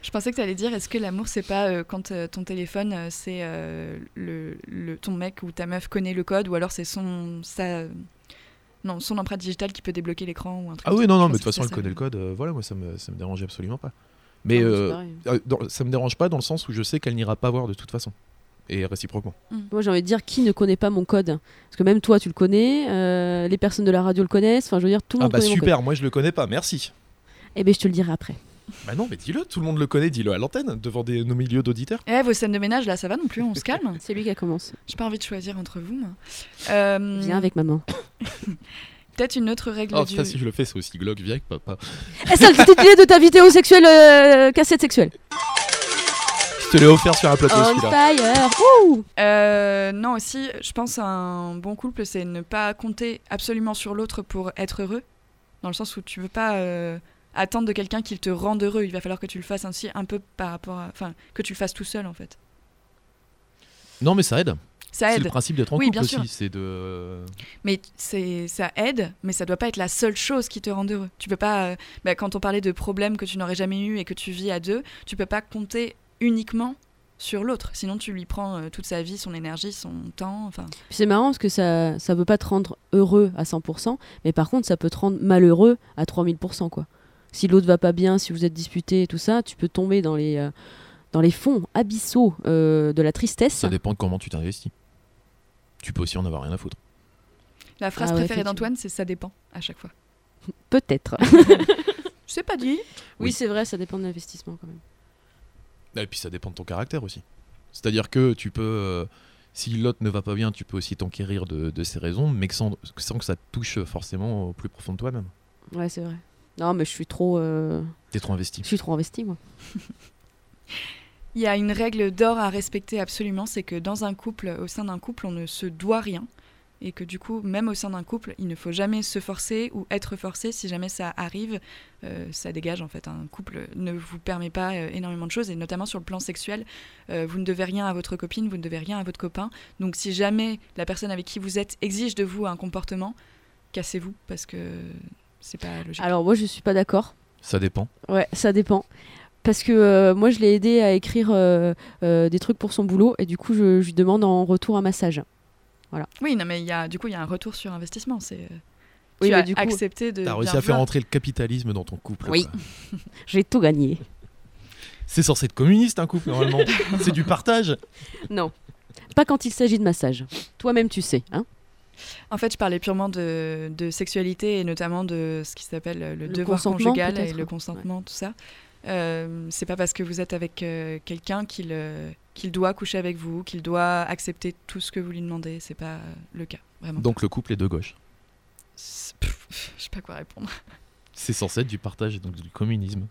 Je 0.02 0.10
pensais 0.10 0.30
que 0.30 0.36
tu 0.36 0.42
allais 0.42 0.54
dire 0.54 0.72
est-ce 0.74 0.88
que 0.88 0.98
l'amour 0.98 1.26
c'est 1.28 1.42
pas 1.42 1.68
euh, 1.68 1.84
quand 1.84 2.10
euh, 2.12 2.28
ton 2.28 2.44
téléphone 2.44 2.92
euh, 2.92 3.08
c'est 3.10 3.38
euh, 3.42 3.98
le, 4.14 4.56
le- 4.68 4.96
ton 4.96 5.12
mec 5.12 5.42
ou 5.42 5.50
ta 5.52 5.66
meuf 5.66 5.88
connaît 5.88 6.14
le 6.14 6.22
code 6.24 6.48
ou 6.48 6.54
alors 6.54 6.70
c'est 6.70 6.84
son 6.84 7.40
sa 7.42 7.84
non 8.84 9.00
son 9.00 9.18
empreinte 9.18 9.40
digitale 9.40 9.72
qui 9.72 9.82
peut 9.82 9.92
débloquer 9.92 10.26
l'écran 10.26 10.62
ou 10.64 10.70
un 10.70 10.74
truc. 10.76 10.86
Ah 10.88 10.94
oui, 10.94 11.06
non, 11.08 11.18
non, 11.18 11.26
mais 11.26 11.32
de 11.34 11.38
toute 11.38 11.44
façon, 11.44 11.62
elle 11.64 11.70
connaît 11.70 11.88
le 11.88 11.94
code, 11.94 12.14
euh, 12.14 12.34
voilà, 12.36 12.52
moi 12.52 12.62
ça 12.62 12.74
me, 12.74 12.96
ça 12.98 13.10
me 13.10 13.16
dérangeait 13.16 13.44
absolument 13.44 13.78
pas. 13.78 13.90
Mais 14.44 14.60
Non, 14.60 14.66
euh, 14.66 15.04
euh, 15.26 15.38
dans- 15.44 15.68
ça 15.68 15.82
me 15.82 15.90
dérange 15.90 16.14
pas 16.16 16.28
dans 16.28 16.36
le 16.36 16.42
sens 16.42 16.68
où 16.68 16.72
je 16.72 16.82
sais 16.84 17.00
qu'elle 17.00 17.16
n'ira 17.16 17.34
pas 17.34 17.50
voir 17.50 17.66
de 17.66 17.74
toute 17.74 17.90
façon. 17.90 18.12
Et 18.68 18.84
réciproquement. 18.84 19.32
Moi, 19.70 19.80
j'ai 19.80 19.90
envie 19.90 20.02
de 20.02 20.06
dire 20.06 20.24
qui 20.24 20.42
ne 20.42 20.50
connaît 20.50 20.76
pas 20.76 20.90
mon 20.90 21.04
code? 21.04 21.26
Parce 21.68 21.76
que 21.76 21.84
même 21.84 22.00
toi, 22.00 22.18
tu 22.18 22.28
le 22.28 22.32
connais, 22.32 22.88
euh, 22.90 23.46
les 23.46 23.58
personnes 23.58 23.84
de 23.84 23.92
la 23.92 24.02
radio 24.02 24.24
le 24.24 24.28
connaissent. 24.28 24.66
Enfin, 24.66 24.78
je 24.80 24.84
veux 24.84 24.90
dire, 24.90 25.02
tout 25.04 25.18
le 25.18 25.22
Ah 25.22 25.24
monde 25.26 25.32
bah 25.32 25.38
connaît 25.38 25.50
mon 25.50 25.54
super, 25.54 25.82
moi 25.82 25.94
je 25.94 26.02
le 26.02 26.10
connais 26.10 26.32
pas, 26.32 26.46
merci. 26.48 26.92
Eh 27.54 27.62
ben, 27.64 27.72
je 27.72 27.78
te 27.78 27.86
le 27.88 27.92
dirai 27.92 28.10
après. 28.12 28.34
Bah 28.86 28.94
non, 28.96 29.06
mais 29.10 29.16
dis-le, 29.16 29.44
tout 29.44 29.60
le 29.60 29.66
monde 29.66 29.78
le 29.78 29.86
connaît, 29.86 30.10
dis-le 30.10 30.32
à 30.32 30.38
l'antenne, 30.38 30.78
devant 30.80 31.04
des, 31.04 31.22
nos 31.24 31.34
milieux 31.34 31.62
d'auditeurs. 31.62 32.00
Eh 32.06 32.22
vos 32.22 32.32
scènes 32.32 32.52
de 32.52 32.58
ménage 32.58 32.84
là 32.86 32.96
ça 32.96 33.06
va 33.08 33.16
non 33.16 33.26
plus 33.28 33.42
on 33.42 33.54
se 33.54 33.60
calme. 33.62 33.96
C'est 34.00 34.12
lui 34.14 34.24
qui 34.24 34.30
a 34.30 34.34
commencé. 34.34 34.72
J'ai 34.86 34.96
pas 34.96 35.04
envie 35.06 35.18
de 35.18 35.22
choisir 35.22 35.58
entre 35.58 35.78
vous. 35.80 35.94
moi. 35.94 36.08
Euh, 36.70 37.20
Viens 37.22 37.36
avec 37.38 37.54
maman. 37.56 37.80
Peut-être 39.16 39.36
une 39.36 39.48
autre 39.48 39.70
règle 39.70 39.94
Oh, 39.96 40.04
du. 40.04 40.14
ça, 40.14 40.24
si 40.26 40.36
je 40.36 40.44
le 40.44 40.50
fais, 40.52 40.64
c'est 40.66 40.76
aussi 40.76 40.98
glauque, 40.98 41.20
viens 41.20 41.34
avec 41.34 41.48
papa. 41.48 41.78
Eh, 42.30 42.36
ça, 42.36 42.50
le 42.50 42.56
titulé 42.66 42.96
de 42.96 43.04
ta 43.04 43.18
vidéo 43.18 43.48
sexuelle, 43.48 43.86
euh, 43.86 44.52
cassette 44.52 44.82
sexuelle. 44.82 45.10
Je 46.60 46.70
te 46.70 46.76
l'ai 46.78 46.86
offert 46.86 47.14
sur 47.14 47.30
un 47.30 47.36
plateau 47.36 47.54
On 47.56 47.78
fire. 47.80 48.50
Ouh 48.84 49.04
Euh, 49.20 49.92
non 49.92 50.14
aussi 50.14 50.48
je 50.60 50.72
pense 50.72 50.98
un 50.98 51.54
bon 51.54 51.76
couple 51.76 52.04
c'est 52.04 52.24
ne 52.24 52.40
pas 52.40 52.74
compter 52.74 53.20
absolument 53.30 53.72
sur 53.72 53.94
l'autre 53.94 54.20
pour 54.22 54.50
être 54.56 54.82
heureux 54.82 55.02
dans 55.62 55.68
le 55.68 55.74
sens 55.74 55.96
où 55.96 56.02
tu 56.02 56.20
veux 56.20 56.28
pas 56.28 56.54
euh, 56.56 56.98
attendre 57.36 57.66
de 57.68 57.72
quelqu'un 57.72 58.02
qu'il 58.02 58.18
te 58.18 58.30
rende 58.30 58.62
heureux 58.62 58.84
il 58.84 58.92
va 58.92 59.00
falloir 59.00 59.20
que 59.20 59.26
tu 59.26 59.38
le 59.38 59.44
fasses 59.44 59.64
ainsi 59.64 59.88
un 59.94 60.04
peu 60.04 60.20
par 60.36 60.50
rapport 60.50 60.78
à 60.78 60.88
enfin 60.88 61.14
que 61.34 61.42
tu 61.42 61.52
le 61.52 61.56
fasses 61.58 61.74
tout 61.74 61.84
seul 61.84 62.06
en 62.06 62.12
fait 62.14 62.36
Non, 64.02 64.14
mais 64.14 64.22
ça 64.22 64.40
aide. 64.40 64.54
ça 64.92 65.10
C'est 65.10 65.16
aide 65.16 65.24
le 65.24 65.30
principe 65.30 65.56
d'être 65.56 65.72
en 65.72 65.76
Oui, 65.78 65.86
couple 65.86 65.98
bien 65.98 66.02
sûr. 66.08 66.20
aussi, 66.20 66.28
c'est 66.28 66.48
de. 66.48 67.20
mais 67.64 67.80
c'est 67.96 68.48
ça 68.48 68.70
aide 68.76 69.12
mais 69.22 69.32
ça 69.32 69.44
doit 69.44 69.56
pas 69.56 69.68
être 69.68 69.76
la 69.76 69.88
seule 69.88 70.16
chose 70.16 70.48
qui 70.48 70.60
te 70.60 70.70
rend 70.70 70.84
heureux 70.86 71.10
tu 71.18 71.28
peux 71.28 71.36
pas 71.36 71.66
euh, 71.68 71.76
bah, 72.04 72.14
quand 72.14 72.34
on 72.34 72.40
parlait 72.40 72.60
de 72.60 72.72
problèmes 72.72 73.16
que 73.16 73.24
tu 73.24 73.38
n'aurais 73.38 73.54
jamais 73.54 73.80
eu 73.84 73.98
et 73.98 74.04
que 74.04 74.14
tu 74.14 74.30
vis 74.30 74.50
à 74.50 74.60
deux 74.60 74.82
tu 75.06 75.16
peux 75.16 75.26
pas 75.26 75.40
compter 75.40 75.96
uniquement 76.20 76.74
sur 77.18 77.44
l'autre 77.44 77.70
sinon 77.72 77.96
tu 77.96 78.12
lui 78.12 78.26
prends 78.26 78.56
euh, 78.58 78.68
toute 78.70 78.84
sa 78.84 79.02
vie 79.02 79.16
son 79.16 79.32
énergie 79.32 79.72
son 79.72 79.90
temps 80.16 80.44
enfin 80.46 80.66
c'est 80.90 81.06
marrant 81.06 81.28
parce 81.28 81.38
que 81.38 81.48
ça 81.48 81.98
ça 81.98 82.14
veut 82.14 82.26
pas 82.26 82.36
te 82.38 82.44
rendre 82.46 82.76
heureux 82.92 83.32
à 83.36 83.44
100%, 83.44 83.96
mais 84.24 84.32
par 84.32 84.50
contre 84.50 84.66
ça 84.66 84.76
peut 84.76 84.90
te 84.90 84.98
rendre 84.98 85.16
malheureux 85.22 85.78
à 85.96 86.04
3000% 86.04 86.68
quoi. 86.68 86.86
Si 87.36 87.48
l'autre 87.48 87.66
va 87.66 87.76
pas 87.76 87.92
bien, 87.92 88.16
si 88.18 88.32
vous 88.32 88.44
êtes 88.46 88.54
disputé 88.54 89.02
et 89.02 89.06
tout 89.06 89.18
ça, 89.18 89.42
tu 89.42 89.56
peux 89.56 89.68
tomber 89.68 90.00
dans 90.00 90.16
les 90.16 90.36
euh, 90.38 90.50
dans 91.12 91.20
les 91.20 91.30
fonds 91.30 91.66
abyssaux 91.74 92.34
euh, 92.46 92.92
de 92.94 93.02
la 93.02 93.12
tristesse. 93.12 93.52
Ça 93.52 93.68
dépend 93.68 93.92
de 93.92 93.96
comment 93.98 94.18
tu 94.18 94.30
t'investis. 94.30 94.72
Tu 95.82 95.92
peux 95.92 96.02
aussi 96.02 96.16
en 96.16 96.24
avoir 96.24 96.42
rien 96.42 96.52
à 96.52 96.56
foutre. 96.56 96.76
la 97.80 97.90
phrase 97.90 98.10
Ah 98.10 98.14
ouais, 98.14 98.20
préférée 98.20 98.42
d'Antoine 98.42 98.74
c'est 98.76 98.88
ça 98.88 99.04
dépend 99.04 99.32
à 99.52 99.60
chaque 99.60 99.78
fois 99.78 99.90
Peut-être. 100.70 101.16
c'est 102.26 102.42
pas 102.42 102.56
dit 102.56 102.70
oui, 102.70 102.78
Oui. 103.20 103.32
c'est 103.32 103.46
vrai, 103.46 103.64
ça 103.66 103.76
dépend 103.76 103.98
de 103.98 104.04
l'investissement 104.04 104.56
quand 104.60 104.66
même. 104.66 106.02
Et 106.02 106.06
puis 106.06 106.18
ça 106.18 106.30
dépend 106.30 106.48
de 106.50 106.54
ton 106.54 106.64
caractère 106.64 107.02
aussi. 107.02 107.22
C'est-à-dire 107.72 108.08
que 108.08 108.32
tu 108.32 108.50
peux. 108.50 108.62
euh, 108.62 109.04
si 109.52 109.70
l'autre 109.76 109.98
ne 110.02 110.08
va 110.10 110.22
pas 110.22 110.34
bien, 110.34 110.52
tu 110.52 110.64
peux 110.64 110.76
aussi 110.78 110.96
t'enquérir 110.96 111.44
de, 111.44 111.70
de 111.70 111.84
ses 111.84 111.98
raisons, 111.98 112.28
mais 112.30 112.48
sans, 112.50 112.76
sans 112.96 113.18
que 113.18 113.24
ça 113.24 113.36
te 113.36 113.40
touche 113.52 113.82
forcément 113.84 114.48
au 114.48 114.52
plus 114.52 114.68
profond 114.70 114.92
de 114.92 114.98
toi-même. 114.98 115.24
Ouais, 115.72 115.88
c'est 115.90 116.02
vrai. 116.02 116.16
Non, 116.58 116.74
mais 116.74 116.84
je 116.84 116.90
suis 116.90 117.06
trop 117.06 117.38
euh, 117.38 117.82
T'es 118.10 118.20
trop 118.20 118.32
investi. 118.32 118.62
je 118.62 118.68
suis 118.68 118.78
trop 118.78 118.92
investi 118.92 119.24
moi. 119.24 119.36
Il 121.34 121.42
y 121.42 121.46
a 121.46 121.54
une 121.54 121.70
règle 121.70 122.12
d'or 122.12 122.38
à 122.38 122.48
respecter 122.48 122.98
absolument, 122.98 123.44
c'est 123.44 123.62
que 123.62 123.76
dans 123.76 124.06
un 124.06 124.14
couple, 124.14 124.56
au 124.58 124.66
sein 124.66 124.86
d'un 124.86 124.98
couple, 124.98 125.26
on 125.26 125.32
ne 125.32 125.44
se 125.44 125.66
doit 125.66 126.00
rien. 126.00 126.24
Et 126.80 126.92
que 126.92 127.04
du 127.04 127.18
coup, 127.18 127.40
même 127.42 127.68
au 127.68 127.74
sein 127.74 127.90
d'un 127.90 128.02
couple, 128.02 128.34
il 128.38 128.46
ne 128.48 128.54
faut 128.54 128.72
jamais 128.72 129.02
se 129.02 129.18
forcer 129.18 129.70
ou 129.74 129.86
être 129.90 130.16
forcé. 130.16 130.50
Si 130.52 130.66
jamais 130.66 130.88
ça 130.88 131.12
arrive, 131.16 131.60
euh, 132.04 132.26
ça 132.32 132.52
dégage 132.52 132.80
en 132.80 132.88
fait. 132.88 133.06
Un 133.06 133.26
couple 133.30 133.68
ne 133.76 133.92
vous 133.92 134.18
permet 134.18 134.48
pas 134.50 134.72
euh, 134.74 134.88
énormément 134.92 135.26
de 135.26 135.30
choses, 135.30 135.50
et 135.50 135.56
notamment 135.56 135.84
sur 135.84 135.98
le 135.98 136.04
plan 136.04 136.20
sexuel. 136.20 136.64
Euh, 137.10 137.26
vous 137.28 137.38
ne 137.38 137.44
devez 137.44 137.64
rien 137.64 137.86
à 137.86 137.92
votre 137.92 138.16
copine, 138.16 138.48
vous 138.48 138.56
ne 138.56 138.62
devez 138.62 138.78
rien 138.78 138.98
à 138.98 139.04
votre 139.04 139.18
copain. 139.18 139.50
Donc 139.78 139.94
si 139.96 140.12
jamais 140.14 140.58
la 140.76 140.86
personne 140.86 141.10
avec 141.10 141.26
qui 141.26 141.38
vous 141.38 141.58
êtes 141.58 141.76
exige 141.82 142.14
de 142.14 142.24
vous 142.24 142.46
un 142.46 142.56
comportement, 142.56 143.14
cassez-vous 143.72 144.14
parce 144.26 144.46
que 144.46 144.56
c'est 145.46 145.58
pas 145.60 145.82
logique. 145.86 146.02
Alors 146.02 146.24
moi 146.24 146.34
je 146.34 146.44
suis 146.44 146.62
pas 146.62 146.74
d'accord. 146.74 147.14
Ça 147.40 147.58
dépend. 147.58 147.86
Ouais, 148.08 148.26
ça 148.32 148.52
dépend. 148.52 148.84
Parce 149.44 149.62
que 149.62 149.70
euh, 149.70 150.12
moi, 150.12 150.30
je 150.30 150.40
l'ai 150.40 150.54
aidé 150.54 150.80
à 150.80 150.90
écrire 150.92 151.28
euh, 151.30 151.72
euh, 152.02 152.28
des 152.28 152.40
trucs 152.40 152.58
pour 152.58 152.72
son 152.72 152.82
boulot 152.82 153.14
et 153.18 153.26
du 153.26 153.36
coup, 153.38 153.54
je, 153.54 153.80
je 153.80 153.86
lui 153.86 153.92
demande 153.92 154.24
en 154.24 154.44
retour 154.44 154.76
un 154.76 154.82
massage. 154.82 155.22
Oui, 156.20 156.34
non, 156.34 156.44
mais 156.44 156.60
il 156.60 156.66
y 156.66 156.72
a, 156.72 156.88
du 156.88 156.98
coup, 156.98 157.06
il 157.06 157.12
y 157.12 157.14
a 157.14 157.22
un 157.22 157.26
retour 157.26 157.54
sur 157.54 157.72
investissement. 157.72 158.18
C'est 158.18 158.48
Oui, 159.20 159.28
tu 159.28 159.34
as 159.34 159.42
du 159.42 159.54
coup- 159.54 159.60
accepté 159.60 160.10
de. 160.10 160.24
T'as 160.24 160.34
réussi 160.34 160.56
à 160.56 160.60
faire 160.60 160.80
entrer 160.80 160.98
le 160.98 161.04
capitalisme 161.04 161.72
dans 161.72 161.84
ton 161.84 161.94
couple. 161.94 162.28
Oui. 162.28 162.48
J'ai 163.26 163.44
tout 163.44 163.60
gagné. 163.60 163.98
C'est 165.06 165.22
censé 165.22 165.46
être 165.46 165.52
communiste 165.52 166.00
un 166.00 166.08
couple 166.08 166.30
normalement. 166.30 166.58
c'est 167.00 167.12
du 167.12 167.22
partage. 167.22 167.76
Non. 168.30 168.50
Pas 169.14 169.24
quand 169.24 169.44
il 169.44 169.52
s'agit 169.52 169.78
de 169.78 169.84
massage. 169.84 170.24
Toi-même, 170.58 170.88
tu 170.88 171.02
sais. 171.02 171.22
Hein 171.30 171.46
En 172.30 172.38
fait, 172.38 172.52
je 172.52 172.58
parlais 172.58 172.78
purement 172.78 173.08
de, 173.08 173.70
de 173.76 173.90
sexualité 173.90 174.60
et 174.60 174.64
notamment 174.64 175.04
de 175.04 175.42
ce 175.44 175.54
qui 175.54 175.64
s'appelle 175.64 175.98
le, 175.98 176.14
Le 176.14 176.28
devoir 176.28 176.58
consentement, 176.58 176.90
conjugal 176.90 177.18
et 177.18 177.32
le 177.32 177.46
consentement, 177.46 178.02
tout 178.02 178.12
ça. 178.12 178.34
Euh, 178.86 179.46
c'est 179.50 179.66
pas 179.66 179.76
parce 179.76 179.92
que 179.92 180.02
vous 180.02 180.20
êtes 180.20 180.32
avec 180.32 180.62
euh, 180.62 180.98
quelqu'un 181.04 181.44
qu'il 181.44 181.68
euh, 181.72 182.10
qu'il 182.34 182.52
doit 182.52 182.72
coucher 182.74 182.98
avec 182.98 183.16
vous, 183.16 183.42
qu'il 183.42 183.62
doit 183.62 184.02
accepter 184.02 184.54
tout 184.66 184.78
ce 184.80 184.92
que 184.92 185.00
vous 185.00 185.10
lui 185.10 185.20
demandez. 185.22 185.58
C'est 185.58 185.74
pas 185.74 185.98
le 186.34 186.44
cas, 186.44 186.58
vraiment. 186.80 187.00
Donc 187.00 187.22
le 187.22 187.28
couple 187.28 187.54
est 187.54 187.56
de 187.56 187.66
gauche. 187.66 187.94
Pff, 189.20 189.72
Je 189.76 189.82
sais 189.82 189.90
pas 189.90 190.00
quoi 190.02 190.16
répondre. 190.16 190.48
C'est 191.12 191.32
censé 191.32 191.60
être 191.60 191.66
du 191.66 191.78
partage 191.78 192.14
et 192.16 192.18
donc 192.18 192.34
du 192.34 192.50
communisme. 192.50 193.06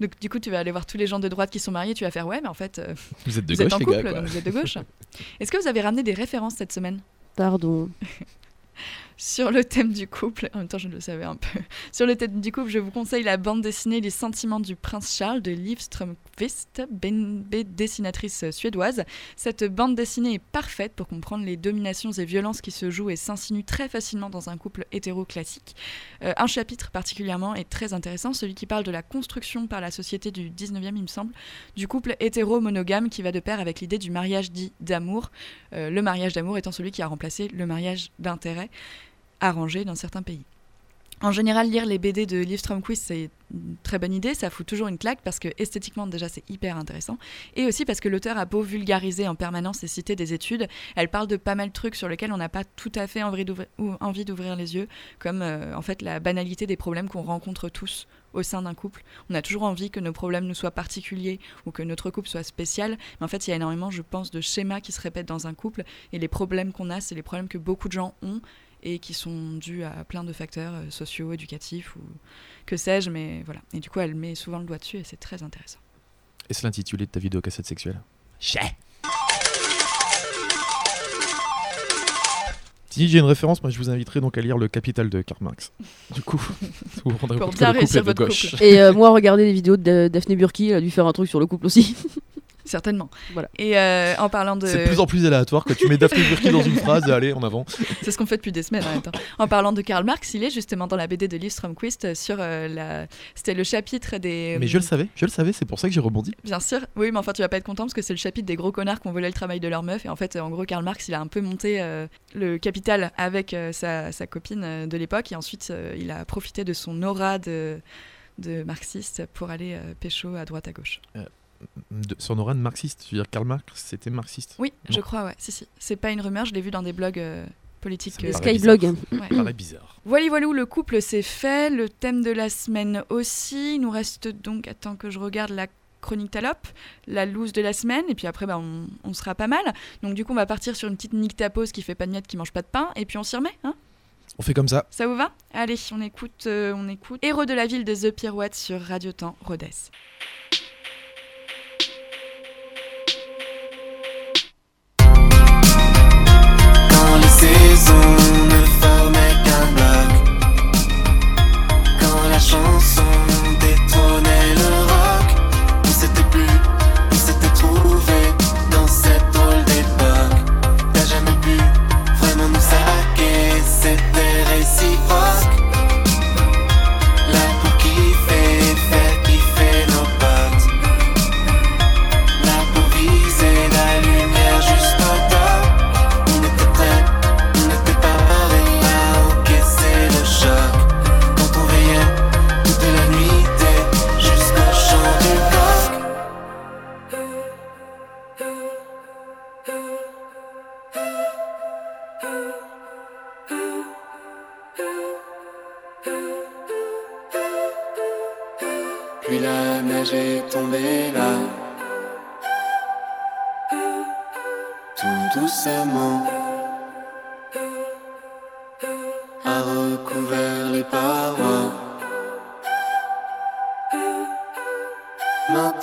Donc, 0.00 0.18
du 0.20 0.28
coup, 0.28 0.38
tu 0.38 0.50
vas 0.50 0.58
aller 0.60 0.70
voir 0.70 0.86
tous 0.86 0.96
les 0.96 1.06
gens 1.06 1.18
de 1.18 1.28
droite 1.28 1.50
qui 1.50 1.58
sont 1.58 1.72
mariés, 1.72 1.94
tu 1.94 2.04
vas 2.04 2.10
faire 2.10 2.26
ouais, 2.26 2.40
mais 2.40 2.48
en 2.48 2.54
fait, 2.54 2.78
euh, 2.78 2.94
Vous 3.26 3.38
êtes 3.38 3.46
de 3.46 3.54
vous 3.54 3.62
êtes 3.62 3.68
gauche 3.68 3.74
en 3.74 3.78
les 3.78 3.84
couple, 3.84 4.02
gars. 4.02 4.12
donc 4.14 4.24
vous 4.26 4.36
êtes 4.36 4.44
de 4.44 4.50
gauche. 4.50 4.78
Est-ce 5.40 5.50
que 5.52 5.60
vous 5.60 5.66
avez 5.68 5.80
ramené 5.80 6.02
des 6.02 6.14
références 6.14 6.54
cette 6.56 6.72
semaine? 6.72 7.00
Pardon. 7.36 7.94
Sur 9.16 9.52
le 9.52 9.64
thème 9.64 9.92
du 9.92 10.08
couple, 10.08 10.50
en 10.54 10.58
même 10.58 10.68
temps 10.68 10.78
je 10.78 10.88
le 10.88 10.98
savais 10.98 11.24
un 11.24 11.36
peu, 11.36 11.60
sur 11.92 12.04
le 12.04 12.16
thème 12.16 12.40
du 12.40 12.50
couple, 12.50 12.68
je 12.68 12.80
vous 12.80 12.90
conseille 12.90 13.22
la 13.22 13.36
bande 13.36 13.62
dessinée 13.62 14.00
Les 14.00 14.10
sentiments 14.10 14.58
du 14.58 14.74
prince 14.74 15.14
Charles 15.16 15.40
de 15.40 15.52
Liv 15.52 15.78
Strömquist, 15.78 16.82
ben- 16.90 17.42
ben- 17.42 17.64
dessinatrice 17.64 18.50
suédoise. 18.50 19.04
Cette 19.36 19.64
bande 19.64 19.94
dessinée 19.94 20.34
est 20.34 20.42
parfaite 20.42 20.94
pour 20.94 21.06
comprendre 21.06 21.44
les 21.44 21.56
dominations 21.56 22.10
et 22.10 22.24
violences 22.24 22.60
qui 22.60 22.72
se 22.72 22.90
jouent 22.90 23.10
et 23.10 23.16
s'insinuent 23.16 23.64
très 23.64 23.88
facilement 23.88 24.30
dans 24.30 24.50
un 24.50 24.56
couple 24.56 24.84
hétéro 24.90 25.24
classique. 25.24 25.76
Euh, 26.22 26.32
un 26.36 26.48
chapitre 26.48 26.90
particulièrement 26.90 27.54
est 27.54 27.68
très 27.68 27.92
intéressant, 27.92 28.32
celui 28.32 28.54
qui 28.54 28.66
parle 28.66 28.82
de 28.82 28.90
la 28.90 29.02
construction 29.02 29.68
par 29.68 29.80
la 29.80 29.92
société 29.92 30.32
du 30.32 30.50
19e, 30.50 30.96
il 30.96 31.02
me 31.02 31.06
semble, 31.06 31.32
du 31.76 31.86
couple 31.86 32.16
hétéro-monogame 32.18 33.08
qui 33.08 33.22
va 33.22 33.30
de 33.30 33.40
pair 33.40 33.60
avec 33.60 33.80
l'idée 33.80 33.98
du 33.98 34.10
mariage 34.10 34.50
dit 34.50 34.72
d'amour, 34.80 35.30
euh, 35.72 35.88
le 35.88 36.02
mariage 36.02 36.32
d'amour 36.32 36.58
étant 36.58 36.72
celui 36.72 36.90
qui 36.90 37.02
a 37.02 37.06
remplacé 37.06 37.46
le 37.48 37.64
mariage 37.64 38.10
d'intérêt 38.18 38.70
arrangé 39.48 39.84
dans 39.84 39.94
certains 39.94 40.22
pays. 40.22 40.44
En 41.20 41.30
général, 41.30 41.70
lire 41.70 41.86
les 41.86 41.98
BD 41.98 42.26
de 42.26 42.38
Liv 42.38 42.58
Stromquist, 42.58 43.04
c'est 43.06 43.30
une 43.52 43.76
très 43.82 43.98
bonne 43.98 44.12
idée, 44.12 44.34
ça 44.34 44.50
fout 44.50 44.66
toujours 44.66 44.88
une 44.88 44.98
claque 44.98 45.20
parce 45.22 45.38
que 45.38 45.48
esthétiquement 45.58 46.06
déjà 46.06 46.28
c'est 46.28 46.42
hyper 46.50 46.76
intéressant 46.76 47.18
et 47.54 47.66
aussi 47.66 47.84
parce 47.84 48.00
que 48.00 48.08
l'auteur 48.08 48.36
a 48.36 48.44
beau 48.46 48.62
vulgariser 48.62 49.28
en 49.28 49.34
permanence 49.34 49.84
et 49.84 49.86
citer 49.86 50.16
des 50.16 50.34
études, 50.34 50.66
elle 50.96 51.08
parle 51.08 51.28
de 51.28 51.36
pas 51.36 51.54
mal 51.54 51.68
de 51.68 51.72
trucs 51.72 51.94
sur 51.94 52.08
lesquels 52.08 52.32
on 52.32 52.36
n'a 52.36 52.48
pas 52.48 52.64
tout 52.64 52.92
à 52.96 53.06
fait 53.06 53.22
envie 53.22 53.44
d'ouvrir, 53.44 53.68
ou 53.78 53.92
envie 54.00 54.24
d'ouvrir 54.24 54.56
les 54.56 54.74
yeux, 54.74 54.88
comme 55.18 55.40
euh, 55.40 55.74
en 55.76 55.82
fait 55.82 56.02
la 56.02 56.20
banalité 56.20 56.66
des 56.66 56.76
problèmes 56.76 57.08
qu'on 57.08 57.22
rencontre 57.22 57.68
tous 57.68 58.08
au 58.32 58.42
sein 58.42 58.62
d'un 58.62 58.74
couple. 58.74 59.04
On 59.30 59.34
a 59.34 59.40
toujours 59.40 59.62
envie 59.62 59.90
que 59.90 60.00
nos 60.00 60.12
problèmes 60.12 60.46
nous 60.46 60.54
soient 60.54 60.72
particuliers 60.72 61.38
ou 61.64 61.70
que 61.70 61.82
notre 61.82 62.10
couple 62.10 62.28
soit 62.28 62.42
spécial, 62.42 62.98
mais 63.20 63.24
en 63.24 63.28
fait 63.28 63.46
il 63.46 63.50
y 63.50 63.52
a 63.52 63.56
énormément, 63.56 63.90
je 63.90 64.02
pense, 64.02 64.30
de 64.30 64.40
schémas 64.40 64.80
qui 64.80 64.92
se 64.92 65.00
répètent 65.00 65.28
dans 65.28 65.46
un 65.46 65.54
couple 65.54 65.84
et 66.12 66.18
les 66.18 66.28
problèmes 66.28 66.72
qu'on 66.72 66.90
a, 66.90 67.00
c'est 67.00 67.14
les 67.14 67.22
problèmes 67.22 67.48
que 67.48 67.58
beaucoup 67.58 67.88
de 67.88 67.92
gens 67.92 68.14
ont 68.20 68.40
et 68.84 68.98
qui 68.98 69.14
sont 69.14 69.54
dus 69.54 69.82
à 69.82 70.04
plein 70.04 70.22
de 70.24 70.32
facteurs 70.32 70.74
euh, 70.74 70.90
sociaux, 70.90 71.32
éducatifs 71.32 71.96
ou 71.96 72.00
que 72.66 72.76
sais-je, 72.76 73.10
mais 73.10 73.42
voilà. 73.44 73.60
Et 73.72 73.80
du 73.80 73.90
coup, 73.90 74.00
elle 74.00 74.14
met 74.14 74.34
souvent 74.34 74.58
le 74.58 74.64
doigt 74.64 74.78
dessus 74.78 74.98
et 74.98 75.04
c'est 75.04 75.16
très 75.16 75.42
intéressant. 75.42 75.78
Et 76.48 76.54
c'est 76.54 76.64
l'intitulé 76.64 77.06
de 77.06 77.10
ta 77.10 77.18
vidéo 77.18 77.40
cassette 77.40 77.66
sexuelle 77.66 78.00
Chais 78.38 78.76
Si 82.90 83.08
j'ai 83.08 83.18
une 83.18 83.24
référence, 83.24 83.60
moi 83.60 83.70
je 83.70 83.78
vous 83.78 83.90
inviterai 83.90 84.20
donc 84.20 84.38
à 84.38 84.40
lire 84.40 84.56
Le 84.56 84.68
Capital 84.68 85.10
de 85.10 85.20
Karl 85.22 85.42
Marx. 85.42 85.72
Du 86.14 86.22
coup, 86.22 86.36
vous 87.04 87.10
vous 87.10 87.16
rendrez 87.16 87.38
Pour 87.38 87.46
compte 87.46 87.54
que 87.54 87.58
bien 87.58 87.72
le 87.72 87.80
couple 87.80 87.96
est 87.96 88.00
de 88.00 88.04
votre 88.04 88.24
gauche. 88.26 88.62
Et 88.62 88.80
euh, 88.80 88.92
moi, 88.92 89.10
regarder 89.10 89.46
les 89.46 89.52
vidéos 89.52 89.76
de 89.76 90.08
Daphné 90.12 90.36
Burki, 90.36 90.68
elle 90.68 90.76
a 90.76 90.80
dû 90.80 90.90
faire 90.90 91.06
un 91.06 91.12
truc 91.12 91.28
sur 91.28 91.40
le 91.40 91.46
couple 91.46 91.66
aussi. 91.66 91.96
Certainement. 92.64 93.10
Voilà. 93.32 93.48
Et 93.58 93.78
euh, 93.78 94.14
en 94.18 94.28
parlant 94.28 94.56
de. 94.56 94.66
C'est 94.66 94.84
de 94.84 94.86
plus 94.88 95.00
en 95.00 95.06
plus 95.06 95.26
aléatoire 95.26 95.64
quand 95.64 95.76
tu 95.76 95.88
mets 95.88 95.98
Daphné 95.98 96.22
Burki 96.28 96.50
dans 96.50 96.62
une 96.62 96.76
phrase, 96.76 97.10
allez, 97.10 97.32
en 97.32 97.42
avant. 97.42 97.64
C'est 98.02 98.10
ce 98.10 98.18
qu'on 98.18 98.26
fait 98.26 98.36
depuis 98.36 98.52
des 98.52 98.62
semaines 98.62 98.84
en 98.84 98.92
même 98.92 99.02
temps. 99.02 99.12
En 99.38 99.48
parlant 99.48 99.72
de 99.72 99.82
Karl 99.82 100.04
Marx, 100.04 100.34
il 100.34 100.44
est 100.44 100.50
justement 100.50 100.86
dans 100.86 100.96
la 100.96 101.06
BD 101.06 101.28
de 101.28 101.36
Liv 101.36 101.50
Stromquist 101.50 102.04
euh, 102.04 102.14
sur 102.14 102.36
euh, 102.40 102.68
la. 102.68 103.06
C'était 103.34 103.54
le 103.54 103.64
chapitre 103.64 104.16
des. 104.18 104.56
Mais 104.58 104.66
je 104.66 104.78
le 104.78 104.82
savais, 104.82 105.08
je 105.14 105.24
le 105.26 105.30
savais, 105.30 105.52
c'est 105.52 105.64
pour 105.66 105.78
ça 105.78 105.88
que 105.88 105.94
j'ai 105.94 106.00
rebondi. 106.00 106.32
Bien 106.44 106.60
sûr, 106.60 106.80
oui, 106.96 107.10
mais 107.12 107.18
enfin 107.18 107.32
tu 107.32 107.42
vas 107.42 107.48
pas 107.48 107.56
être 107.58 107.64
content 107.64 107.84
parce 107.84 107.94
que 107.94 108.02
c'est 108.02 108.14
le 108.14 108.18
chapitre 108.18 108.46
des 108.46 108.56
gros 108.56 108.72
connards 108.72 109.00
qui 109.00 109.08
ont 109.08 109.12
volé 109.12 109.26
le 109.28 109.34
travail 109.34 109.60
de 109.60 109.68
leur 109.68 109.82
meuf. 109.82 110.04
Et 110.06 110.08
en 110.08 110.16
fait, 110.16 110.36
en 110.36 110.50
gros, 110.50 110.64
Karl 110.64 110.84
Marx, 110.84 111.08
il 111.08 111.14
a 111.14 111.20
un 111.20 111.26
peu 111.26 111.40
monté 111.40 111.80
euh, 111.80 112.06
le 112.34 112.58
capital 112.58 113.12
avec 113.16 113.54
euh, 113.54 113.72
sa, 113.72 114.12
sa 114.12 114.26
copine 114.26 114.62
euh, 114.64 114.86
de 114.86 114.96
l'époque. 114.96 115.32
Et 115.32 115.36
ensuite, 115.36 115.68
euh, 115.70 115.94
il 115.98 116.10
a 116.10 116.24
profité 116.24 116.64
de 116.64 116.72
son 116.72 117.02
aura 117.02 117.38
de, 117.38 117.78
de 118.38 118.62
marxiste 118.62 119.26
pour 119.34 119.50
aller 119.50 119.74
euh, 119.74 119.94
pécho 119.98 120.34
à 120.34 120.44
droite 120.44 120.68
à 120.68 120.72
gauche. 120.72 121.00
De, 121.90 122.16
son 122.18 122.38
aura 122.38 122.54
de 122.54 122.58
marxiste, 122.58 123.06
je 123.08 123.16
veux 123.16 123.22
dire 123.22 123.30
Karl 123.30 123.46
Marx, 123.46 123.64
c'était 123.74 124.10
marxiste. 124.10 124.56
Oui, 124.58 124.72
je 124.88 125.00
crois, 125.00 125.24
ouais. 125.24 125.34
Si, 125.38 125.52
si. 125.52 125.66
C'est 125.78 125.96
pas 125.96 126.10
une 126.10 126.20
rumeur, 126.20 126.44
je 126.44 126.54
l'ai 126.54 126.60
vu 126.60 126.70
dans 126.70 126.82
des 126.82 126.92
blogs 126.92 127.18
euh, 127.18 127.46
politiques. 127.80 128.14
Ça 128.20 128.26
euh, 128.26 128.32
Skyblog. 128.32 128.96
ouais. 129.12 129.52
Bizarre. 129.52 130.00
Voilà, 130.04 130.28
voilà, 130.28 130.46
le 130.52 130.66
couple 130.66 131.00
c'est 131.00 131.22
fait, 131.22 131.70
le 131.70 131.88
thème 131.88 132.22
de 132.22 132.30
la 132.30 132.50
semaine 132.50 133.04
aussi. 133.08 133.76
Il 133.76 133.80
nous 133.80 133.90
reste 133.90 134.28
donc, 134.28 134.68
attends 134.68 134.96
que 134.96 135.10
je 135.10 135.18
regarde 135.18 135.50
la 135.50 135.66
chronique 136.00 136.32
Talop, 136.32 136.68
la 137.06 137.24
loose 137.24 137.52
de 137.52 137.62
la 137.62 137.72
semaine, 137.72 138.04
et 138.08 138.14
puis 138.14 138.26
après 138.26 138.44
bah, 138.46 138.58
on, 138.58 138.86
on 139.04 139.14
sera 139.14 139.34
pas 139.34 139.46
mal. 139.46 139.64
Donc 140.02 140.14
du 140.14 140.24
coup 140.24 140.32
on 140.32 140.36
va 140.36 140.46
partir 140.46 140.76
sur 140.76 140.88
une 140.88 140.96
petite 140.96 141.14
nique 141.14 141.36
tapose 141.36 141.72
qui 141.72 141.80
fait 141.80 141.94
pas 141.94 142.04
de 142.06 142.10
miettes, 142.10 142.26
qui 142.26 142.36
mange 142.36 142.52
pas 142.52 142.62
de 142.62 142.66
pain, 142.66 142.90
et 142.96 143.06
puis 143.06 143.16
on 143.16 143.22
s'y 143.22 143.36
remet, 143.36 143.56
hein 143.64 143.74
On 144.38 144.42
fait 144.42 144.52
comme 144.52 144.68
ça. 144.68 144.86
Ça 144.90 145.06
vous 145.06 145.16
va? 145.16 145.32
Allez, 145.54 145.76
on 145.92 146.02
écoute, 146.02 146.44
euh, 146.46 146.74
on 146.76 146.88
écoute 146.88 147.20
Héros 147.22 147.46
de 147.46 147.54
la 147.54 147.66
ville 147.66 147.86
de 147.86 147.94
The 147.94 148.14
Pirouette 148.14 148.54
sur 148.54 148.82
Radio 148.82 149.12
Temps, 149.12 149.36
Rhodes. 149.44 149.64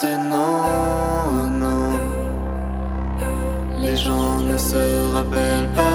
Oh 0.03 1.47
non. 1.59 1.99
Les 3.79 3.95
gens 3.95 4.39
ne 4.39 4.57
se 4.57 5.13
rappellent 5.13 5.69
pas 5.75 5.90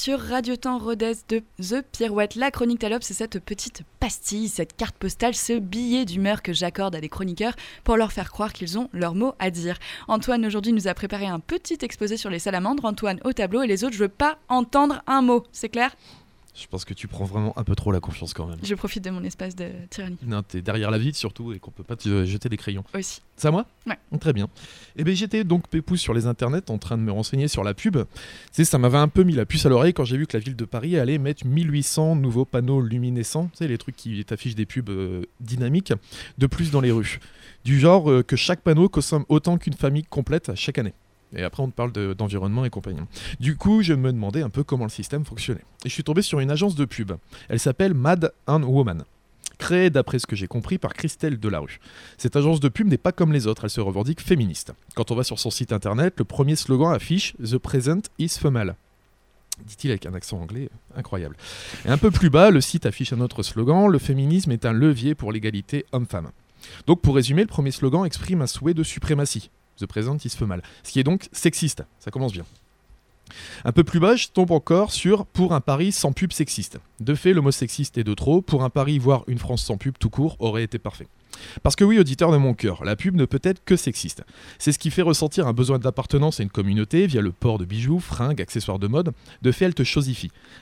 sur 0.00 0.18
Radio 0.18 0.56
Temps 0.56 0.78
Rodez 0.78 1.12
de 1.28 1.42
The 1.60 1.82
Pirouette. 1.92 2.34
La 2.34 2.50
chronique 2.50 2.78
Talop, 2.78 3.02
c'est 3.02 3.12
cette 3.12 3.38
petite 3.38 3.82
pastille, 3.98 4.48
cette 4.48 4.74
carte 4.74 4.96
postale, 4.96 5.34
ce 5.34 5.58
billet 5.58 6.06
d'humeur 6.06 6.40
que 6.40 6.54
j'accorde 6.54 6.96
à 6.96 7.02
des 7.02 7.10
chroniqueurs 7.10 7.52
pour 7.84 7.98
leur 7.98 8.10
faire 8.10 8.32
croire 8.32 8.54
qu'ils 8.54 8.78
ont 8.78 8.88
leur 8.94 9.14
mot 9.14 9.34
à 9.38 9.50
dire. 9.50 9.76
Antoine 10.08 10.46
aujourd'hui 10.46 10.72
nous 10.72 10.88
a 10.88 10.94
préparé 10.94 11.26
un 11.26 11.38
petit 11.38 11.76
exposé 11.82 12.16
sur 12.16 12.30
les 12.30 12.38
salamandres. 12.38 12.86
Antoine 12.86 13.20
au 13.24 13.34
tableau 13.34 13.60
et 13.60 13.66
les 13.66 13.84
autres, 13.84 13.92
je 13.92 13.98
veux 13.98 14.08
pas 14.08 14.38
entendre 14.48 15.02
un 15.06 15.20
mot. 15.20 15.44
C'est 15.52 15.68
clair? 15.68 15.94
Je 16.54 16.66
pense 16.66 16.84
que 16.84 16.94
tu 16.94 17.06
prends 17.08 17.24
vraiment 17.24 17.56
un 17.58 17.64
peu 17.64 17.74
trop 17.74 17.92
la 17.92 18.00
confiance 18.00 18.34
quand 18.34 18.46
même. 18.46 18.58
Je 18.62 18.74
profite 18.74 19.04
de 19.04 19.10
mon 19.10 19.22
espace 19.24 19.54
de 19.54 19.70
tyrannie 19.88 20.18
Non, 20.26 20.42
t'es 20.42 20.62
derrière 20.62 20.90
la 20.90 20.98
vitre 20.98 21.16
surtout 21.16 21.52
et 21.52 21.58
qu'on 21.58 21.70
peut 21.70 21.84
pas 21.84 21.96
te 21.96 22.24
jeter 22.24 22.48
des 22.48 22.56
crayons. 22.56 22.84
aussi. 22.94 23.22
C'est 23.36 23.48
à 23.48 23.50
moi? 23.50 23.66
Ouais. 23.86 23.96
Très 24.18 24.32
bien. 24.32 24.48
Et 24.96 25.04
bien 25.04 25.14
j'étais 25.14 25.44
donc 25.44 25.68
pépouze 25.68 26.00
sur 26.00 26.12
les 26.12 26.26
internets 26.26 26.70
en 26.70 26.78
train 26.78 26.98
de 26.98 27.02
me 27.02 27.12
renseigner 27.12 27.48
sur 27.48 27.64
la 27.64 27.72
pub. 27.72 27.96
Tu 27.96 28.04
sais, 28.52 28.64
ça 28.64 28.78
m'avait 28.78 28.98
un 28.98 29.08
peu 29.08 29.22
mis 29.22 29.34
la 29.34 29.46
puce 29.46 29.64
à 29.64 29.68
l'oreille 29.68 29.94
quand 29.94 30.04
j'ai 30.04 30.16
vu 30.18 30.26
que 30.26 30.36
la 30.36 30.42
ville 30.42 30.56
de 30.56 30.64
Paris 30.64 30.98
allait 30.98 31.18
mettre 31.18 31.46
1800 31.46 32.16
nouveaux 32.16 32.44
panneaux 32.44 32.80
luminescents, 32.80 33.48
tu 33.52 33.58
sais, 33.58 33.68
les 33.68 33.78
trucs 33.78 33.96
qui 33.96 34.22
t'affichent 34.24 34.54
des 34.56 34.66
pubs 34.66 34.90
euh, 34.90 35.22
dynamiques, 35.40 35.92
de 36.38 36.46
plus 36.46 36.70
dans 36.70 36.80
les 36.80 36.90
rues. 36.90 37.20
Du 37.64 37.78
genre 37.78 38.10
euh, 38.10 38.22
que 38.22 38.36
chaque 38.36 38.60
panneau 38.60 38.88
consomme 38.88 39.24
autant 39.28 39.56
qu'une 39.56 39.74
famille 39.74 40.04
complète 40.04 40.54
chaque 40.54 40.78
année. 40.78 40.94
Et 41.36 41.42
après, 41.44 41.62
on 41.62 41.68
te 41.68 41.74
parle 41.74 41.92
de- 41.92 42.12
d'environnement 42.12 42.64
et 42.64 42.70
compagnie. 42.70 43.00
Du 43.38 43.56
coup, 43.56 43.82
je 43.82 43.92
me 43.94 44.12
demandais 44.12 44.42
un 44.42 44.50
peu 44.50 44.64
comment 44.64 44.84
le 44.84 44.90
système 44.90 45.24
fonctionnait. 45.24 45.64
Et 45.84 45.88
je 45.88 45.94
suis 45.94 46.02
tombé 46.04 46.22
sur 46.22 46.40
une 46.40 46.50
agence 46.50 46.74
de 46.74 46.84
pub. 46.84 47.12
Elle 47.48 47.60
s'appelle 47.60 47.94
Mad 47.94 48.32
and 48.46 48.62
Woman. 48.64 49.04
Créée, 49.58 49.90
d'après 49.90 50.18
ce 50.18 50.26
que 50.26 50.34
j'ai 50.36 50.46
compris, 50.48 50.78
par 50.78 50.94
Christelle 50.94 51.38
Delarue. 51.38 51.80
Cette 52.16 52.34
agence 52.34 52.60
de 52.60 52.68
pub 52.70 52.88
n'est 52.88 52.96
pas 52.96 53.12
comme 53.12 53.32
les 53.32 53.46
autres, 53.46 53.64
elle 53.64 53.70
se 53.70 53.80
revendique 53.80 54.20
féministe. 54.22 54.72
Quand 54.94 55.10
on 55.10 55.14
va 55.14 55.22
sur 55.22 55.38
son 55.38 55.50
site 55.50 55.72
internet, 55.72 56.14
le 56.16 56.24
premier 56.24 56.56
slogan 56.56 56.92
affiche 56.94 57.34
The 57.36 57.58
present 57.58 58.02
is 58.18 58.30
female. 58.30 58.74
Dit-il 59.66 59.90
avec 59.90 60.06
un 60.06 60.14
accent 60.14 60.40
anglais 60.40 60.70
incroyable. 60.96 61.36
Et 61.84 61.90
un 61.90 61.98
peu 61.98 62.10
plus 62.10 62.30
bas, 62.30 62.50
le 62.50 62.62
site 62.62 62.86
affiche 62.86 63.12
un 63.12 63.20
autre 63.20 63.42
slogan 63.42 63.88
Le 63.88 63.98
féminisme 63.98 64.50
est 64.52 64.64
un 64.64 64.72
levier 64.72 65.14
pour 65.14 65.30
l'égalité 65.30 65.84
homme-femme. 65.92 66.30
Donc, 66.86 67.02
pour 67.02 67.14
résumer, 67.14 67.42
le 67.42 67.46
premier 67.48 67.70
slogan 67.70 68.04
exprime 68.06 68.40
un 68.40 68.46
souhait 68.46 68.72
de 68.74 68.82
suprématie. 68.82 69.50
The 69.80 69.86
present 69.86 70.18
is 70.24 70.30
female. 70.30 70.62
Ce 70.82 70.92
qui 70.92 71.00
est 71.00 71.04
donc 71.04 71.28
sexiste. 71.32 71.82
Ça 71.98 72.10
commence 72.10 72.32
bien. 72.32 72.44
Un 73.64 73.72
peu 73.72 73.84
plus 73.84 74.00
bas, 74.00 74.16
je 74.16 74.28
tombe 74.28 74.50
encore 74.50 74.92
sur 74.92 75.24
Pour 75.24 75.52
un 75.52 75.60
Paris 75.60 75.92
sans 75.92 76.12
pub 76.12 76.32
sexiste. 76.32 76.78
De 76.98 77.14
fait, 77.14 77.32
le 77.32 77.40
mot 77.40 77.50
sexiste 77.50 77.96
est 77.98 78.04
de 78.04 78.14
trop. 78.14 78.42
Pour 78.42 78.64
un 78.64 78.70
Paris, 78.70 78.98
voire 78.98 79.24
une 79.26 79.38
France 79.38 79.62
sans 79.62 79.76
pub 79.76 79.94
tout 79.98 80.10
court, 80.10 80.36
aurait 80.40 80.64
été 80.64 80.78
parfait. 80.78 81.06
Parce 81.62 81.76
que 81.76 81.84
oui, 81.84 81.98
auditeur 81.98 82.32
de 82.32 82.36
mon 82.36 82.54
cœur, 82.54 82.84
la 82.84 82.96
pub 82.96 83.14
ne 83.14 83.24
peut 83.24 83.40
être 83.42 83.64
que 83.64 83.76
sexiste. 83.76 84.24
C'est 84.58 84.72
ce 84.72 84.78
qui 84.78 84.90
fait 84.90 85.02
ressentir 85.02 85.46
un 85.46 85.52
besoin 85.52 85.78
d'appartenance 85.78 86.40
à 86.40 86.42
une 86.42 86.50
communauté 86.50 87.06
via 87.06 87.20
le 87.20 87.32
port 87.32 87.58
de 87.58 87.64
bijoux, 87.64 88.00
fringues, 88.00 88.40
accessoires 88.40 88.78
de 88.78 88.86
mode. 88.86 89.12
De 89.42 89.52
fait, 89.52 89.66
elle 89.66 89.74
te. 89.74 89.84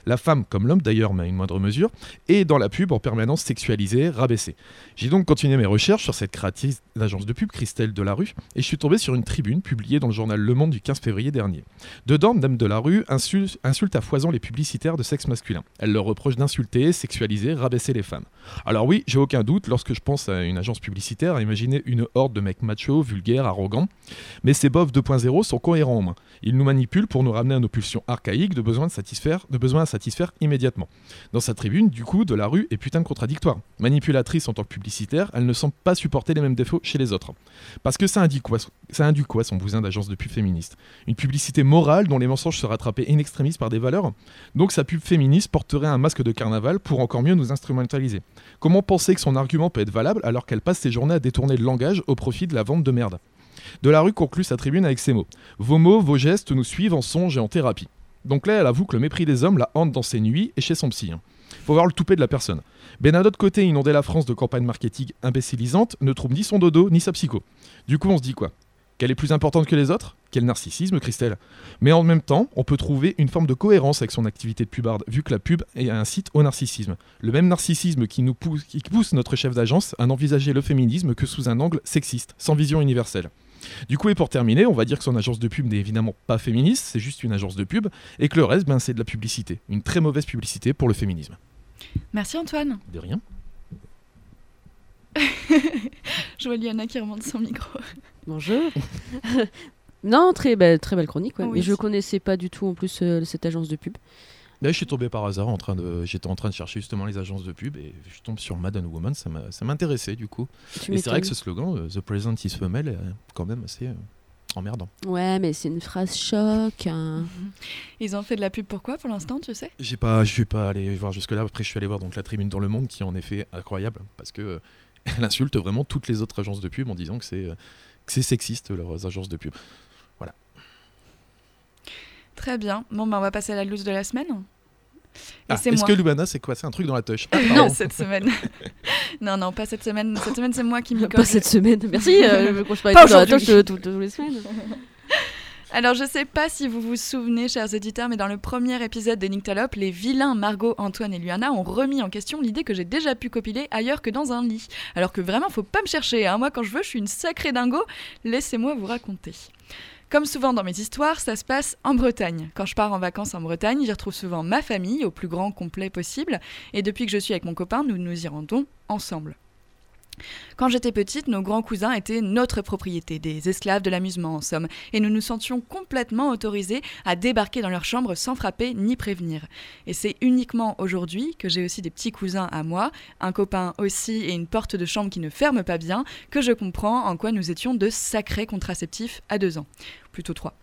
La 0.07 0.17
femme, 0.17 0.45
comme 0.45 0.67
l'homme 0.67 0.83
d'ailleurs, 0.83 1.15
mais 1.15 1.25
à 1.25 1.27
une 1.27 1.37
moindre 1.37 1.59
mesure, 1.61 1.91
est 2.29 2.45
dans 2.45 2.59
la 2.59 2.69
pub 2.69 2.93
en 2.93 2.99
permanence 2.99 3.43
sexualisée, 3.43 4.09
rabaissée. 4.09 4.57
J'ai 4.97 5.09
donc 5.09 5.27
continué 5.27 5.57
mes 5.57 5.67
recherches 5.67 6.05
sur 6.05 6.15
cette 6.15 6.31
créatrice 6.31 6.83
d'agence 6.97 7.27
de 7.27 7.33
pub, 7.33 7.51
Christelle 7.51 7.93
Delarue, 7.93 8.35
et 8.55 8.63
je 8.63 8.67
suis 8.67 8.79
tombé 8.79 8.99
sur 8.99 9.15
une 9.15 9.25
tribune 9.25 9.63
publiée 9.63 10.01
dans 10.01 10.09
le 10.09 10.13
journal 10.13 10.41
Le 10.41 10.55
Monde 10.55 10.71
du 10.71 10.81
15 10.81 11.01
février 11.01 11.31
dernier. 11.31 11.65
Dedans, 12.07 12.35
Madame 12.35 12.57
Delarue 12.57 13.05
insulte, 13.09 13.59
insulte 13.65 13.97
à 13.97 14.01
foison 14.01 14.31
les 14.31 14.41
publicitaires 14.41 14.97
de 14.97 15.03
sexe 15.03 15.29
masculin. 15.29 15.63
Elle 15.79 15.93
leur 15.93 16.05
reproche 16.05 16.37
d'insulter, 16.37 16.93
sexualiser, 16.93 17.55
rabaisser 17.55 17.93
les 17.93 18.03
femmes. 18.03 18.25
Alors 18.67 18.87
oui, 18.87 19.05
j'ai 19.07 19.19
aucun 19.19 19.43
doute, 19.43 19.69
lorsque 19.69 19.95
je 19.95 20.01
pense 20.01 20.29
à 20.29 20.45
une 20.45 20.59
agence 20.59 20.81
publicitaire, 20.81 21.37
à 21.37 21.43
imaginer 21.43 21.83
une 21.87 22.07
horde 22.15 22.33
de 22.33 22.41
mecs 22.41 22.63
machos, 22.63 23.03
vulgaires, 23.03 23.47
arrogants. 23.47 23.89
Mais 24.45 24.53
ces 24.53 24.69
bofs 24.69 24.93
2.0 24.93 25.43
sont 25.43 25.59
cohérents 25.59 25.97
au 25.97 26.01
moins. 26.01 26.15
Ils 26.43 26.57
nous 26.57 26.65
manipulent 26.65 27.07
pour 27.07 27.23
nous 27.23 27.33
ramener 27.33 27.55
à 27.55 27.61
nos 27.61 27.69
pulsions 27.69 28.03
archaïques 28.07 28.55
de 28.55 28.63
besoin 28.63 28.87
de 28.87 28.93
satisfaire, 28.93 29.47
de 29.51 29.59
besoin 29.59 29.83
à 29.83 29.87
satisfaire 29.87 30.33
immédiatement. 30.41 30.89
Dans 31.33 31.41
sa 31.41 31.55
tribune, 31.55 31.89
du 31.89 32.05
coup, 32.05 32.25
Delarue 32.25 32.67
est 32.71 32.77
putain 32.77 33.01
de 33.01 33.07
contradictoire. 33.07 33.59
Manipulatrice 33.79 34.49
en 34.49 34.53
tant 34.53 34.63
que 34.63 34.69
publicitaire, 34.69 35.31
elle 35.35 35.47
ne 35.47 35.53
semble 35.53 35.75
pas 35.85 35.95
supporter 35.95 36.35
les 36.35 36.41
mêmes 36.41 36.55
défauts 36.55 36.81
chez 36.83 36.99
les 36.99 37.13
autres. 37.13 37.33
Parce 37.83 37.97
que 37.97 38.07
ça 38.07 38.23
indique 38.23 38.43
quoi, 38.43 38.59
ça 38.91 39.13
quoi 39.29 39.45
son 39.45 39.57
bousin 39.57 39.81
d'agence 39.81 40.09
de 40.09 40.15
pub 40.15 40.31
féministe? 40.31 40.77
Une 41.07 41.15
publicité 41.15 41.63
morale 41.63 42.09
dont 42.09 42.19
les 42.19 42.27
mensonges 42.27 42.59
se 42.59 42.67
rattrapaient 42.67 43.07
in 43.09 43.19
extremis 43.19 43.57
par 43.59 43.69
des 43.69 43.79
valeurs? 43.79 44.13
Donc 44.55 44.73
sa 44.73 44.85
pub 44.85 45.01
féministe 45.01 45.49
porterait 45.49 45.87
un 45.87 45.99
masque 45.99 46.23
de 46.23 46.33
carnaval 46.33 46.79
pour 46.81 47.01
encore 47.01 47.23
mieux 47.23 47.35
nous 47.35 47.53
instrumentaliser. 47.53 48.21
Comment 48.61 48.83
penser 48.83 49.15
que 49.15 49.21
son 49.21 49.37
argument 49.37 49.71
peut 49.71 49.81
être 49.81 49.91
valable 49.91 50.21
alors 50.25 50.47
qu'elle 50.47 50.61
passe 50.61 50.79
ses 50.79 50.91
journées 50.91 51.15
à 51.15 51.21
détourner 51.21 51.57
le 51.57 51.65
langage 51.65 52.03
au 52.07 52.15
profit 52.15 52.47
de 52.47 52.55
la 52.55 52.63
vente 52.63 52.83
de 52.83 52.91
merde? 52.91 53.19
Delarue 53.83 54.13
conclut 54.13 54.45
sa 54.45 54.57
tribune 54.57 54.85
avec 54.85 54.99
ces 54.99 55.13
mots. 55.13 55.27
Vos 55.59 55.79
mots, 55.79 56.01
vos 56.01 56.17
gestes 56.17 56.53
nous 56.53 56.65
suivent 56.65 56.95
en 56.95 57.03
songe 57.03 57.37
et 57.37 57.41
en 57.41 57.49
thérapie. 57.49 57.89
Donc 58.25 58.47
là, 58.47 58.55
elle 58.55 58.67
avoue 58.67 58.85
que 58.85 58.97
le 58.97 59.01
mépris 59.01 59.25
des 59.25 59.45
hommes 59.45 59.59
la 59.59 59.71
hante 59.75 59.93
dans 59.93 60.03
ses 60.03 60.21
nuits 60.21 60.53
et 60.57 60.61
chez 60.61 60.75
son 60.75 60.89
psy. 60.89 61.13
hein. 61.13 61.21
Faut 61.65 61.73
voir 61.73 61.87
le 61.87 61.93
toupet 61.93 62.17
de 62.17 62.21
la 62.21 62.29
personne. 62.29 62.61
Ben 63.01 63.13
d'un 63.13 63.23
côté, 63.31 63.65
inonder 63.65 63.93
la 63.93 64.03
France 64.03 64.27
de 64.27 64.35
campagnes 64.35 64.65
marketing 64.65 65.13
imbécilisantes 65.23 65.97
ne 66.01 66.13
trouve 66.13 66.33
ni 66.33 66.45
son 66.45 66.59
dodo 66.59 66.91
ni 66.91 67.01
sa 67.01 67.13
psycho. 67.13 67.43
Du 67.87 67.99
coup, 67.99 68.09
on 68.09 68.19
se 68.19 68.23
dit 68.23 68.35
quoi? 68.35 68.51
Qu'elle 68.99 69.13
est 69.13 69.15
plus 69.15 69.31
importante 69.31 69.67
que 69.67 69.77
les 69.77 69.93
autres? 69.93 70.17
Quel 70.33 70.45
narcissisme, 70.45 70.99
Christelle? 70.99 71.37
Mais 71.81 71.93
en 71.93 72.03
même 72.03 72.21
temps, 72.21 72.49
on 72.57 72.65
peut 72.65 72.77
trouver 72.77 73.15
une 73.19 73.29
forme 73.29 73.47
de 73.47 73.55
cohérence 73.55 74.03
avec 74.03 74.11
son 74.11 74.25
activité 74.25 74.65
de 74.65 74.69
pubarde, 74.69 75.05
vu 75.07 75.23
que 75.23 75.31
la 75.31 75.39
pub 75.39 75.63
site 76.05 76.31
au 76.35 76.43
narcissisme. 76.43 76.97
Le 77.21 77.31
même 77.31 77.47
narcissisme 77.47 78.09
qui, 78.09 78.23
nous 78.23 78.35
pousse, 78.35 78.65
qui 78.65 78.81
pousse 78.81 79.13
notre 79.13 79.37
chef 79.37 79.55
d'agence 79.55 79.95
à 80.01 80.07
n'envisager 80.07 80.53
le 80.53 80.61
féminisme 80.61 81.15
que 81.15 81.27
sous 81.27 81.49
un 81.49 81.61
angle 81.61 81.81
sexiste, 81.85 82.35
sans 82.39 82.57
vision 82.57 82.81
universelle. 82.81 83.31
Du 83.89 83.99
coup, 83.99 84.09
et 84.09 84.17
pour 84.17 84.29
terminer, 84.29 84.67
on 84.67 84.73
va 84.73 84.85
dire 84.85 84.99
que 84.99 85.05
son 85.05 85.15
agence 85.15 85.39
de 85.39 85.47
pub 85.47 85.67
n'est 85.67 85.79
évidemment 85.79 86.15
pas 86.27 86.39
féministe, 86.39 86.85
c'est 86.85 87.01
juste 87.01 87.23
une 87.23 87.33
agence 87.33 87.55
de 87.55 87.65
pub, 87.65 87.87
et 88.19 88.29
que 88.29 88.37
le 88.37 88.45
reste, 88.45 88.67
ben, 88.67 88.81
c'est 88.81 88.95
de 88.95 88.99
la 88.99 89.05
publicité. 89.05 89.61
Une 89.69 89.83
très 89.83 90.01
mauvaise 90.01 90.27
publicité 90.27 90.73
pour 90.73 90.89
le 90.89 90.95
féminisme. 90.95 91.37
Merci 92.13 92.37
Antoine. 92.37 92.79
De 92.93 92.99
rien. 92.99 93.21
Je 96.39 96.49
vois 96.49 96.57
Liana 96.57 96.87
qui 96.87 96.99
remonte 96.99 97.23
son 97.23 97.39
micro. 97.41 97.79
Bonjour. 98.29 98.71
non, 100.05 100.33
très 100.35 100.55
belle, 100.55 100.79
très 100.79 100.97
belle 100.97 101.07
chronique. 101.07 101.39
Ouais. 101.39 101.47
Oui. 101.47 101.59
Mais 101.59 101.63
je 101.63 101.73
connaissais 101.75 102.21
pas 102.21 102.37
du 102.37 102.51
tout 102.51 102.67
en 102.67 102.75
plus 102.75 103.01
euh, 103.03 103.25
cette 103.25 103.47
agence 103.47 103.69
de 103.69 103.77
pub. 103.77 103.97
Là, 104.61 104.71
je 104.71 104.77
suis 104.77 104.87
tombé 104.87 105.09
par 105.09 105.25
hasard 105.25 105.49
en 105.49 105.57
train 105.57 105.75
de, 105.75 106.05
j'étais 106.05 106.27
en 106.27 106.35
train 106.35 106.49
de 106.51 106.55
chercher 106.55 106.81
justement 106.81 107.07
les 107.07 107.17
agences 107.17 107.45
de 107.45 107.53
pub 107.53 107.77
et 107.79 107.95
je 108.13 108.21
tombe 108.21 108.39
sur 108.39 108.57
Madden 108.57 108.85
Woman, 108.87 109.15
ça 109.15 109.31
m'a- 109.31 109.51
ça 109.51 109.65
m'intéressait 109.65 110.15
du 110.17 110.29
coup. 110.29 110.47
Tu 110.83 110.93
Et 110.93 110.99
c'est 110.99 111.09
vrai 111.11 111.21
que 111.21 111.27
ce 111.27 111.35
slogan, 111.35 111.77
euh, 111.79 111.89
The 111.89 112.01
Present 112.01 112.35
is 112.45 112.51
Female, 112.51 112.89
est 112.89 112.99
quand 113.35 113.47
même 113.47 113.63
assez 113.65 113.87
euh, 113.87 113.95
emmerdant. 114.57 114.89
Ouais, 115.07 115.39
mais 115.39 115.53
c'est 115.55 115.69
une 115.69 115.81
phrase 115.81 116.17
choc. 116.17 116.87
hein. 116.89 117.25
Ils 118.01 118.15
ont 118.17 118.23
fait 118.23 118.35
de 118.37 118.41
la 118.41 118.51
pub 118.51 118.67
pourquoi 118.67 118.99
pour 118.99 119.09
l'instant, 119.09 119.39
tu 119.39 119.55
sais? 119.55 119.71
J'ai 119.79 119.97
pas, 119.97 120.25
je 120.25 120.33
suis 120.33 120.45
pas 120.45 120.69
allé 120.71 120.95
voir 120.97 121.13
jusque 121.13 121.31
là. 121.31 121.43
Après, 121.43 121.63
je 121.65 121.69
suis 121.69 121.79
allé 121.79 121.87
voir 121.87 122.01
donc 122.01 122.15
la 122.17 122.25
tribune 122.25 122.49
dans 122.49 122.59
le 122.61 122.69
Monde 122.69 122.89
qui 122.89 123.03
est 123.05 123.07
en 123.07 123.15
effet 123.15 123.47
incroyable 123.53 124.01
parce 124.17 124.33
que 124.33 124.43
euh, 124.43 124.59
elle 125.17 125.25
insulte 125.25 125.57
vraiment 125.57 125.85
toutes 125.85 126.09
les 126.09 126.21
autres 126.21 126.41
agences 126.41 126.61
de 126.61 126.69
pub 126.69 126.91
en 126.91 126.97
disant 126.97 127.19
que 127.19 127.25
c'est 127.25 127.45
euh, 127.45 127.55
que 128.09 128.13
c'est 128.15 128.23
sexiste 128.23 128.71
leurs 128.71 129.07
agences 129.07 129.29
de 129.29 129.37
pub. 129.37 129.53
Très 132.39 132.57
bien. 132.57 132.85
Bon, 132.93 133.05
bah, 133.07 133.19
on 133.19 133.21
va 133.21 133.33
passer 133.33 133.53
à 133.53 133.57
la 133.57 133.65
loose 133.65 133.83
de 133.83 133.91
la 133.91 134.05
semaine. 134.05 134.27
Ah, 135.49 135.55
Est-ce 135.55 135.85
que 135.85 135.93
Lubana, 135.93 136.25
c'est 136.25 136.39
quoi 136.39 136.55
C'est 136.55 136.69
un 136.69 136.71
truc 136.71 136.87
dans 136.87 136.95
la 136.95 137.03
touche 137.03 137.27
Ah, 137.33 137.41
non, 137.53 137.69
cette 137.69 137.93
semaine. 137.93 138.31
non, 139.21 139.37
non, 139.37 139.51
pas 139.51 139.67
cette 139.67 139.83
semaine. 139.83 140.17
Cette 140.23 140.37
semaine, 140.37 140.53
c'est 140.53 140.63
moi 140.63 140.81
qui 140.81 140.95
m'y 140.95 141.09
Pas 141.09 141.25
cette 141.25 141.45
semaine. 141.45 141.81
Merci. 141.91 142.23
euh, 142.23 142.47
je 142.47 142.53
me 142.53 142.63
pas, 142.63 142.93
Pas 142.93 143.07
dans 143.07 143.19
la 143.19 143.27
touche, 143.27 143.49
euh, 143.49 143.65
toutes 143.65 143.87
les 143.87 144.09
semaines. 144.09 144.41
Alors, 145.71 145.93
je 145.95 146.05
sais 146.07 146.25
pas 146.25 146.49
si 146.49 146.67
vous 146.67 146.81
vous 146.81 146.97
souvenez, 146.97 147.47
chers 147.47 147.75
auditeurs, 147.75 148.09
mais 148.09 148.17
dans 148.17 148.27
le 148.27 148.39
premier 148.39 148.83
épisode 148.83 149.19
de 149.19 149.27
Nyctalope, 149.27 149.75
les 149.75 149.91
vilains 149.91 150.35
Margot, 150.35 150.75
Antoine 150.79 151.13
et 151.13 151.19
Luana 151.19 151.53
ont 151.53 151.63
remis 151.63 152.01
en 152.01 152.09
question 152.09 152.41
l'idée 152.41 152.65
que 152.65 152.73
j'ai 152.73 152.87
déjà 152.87 153.15
pu 153.15 153.29
copiler 153.29 153.69
ailleurs 153.71 154.01
que 154.01 154.09
dans 154.09 154.33
un 154.33 154.43
lit. 154.43 154.67
Alors 154.95 155.13
que 155.13 155.21
vraiment, 155.21 155.51
faut 155.51 155.63
pas 155.63 155.83
me 155.83 155.87
chercher. 155.87 156.27
hein. 156.27 156.39
Moi, 156.39 156.51
quand 156.51 156.63
je 156.63 156.71
veux, 156.71 156.83
je 156.83 156.89
suis 156.89 156.99
une 156.99 157.07
sacrée 157.07 157.53
dingo. 157.53 157.85
Laissez-moi 158.25 158.75
vous 158.77 158.87
raconter. 158.87 159.35
Comme 160.09 160.25
souvent 160.25 160.55
dans 160.55 160.65
mes 160.65 160.81
histoires, 160.81 161.21
ça 161.21 161.37
se 161.37 161.45
passe 161.45 161.77
en 161.85 161.95
Bretagne. 161.95 162.51
Quand 162.55 162.65
je 162.65 162.75
pars 162.75 162.95
en 162.95 162.99
vacances 162.99 163.35
en 163.35 163.43
Bretagne, 163.43 163.85
j'y 163.85 163.91
retrouve 163.93 164.15
souvent 164.15 164.43
ma 164.43 164.63
famille 164.63 165.05
au 165.05 165.11
plus 165.11 165.29
grand 165.29 165.53
complet 165.53 165.91
possible. 165.91 166.41
Et 166.73 166.81
depuis 166.83 167.05
que 167.05 167.13
je 167.13 167.19
suis 167.19 167.35
avec 167.35 167.45
mon 167.45 167.53
copain, 167.55 167.85
nous 167.85 167.99
nous 167.99 168.25
y 168.25 168.27
rendons 168.27 168.65
ensemble. 168.89 169.37
Quand 170.57 170.69
j'étais 170.69 170.93
petite, 170.93 171.29
nos 171.29 171.43
grands 171.43 171.63
cousins 171.63 171.93
étaient 171.93 172.21
notre 172.21 172.63
propriété, 172.63 173.19
des 173.19 173.49
esclaves 173.49 173.83
de 173.83 173.91
l'amusement 173.91 174.37
en 174.37 174.41
somme, 174.41 174.69
et 174.93 175.01
nous 175.01 175.11
nous 175.11 175.21
sentions 175.21 175.61
complètement 175.61 176.31
autorisés 176.31 176.83
à 177.05 177.17
débarquer 177.17 177.63
dans 177.63 177.69
leur 177.69 177.85
chambre 177.85 178.15
sans 178.15 178.35
frapper 178.35 178.75
ni 178.75 178.97
prévenir. 178.97 179.47
Et 179.87 179.93
c'est 179.93 180.17
uniquement 180.21 180.75
aujourd'hui 180.79 181.35
que 181.39 181.49
j'ai 181.49 181.65
aussi 181.65 181.83
des 181.83 181.91
petits 181.91 182.13
cousins 182.13 182.49
à 182.53 182.63
moi, 182.63 182.91
un 183.21 183.33
copain 183.33 183.75
aussi 183.79 184.13
et 184.13 184.33
une 184.33 184.47
porte 184.47 184.77
de 184.77 184.87
chambre 184.87 185.11
qui 185.11 185.21
ne 185.21 185.31
ferme 185.31 185.63
pas 185.63 185.79
bien, 185.79 186.05
que 186.31 186.41
je 186.41 186.53
comprends 186.53 187.05
en 187.07 187.17
quoi 187.17 187.33
nous 187.33 187.51
étions 187.51 187.75
de 187.75 187.91
sacrés 187.91 188.47
contraceptifs 188.47 189.23
à 189.29 189.39
deux 189.39 189.59
ans. 189.59 189.67
Plutôt 190.13 190.35
trois. 190.35 190.55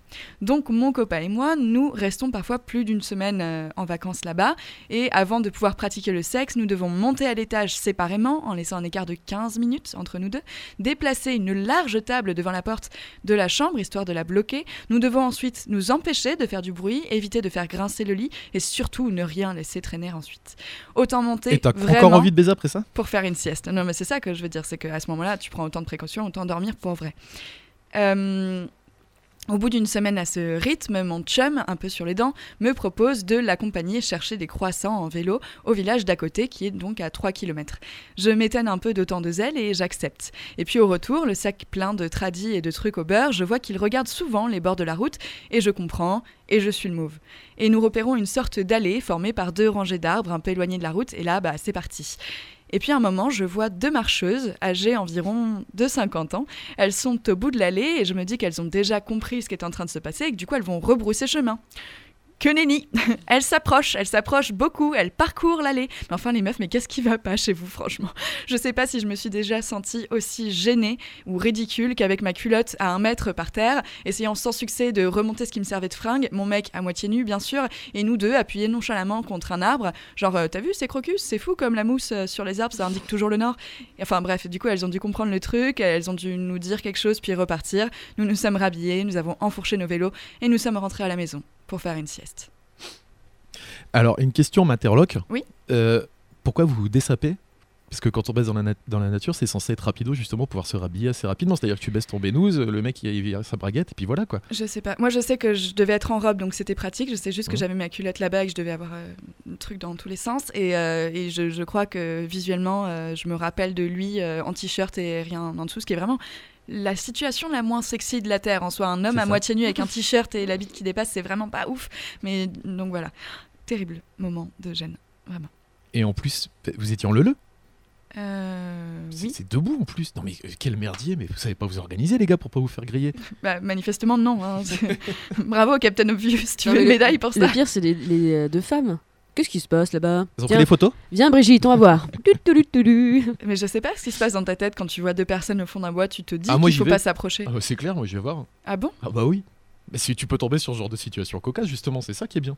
Donc 0.42 0.70
mon 0.70 0.92
copain 0.92 1.22
et 1.22 1.30
moi, 1.30 1.56
nous 1.56 1.90
restons 1.92 2.32
parfois 2.32 2.60
plus 2.60 2.84
d'une 2.86 3.02
semaine 3.02 3.40
euh, 3.42 3.70
en 3.76 3.86
vacances 3.86 4.26
là-bas, 4.26 4.56
et 4.90 5.10
avant 5.12 5.40
de 5.40 5.50
pouvoir 5.50 5.76
pratiquer 5.76 6.12
le 6.12 6.22
sexe, 6.22 6.56
nous 6.56 6.66
devons 6.66 6.90
monter 6.90 7.26
à 7.26 7.34
l'étage 7.34 7.76
séparément, 7.76 8.46
en 8.48 8.54
laissant 8.54 8.78
un 8.78 8.84
écart 8.84 9.06
de 9.06 9.16
15 9.16 9.60
minutes 9.60 9.96
entre 9.98 10.20
nous 10.20 10.30
deux, 10.30 10.42
déplacer 10.80 11.34
une 11.34 11.54
large 11.54 12.04
table 12.04 12.34
devant 12.34 12.52
la 12.52 12.62
porte 12.62 12.90
de 13.24 13.34
la 13.34 13.48
chambre, 13.48 13.80
histoire 13.80 14.06
de 14.06 14.14
la 14.14 14.24
bloquer. 14.24 14.66
Nous 14.90 15.00
devons 15.00 15.22
ensuite 15.22 15.66
nous 15.68 15.92
empêcher 15.92 16.36
de 16.36 16.46
faire 16.46 16.62
du 16.62 16.72
bruit, 16.74 17.04
éviter 17.10 17.42
de 17.42 17.50
faire 17.50 17.68
grincer 17.68 18.04
le 18.04 18.14
lit, 18.14 18.30
et 18.54 18.60
surtout 18.60 19.12
ne 19.12 19.24
rien 19.24 19.54
laisser 19.54 19.82
traîner 19.82 20.12
ensuite. 20.12 20.56
Autant 20.96 21.22
monter 21.22 21.54
Et 21.54 21.60
t'as 21.60 21.70
encore 21.70 22.14
envie 22.14 22.32
de 22.32 22.36
baiser 22.36 22.52
après 22.52 22.68
ça? 22.68 22.84
pour 22.94 23.08
faire 23.08 23.24
une 23.24 23.36
sieste. 23.36 23.68
Non, 23.68 23.84
mais 23.84 23.94
c'est 23.94 24.06
ça 24.06 24.20
que 24.20 24.34
je 24.34 24.42
veux 24.42 24.50
dire, 24.50 24.66
c'est 24.66 24.78
qu'à 24.78 25.00
ce 25.00 25.10
moment-là, 25.12 25.38
tu 25.38 25.50
prends 25.50 25.64
autant 25.64 25.82
de 25.82 25.86
précautions, 25.86 26.26
autant 26.26 26.46
dormir 26.46 26.76
pour 26.76 26.94
vrai. 26.94 27.14
Euh, 27.96 28.66
au 29.48 29.60
bout 29.60 29.70
d'une 29.70 29.86
semaine 29.86 30.18
à 30.18 30.26
ce 30.26 30.60
rythme, 30.60 31.04
mon 31.04 31.22
chum, 31.22 31.64
un 31.68 31.76
peu 31.76 31.88
sur 31.88 32.06
les 32.06 32.16
dents, 32.16 32.34
me 32.60 32.74
propose 32.74 33.26
de 33.26 33.36
l'accompagner 33.36 34.02
chercher 34.02 34.38
des 34.38 34.48
croissants 34.48 34.96
en 34.96 35.08
vélo 35.08 35.40
au 35.66 35.74
village 35.74 36.04
d'à 36.04 36.16
côté, 36.16 36.48
qui 36.48 36.66
est 36.66 36.72
donc 36.72 37.00
à 37.00 37.12
3 37.12 37.32
km. 37.32 37.80
Je 38.18 38.32
m'étonne 38.32 38.68
un 38.68 38.80
peu 38.80 38.94
d'autant 38.94 39.22
de 39.22 39.32
zèle 39.32 39.58
et 39.58 39.76
j'accepte. 39.76 40.32
Et 40.58 40.66
puis 40.66 40.80
au 40.80 40.88
retour, 40.88 41.28
le 41.28 41.36
sac 41.36 41.66
plein 41.70 41.94
de 41.94 42.08
tradis 42.08 42.54
et 42.54 42.62
de 42.62 42.72
trucs 42.72 42.98
au 42.98 43.04
beurre, 43.04 43.32
je 43.32 43.44
vois 43.44 43.60
qu'il 43.60 43.78
regarde 43.78 44.08
souvent 44.08 44.48
les 44.48 44.60
bords 44.60 44.76
de 44.76 44.84
la 44.84 44.96
route 44.96 45.18
et 45.52 45.62
je 45.62 45.70
comprends 45.70 46.24
et 46.50 46.60
je 46.60 46.70
suis 46.72 46.90
le 46.90 46.96
mauve. 46.96 47.20
Et 47.58 47.70
nous 47.70 47.82
repérons 47.82 48.16
une 48.16 48.26
sorte 48.26 48.60
d'allée 48.60 49.00
formée 49.00 49.34
par 49.34 49.54
deux 49.54 49.70
rangées 49.70 50.00
d'arbres 50.00 50.32
un 50.32 50.40
peu 50.40 50.52
éloignées 50.52 50.78
de 50.78 50.84
la 50.84 50.92
route 50.92 51.14
et 51.14 51.24
là, 51.24 51.40
bah, 51.40 51.54
c'est 51.58 51.74
parti. 51.74 52.18
Et 52.76 52.80
puis 52.80 52.92
à 52.92 52.98
un 52.98 53.00
moment, 53.00 53.30
je 53.30 53.46
vois 53.46 53.70
deux 53.70 53.90
marcheuses, 53.90 54.54
âgées 54.62 54.98
environ 54.98 55.64
de 55.74 55.88
50 55.88 56.34
ans. 56.34 56.46
Elles 56.78 56.92
sont 56.92 57.18
au 57.30 57.36
bout 57.38 57.50
de 57.50 57.58
l'allée 57.58 58.00
et 58.00 58.04
je 58.04 58.14
me 58.14 58.26
dis 58.26 58.38
qu'elles 58.38 58.60
ont 58.60 58.66
déjà 58.66 59.00
compris 59.00 59.44
ce 59.44 59.48
qui 59.48 59.56
est 59.56 59.64
en 59.64 59.70
train 59.72 59.86
de 59.86 59.90
se 59.90 59.98
passer 59.98 60.26
et 60.26 60.32
que 60.32 60.36
du 60.36 60.46
coup 60.46 60.56
elles 60.56 60.62
vont 60.62 60.82
rebrousser 60.82 61.26
chemin. 61.26 61.58
Que 62.40 62.50
nenni 62.50 62.90
Elles 63.28 63.42
s'approchent, 63.42 63.96
elles 63.96 64.08
s'approchent 64.08 64.52
beaucoup, 64.52 64.94
elles 64.94 65.12
parcourent 65.12 65.62
l'allée. 65.62 65.88
Mais 66.10 66.16
enfin 66.16 66.32
les 66.32 66.42
meufs, 66.42 66.60
mais 66.60 66.68
qu'est-ce 66.68 66.88
qui 66.88 67.02
va 67.02 67.18
pas 67.18 67.38
chez 67.38 67.54
vous 67.54 67.66
franchement? 67.66 68.10
Je 68.48 68.58
sais 68.58 68.74
pas 68.74 68.88
si 68.88 69.00
je 69.00 69.08
me 69.08 69.16
suis 69.16 69.30
déjà 69.30 69.62
sentie 69.62 70.06
aussi 70.12 70.52
gênée 70.52 70.98
ou 71.26 71.38
ridicule 71.38 71.96
qu'avec 71.96 72.22
ma 72.22 72.34
culotte 72.34 72.76
à 72.80 72.90
un 72.90 73.00
mètre 73.00 73.34
par 73.34 73.52
terre, 73.52 73.82
essayant 74.04 74.36
sans 74.36 74.52
succès 74.52 74.92
de 74.92 75.06
remonter 75.06 75.46
ce 75.46 75.52
qui 75.52 75.60
me 75.60 75.66
servait 75.66 75.88
de 75.88 75.94
fringue, 75.94 76.28
mon 76.32 76.46
mec 76.46 76.70
à 76.74 76.82
moitié 76.82 77.08
nu 77.08 77.24
bien 77.24 77.40
sûr, 77.40 77.68
et 77.94 78.04
nous 78.04 78.18
deux 78.18 78.36
appuyés 78.36 78.68
nonchalamment 78.68 79.24
contre 79.24 79.52
un 79.52 79.62
arbre. 79.62 79.94
Genre, 80.16 80.36
euh, 80.36 80.48
t'as 80.48 80.60
vu 80.60 80.74
ces 80.74 80.88
crocus? 80.88 81.22
C'est 81.22 81.38
fou 81.38 81.56
comme 81.56 81.76
la 81.76 81.84
mousse 81.84 82.12
euh, 82.12 82.28
sur 82.28 82.44
les 82.44 82.60
arbres, 82.60 82.76
ça 82.76 82.86
indique 82.86 83.08
toujours 83.08 83.30
le 83.30 83.38
nord. 83.38 83.56
Enfin 84.02 84.22
bref, 84.22 84.48
du 84.48 84.60
coup 84.60 84.68
elles 84.68 84.86
ont 84.86 84.90
dû 84.90 85.00
comprendre 85.00 85.32
le 85.32 85.40
truc, 85.40 85.80
elles 85.80 86.10
ont 86.10 86.14
dû 86.14 86.36
nous 86.38 86.60
dire 86.60 86.82
quelque 86.82 87.00
chose 87.00 87.22
puis 87.22 87.34
repartir. 87.34 87.90
Nous 88.18 88.26
nous 88.26 88.36
sommes 88.36 88.58
rhabillés, 88.58 89.04
nous 89.04 89.18
avons 89.18 89.38
enfourché 89.40 89.78
nos 89.78 89.88
vélos 89.88 90.12
et 90.42 90.50
nous 90.50 90.58
sommes 90.58 90.78
rentrés 90.78 91.04
à 91.04 91.08
la 91.08 91.16
maison 91.16 91.42
pour 91.68 91.82
faire 91.82 91.98
une 91.98 92.08
sieste. 92.08 92.50
Alors, 93.94 94.20
une 94.20 94.32
question 94.32 94.66
m'interloque. 94.66 95.18
Oui. 95.30 95.44
Euh, 95.72 96.06
pourquoi 96.44 96.66
vous 96.66 96.76
vous 96.76 96.90
dessapez? 96.90 97.36
Parce 97.90 98.00
que 98.02 98.10
quand 98.10 98.30
on 98.30 98.34
baisse 98.34 98.48
dans 98.48 98.54
la, 98.56 98.64
nat- 98.64 98.74
dans 98.90 99.00
la 99.00 99.10
nature, 99.10 99.36
c'est 99.36 99.46
censé 99.46 99.72
être 99.72 99.82
rapido, 99.82 100.14
justement, 100.14 100.42
pour 100.42 100.50
pouvoir 100.50 100.66
se 100.68 100.76
rhabiller 100.76 101.10
assez 101.10 101.28
rapidement. 101.28 101.56
C'est-à-dire 101.56 101.78
que 101.80 101.84
tu 101.84 101.92
baisses 101.92 102.08
ton 102.08 102.20
bénouze, 102.20 102.60
le 102.60 102.82
mec 102.82 103.02
il, 103.04 103.36
a 103.36 103.44
sa 103.44 103.56
braguette, 103.58 103.92
et 103.92 103.96
puis 103.96 104.06
voilà 104.06 104.26
quoi. 104.26 104.42
Je 104.52 104.66
sais 104.66 104.82
pas. 104.82 104.96
Moi, 105.00 105.10
je 105.10 105.20
sais 105.22 105.38
que 105.38 105.54
je 105.54 105.74
devais 105.76 105.94
être 105.94 106.12
en 106.12 106.20
robe, 106.20 106.38
donc 106.38 106.54
c'était 106.56 106.76
pratique. 106.76 107.10
Je 107.10 107.16
sais 107.16 107.32
juste 107.32 107.48
que 107.48 107.54
Ouais. 107.54 107.60
j'avais 107.60 107.76
ma 107.76 107.88
culotte 107.88 108.20
là-bas 108.20 108.44
et 108.44 108.48
que 108.48 108.52
je 108.52 108.56
devais 108.56 108.72
avoir 108.72 108.90
euh, 108.94 109.14
un 109.50 109.56
truc 109.56 109.78
dans 109.78 109.96
tous 109.96 110.10
les 110.10 110.18
sens. 110.18 110.52
Et, 110.56 110.76
euh, 110.76 111.10
et 111.14 111.30
je, 111.30 111.50
je 111.50 111.64
crois 111.64 111.86
que 111.86 112.26
visuellement, 112.26 112.86
euh, 112.88 113.16
je 113.16 113.30
me 113.30 113.36
rappelle 113.36 113.74
de 113.74 113.84
lui 113.84 114.22
en 114.24 114.52
t-shirt 114.52 114.98
et 114.98 115.22
rien 115.22 115.42
en 115.58 115.66
dessous, 115.66 115.80
ce 115.80 115.86
qui 115.86 115.94
est 115.94 115.98
vraiment 115.98 116.18
la 116.68 116.96
situation 116.96 117.50
la 117.50 117.62
moins 117.64 117.82
sexy 117.82 118.22
de 118.22 118.30
la 118.30 118.40
Terre. 118.40 118.64
En 118.64 118.70
soi, 118.70 118.88
un 118.88 119.04
homme 119.06 119.18
à 119.18 119.22
ça. 119.22 119.26
moitié 119.28 119.56
nu 119.56 119.64
avec 119.66 119.80
un 119.80 119.86
t-shirt 119.88 120.34
et 120.36 120.46
la 120.46 120.58
bite 120.58 120.72
qui 120.72 120.84
dépasse, 120.84 121.10
c'est 121.12 121.22
vraiment 121.22 121.50
pas 121.50 121.68
ouf. 121.68 121.90
Mais 122.24 122.48
donc 122.64 122.90
voilà. 122.90 123.12
Terrible 123.66 124.02
moment 124.18 124.50
de 124.60 124.74
gêne. 124.74 124.98
Vraiment. 125.28 125.48
Et 125.94 126.04
en 126.04 126.14
plus, 126.14 126.50
vous 126.78 126.92
étiez 126.92 127.08
en 127.08 127.12
leu 127.12 127.36
Euh, 128.18 129.08
C'est 129.12 129.24
oui. 129.26 129.34
c'est 129.36 129.50
debout 129.52 129.78
en 129.82 129.86
plus. 129.86 130.14
Non 130.16 130.22
mais 130.24 130.34
euh, 130.46 130.50
quel 130.60 130.78
merdier, 130.78 131.16
mais 131.16 131.26
vous 131.26 131.36
savez 131.38 131.56
pas 131.56 131.66
vous 131.66 131.78
organiser 131.80 132.18
les 132.18 132.26
gars 132.26 132.38
pour 132.38 132.50
pas 132.52 132.60
vous 132.60 132.68
faire 132.68 132.86
griller. 132.86 133.14
Bah, 133.44 133.60
manifestement, 133.60 134.18
non. 134.18 134.44
hein. 134.44 134.62
Bravo, 135.38 135.78
Captain 135.80 136.08
Obvious. 136.10 136.40
Tu 136.58 136.68
Non, 136.70 136.76
veux 136.76 136.82
une 136.82 136.88
le- 136.88 136.94
médaille 136.94 137.18
pour 137.18 137.32
Le 137.36 137.42
ça 137.42 137.48
pire, 137.52 137.68
c'est 137.68 137.82
les, 137.82 137.94
les, 137.94 138.34
euh, 138.34 138.48
deux 138.50 138.62
femmes. 138.62 139.00
Qu'est-ce 139.36 139.50
qui 139.50 139.60
se 139.60 139.68
passe 139.68 139.92
là-bas 139.92 140.26
Ils 140.38 140.44
ont 140.46 140.48
Tiens, 140.48 140.56
pris 140.56 140.64
des 140.64 140.66
photos 140.66 140.92
Viens 141.12 141.30
Brigitte, 141.30 141.66
on 141.66 141.70
va 141.70 141.76
voir. 141.76 142.08
Mais 143.46 143.56
je 143.58 143.66
sais 143.68 143.82
pas 143.82 143.90
ce 143.98 144.04
qui 144.04 144.12
se 144.12 144.18
passe 144.18 144.34
dans 144.34 144.44
ta 144.44 144.56
tête 144.56 144.76
quand 144.78 144.86
tu 144.88 145.02
vois 145.02 145.14
deux 145.14 145.26
personnes 145.26 145.62
au 145.62 145.66
fond 145.66 145.82
d'un 145.82 145.92
bois, 145.92 146.08
tu 146.08 146.24
te 146.24 146.36
dis 146.36 146.50
Ah, 146.52 146.58
moi, 146.58 146.70
qu'il 146.70 146.78
faut 146.80 146.86
vais. 146.86 146.92
pas 146.92 147.00
s'approcher. 147.00 147.44
Ah 147.48 147.52
bah, 147.52 147.60
C'est 147.62 147.76
clair, 147.76 147.96
moi 147.96 148.06
je 148.06 148.14
vais 148.16 148.22
voir. 148.22 148.46
Ah 148.66 148.78
bon 148.78 148.92
Ah 149.04 149.10
bah 149.10 149.26
oui. 149.26 149.44
Mais 149.92 149.98
si 149.98 150.16
tu 150.16 150.26
peux 150.26 150.38
tomber 150.38 150.58
sur 150.58 150.74
ce 150.74 150.80
genre 150.80 150.90
de 150.90 150.96
situation 150.96 151.40
cocasse, 151.40 151.68
justement, 151.68 152.02
c'est 152.02 152.14
ça 152.14 152.28
qui 152.28 152.38
est 152.38 152.42
bien. 152.42 152.56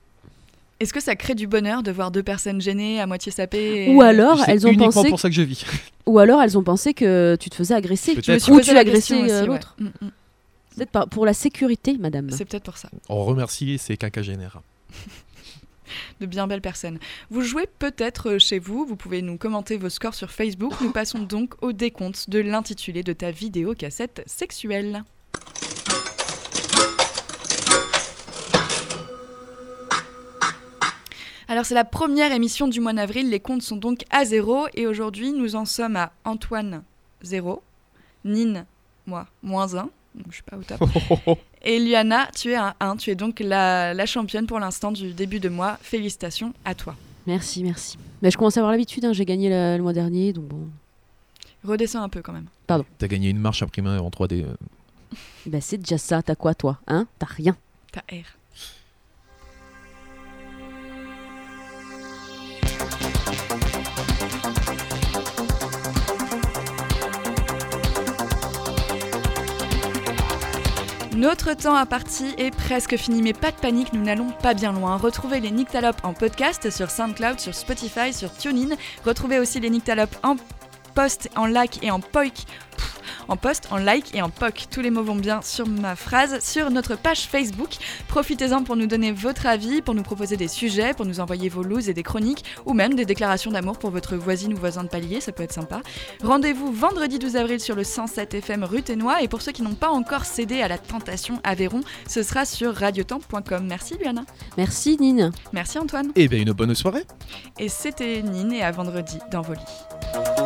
Est-ce 0.80 0.94
que 0.94 1.00
ça 1.02 1.16
crée 1.16 1.34
du 1.34 1.48
bonheur 1.48 1.82
de 1.82 1.92
voir 1.92 2.12
deux 2.12 2.22
personnes 2.22 2.62
gênées, 2.62 3.02
à 3.02 3.08
moitié 3.08 3.32
sapées 3.32 3.88
et- 3.90 3.96
Ou 3.96 4.02
alors, 4.04 4.40
C'est 4.46 4.52
elles 4.52 4.68
ont 4.68 4.70
uniquement 4.70 4.92
pensé, 4.92 5.10
pour 5.10 5.20
ça 5.20 5.28
que 5.30 5.36
je 5.36 5.42
vis. 5.42 5.66
ou 6.06 6.20
alors 6.20 6.40
elles 6.42 6.56
ont 6.58 6.64
pensé 6.64 6.94
que 6.94 7.36
tu 7.40 7.50
te 7.50 7.56
faisais 7.56 7.74
agresser. 7.74 8.16
Ou 8.16 8.22
tu 8.22 8.32
agressais, 8.78 9.16
euh, 9.16 9.24
aussi, 9.24 9.34
ouais. 9.34 9.46
l'autre. 9.48 9.76
Mm, 9.80 9.86
mm. 9.86 10.10
Peut-être 10.76 11.10
pour 11.10 11.26
la 11.26 11.34
sécurité, 11.34 11.98
madame. 11.98 12.30
C'est 12.30 12.46
peut-être 12.46 12.64
pour 12.66 12.78
ça. 12.78 12.90
On 13.10 13.26
remercie 13.26 13.80
ces 13.80 13.98
quinquagénaires. 13.98 14.62
De 16.20 16.26
bien 16.26 16.48
belles 16.48 16.62
personnes. 16.62 17.00
Vous 17.30 17.42
jouez 17.42 17.68
peut-être 17.80 18.32
euh, 18.32 18.40
chez 18.40 18.60
vous, 18.60 18.86
vous 18.86 18.96
pouvez 18.96 19.22
nous 19.22 19.38
commenter 19.38 19.78
vos 19.78 19.90
scores 19.90 20.16
sur 20.16 20.32
Facebook. 20.32 20.74
Nous 20.82 20.92
passons 20.92 21.20
donc 21.20 21.54
au 21.62 21.72
décompte 21.72 22.30
de 22.30 22.40
l'intitulé 22.40 23.04
de 23.04 23.14
ta 23.14 23.32
vidéo 23.32 23.74
cassette 23.74 24.24
sexuelle. 24.26 25.04
Alors 31.50 31.66
c'est 31.66 31.76
la 31.76 31.86
première 31.86 32.34
émission 32.34 32.68
du 32.68 32.82
mois 32.82 32.92
d'avril, 32.92 33.30
les 33.30 33.40
comptes 33.40 33.62
sont 33.62 33.78
donc 33.78 34.04
à 34.10 34.26
zéro 34.26 34.68
et 34.74 34.86
aujourd'hui 34.86 35.32
nous 35.32 35.56
en 35.56 35.64
sommes 35.64 35.96
à 35.96 36.12
Antoine 36.26 36.84
0, 37.22 37.64
Nine, 38.26 38.66
moi, 39.06 39.28
moins 39.42 39.76
1, 39.76 39.90
donc 40.18 40.28
je 40.30 40.36
suis 40.36 40.44
pas 40.44 40.58
au 40.58 40.64
top. 40.64 41.38
Et 41.64 41.80
Liana, 41.80 42.30
tu 42.36 42.52
es 42.52 42.56
un 42.56 42.74
1, 42.80 42.98
tu 42.98 43.10
es 43.12 43.16
donc 43.16 43.40
la, 43.40 43.94
la 43.94 44.06
championne 44.06 44.46
pour 44.48 44.60
l'instant 44.60 44.92
du 44.92 45.14
début 45.14 45.40
de 45.40 45.50
mois. 45.50 45.78
Félicitations 45.82 46.54
à 46.66 46.76
toi. 46.76 46.96
Merci, 47.26 47.64
merci. 47.64 47.98
Mais 48.22 48.32
je 48.32 48.38
commence 48.38 48.58
à 48.58 48.62
avoir 48.62 48.72
l'habitude, 48.72 49.04
hein, 49.06 49.14
j'ai 49.14 49.26
gagné 49.26 49.50
la- 49.50 49.78
le 49.78 49.84
mois 49.84 49.94
dernier, 49.94 50.34
donc 50.34 50.46
bon. 50.46 50.68
Redescends 51.64 52.02
un 52.04 52.10
peu 52.10 52.22
quand 52.22 52.34
même. 52.34 52.46
T'as 52.68 53.08
gagné 53.08 53.30
une 53.30 53.40
marche 53.40 53.62
imprimée 53.64 53.90
en 53.98 54.10
3D. 54.10 54.44
euh. 54.44 54.54
Bah 55.46 55.60
c'est 55.62 55.78
déjà 55.78 55.98
ça, 55.98 56.22
t'as 56.22 56.36
quoi 56.36 56.54
toi 56.54 56.80
Hein? 56.88 57.08
T'as 57.20 57.28
rien. 57.28 57.56
Ta 57.92 58.02
R. 58.12 58.24
Notre 71.18 71.56
temps 71.56 71.74
à 71.74 71.88
partie 71.88 72.36
est 72.38 72.56
presque 72.56 72.96
fini, 72.96 73.24
mais 73.24 73.34
pas 73.34 73.50
de 73.50 73.56
panique, 73.56 73.92
nous 73.92 74.04
n'allons 74.04 74.30
pas 74.30 74.54
bien 74.54 74.72
loin. 74.72 74.98
Retrouvez 74.98 75.40
les 75.40 75.50
Nyctalopes 75.50 76.00
en 76.04 76.14
podcast 76.14 76.70
sur 76.70 76.92
SoundCloud, 76.92 77.40
sur 77.40 77.56
Spotify, 77.56 78.14
sur 78.14 78.32
TuneIn. 78.32 78.76
Retrouvez 79.04 79.40
aussi 79.40 79.60
les 79.60 79.72
Nyctalopes 79.72 80.16
en 80.22 80.36
post, 80.94 81.32
en 81.36 81.48
like 81.48 81.84
et 81.84 81.90
en 81.90 82.02
poik. 82.02 82.46
En 83.28 83.38
post, 83.38 83.68
en 83.72 83.78
like 83.78 84.16
et 84.16 84.22
en 84.22 84.30
poc. 84.30 84.66
Tous 84.72 84.82
les 84.82 84.90
mots 84.90 85.04
vont 85.04 85.16
bien 85.16 85.42
sur 85.42 85.68
ma 85.68 85.96
phrase, 85.96 86.40
sur 86.44 86.72
notre 86.72 86.96
page 86.96 87.22
Facebook. 87.22 87.76
Profitez-en 88.08 88.64
pour 88.64 88.76
nous 88.76 88.88
donner 88.88 89.12
votre 89.12 89.46
avis, 89.46 89.82
pour 89.82 89.96
nous 89.96 90.04
proposer 90.04 90.38
des 90.38 90.48
sujets, 90.48 90.94
pour 90.94 91.06
nous 91.06 91.20
envoyer 91.20 91.50
vos 91.50 91.64
looses 91.64 91.90
et 91.90 91.94
des 91.94 92.04
chroniques, 92.04 92.44
ou 92.66 92.74
même 92.74 92.94
des 92.94 93.06
déclarations 93.06 93.52
d'amour 93.52 93.80
pour 93.80 93.92
votre 93.92 94.16
voisine 94.16 94.54
ou 94.54 94.58
voisin 94.58 94.84
de 94.84 94.90
palier, 94.90 95.22
ça 95.22 95.32
peut 95.32 95.44
être 95.44 95.54
sympa. 95.54 95.82
Rendez-vous 96.24 96.72
vendredi 96.72 97.20
12 97.20 97.36
avril 97.36 97.60
sur 97.60 97.76
le 97.76 97.84
107 97.84 98.34
FM 98.36 98.64
rue 98.64 98.82
Ténois, 98.82 99.22
et 99.22 99.28
pour 99.28 99.42
ceux 99.42 99.52
qui 99.52 99.62
n'ont 99.62 99.76
pas 99.76 99.90
encore 99.90 100.26
cédé 100.26 100.62
à 100.62 100.68
la 100.68 100.78
tentation 100.78 101.40
Aveyron, 101.44 101.82
ce 102.08 102.24
sera 102.24 102.46
sur 102.46 102.74
radiotemps.com. 102.74 103.66
Merci 103.68 103.96
Luana. 103.98 104.24
Merci 104.58 104.98
Nine. 105.00 105.32
Merci 105.54 105.80
Antoine. 105.80 106.12
Eh 106.16 106.28
bien, 106.28 106.40
une 106.40 106.54
bonne 106.54 106.76
soirée. 106.76 107.04
Et 107.60 107.70
c'était 107.70 108.22
Nine 108.22 108.54
et 108.54 108.64
à 108.64 108.72
vendredi 108.72 109.18
dans 109.32 109.42
vos 109.42 109.54
lits. 109.54 110.37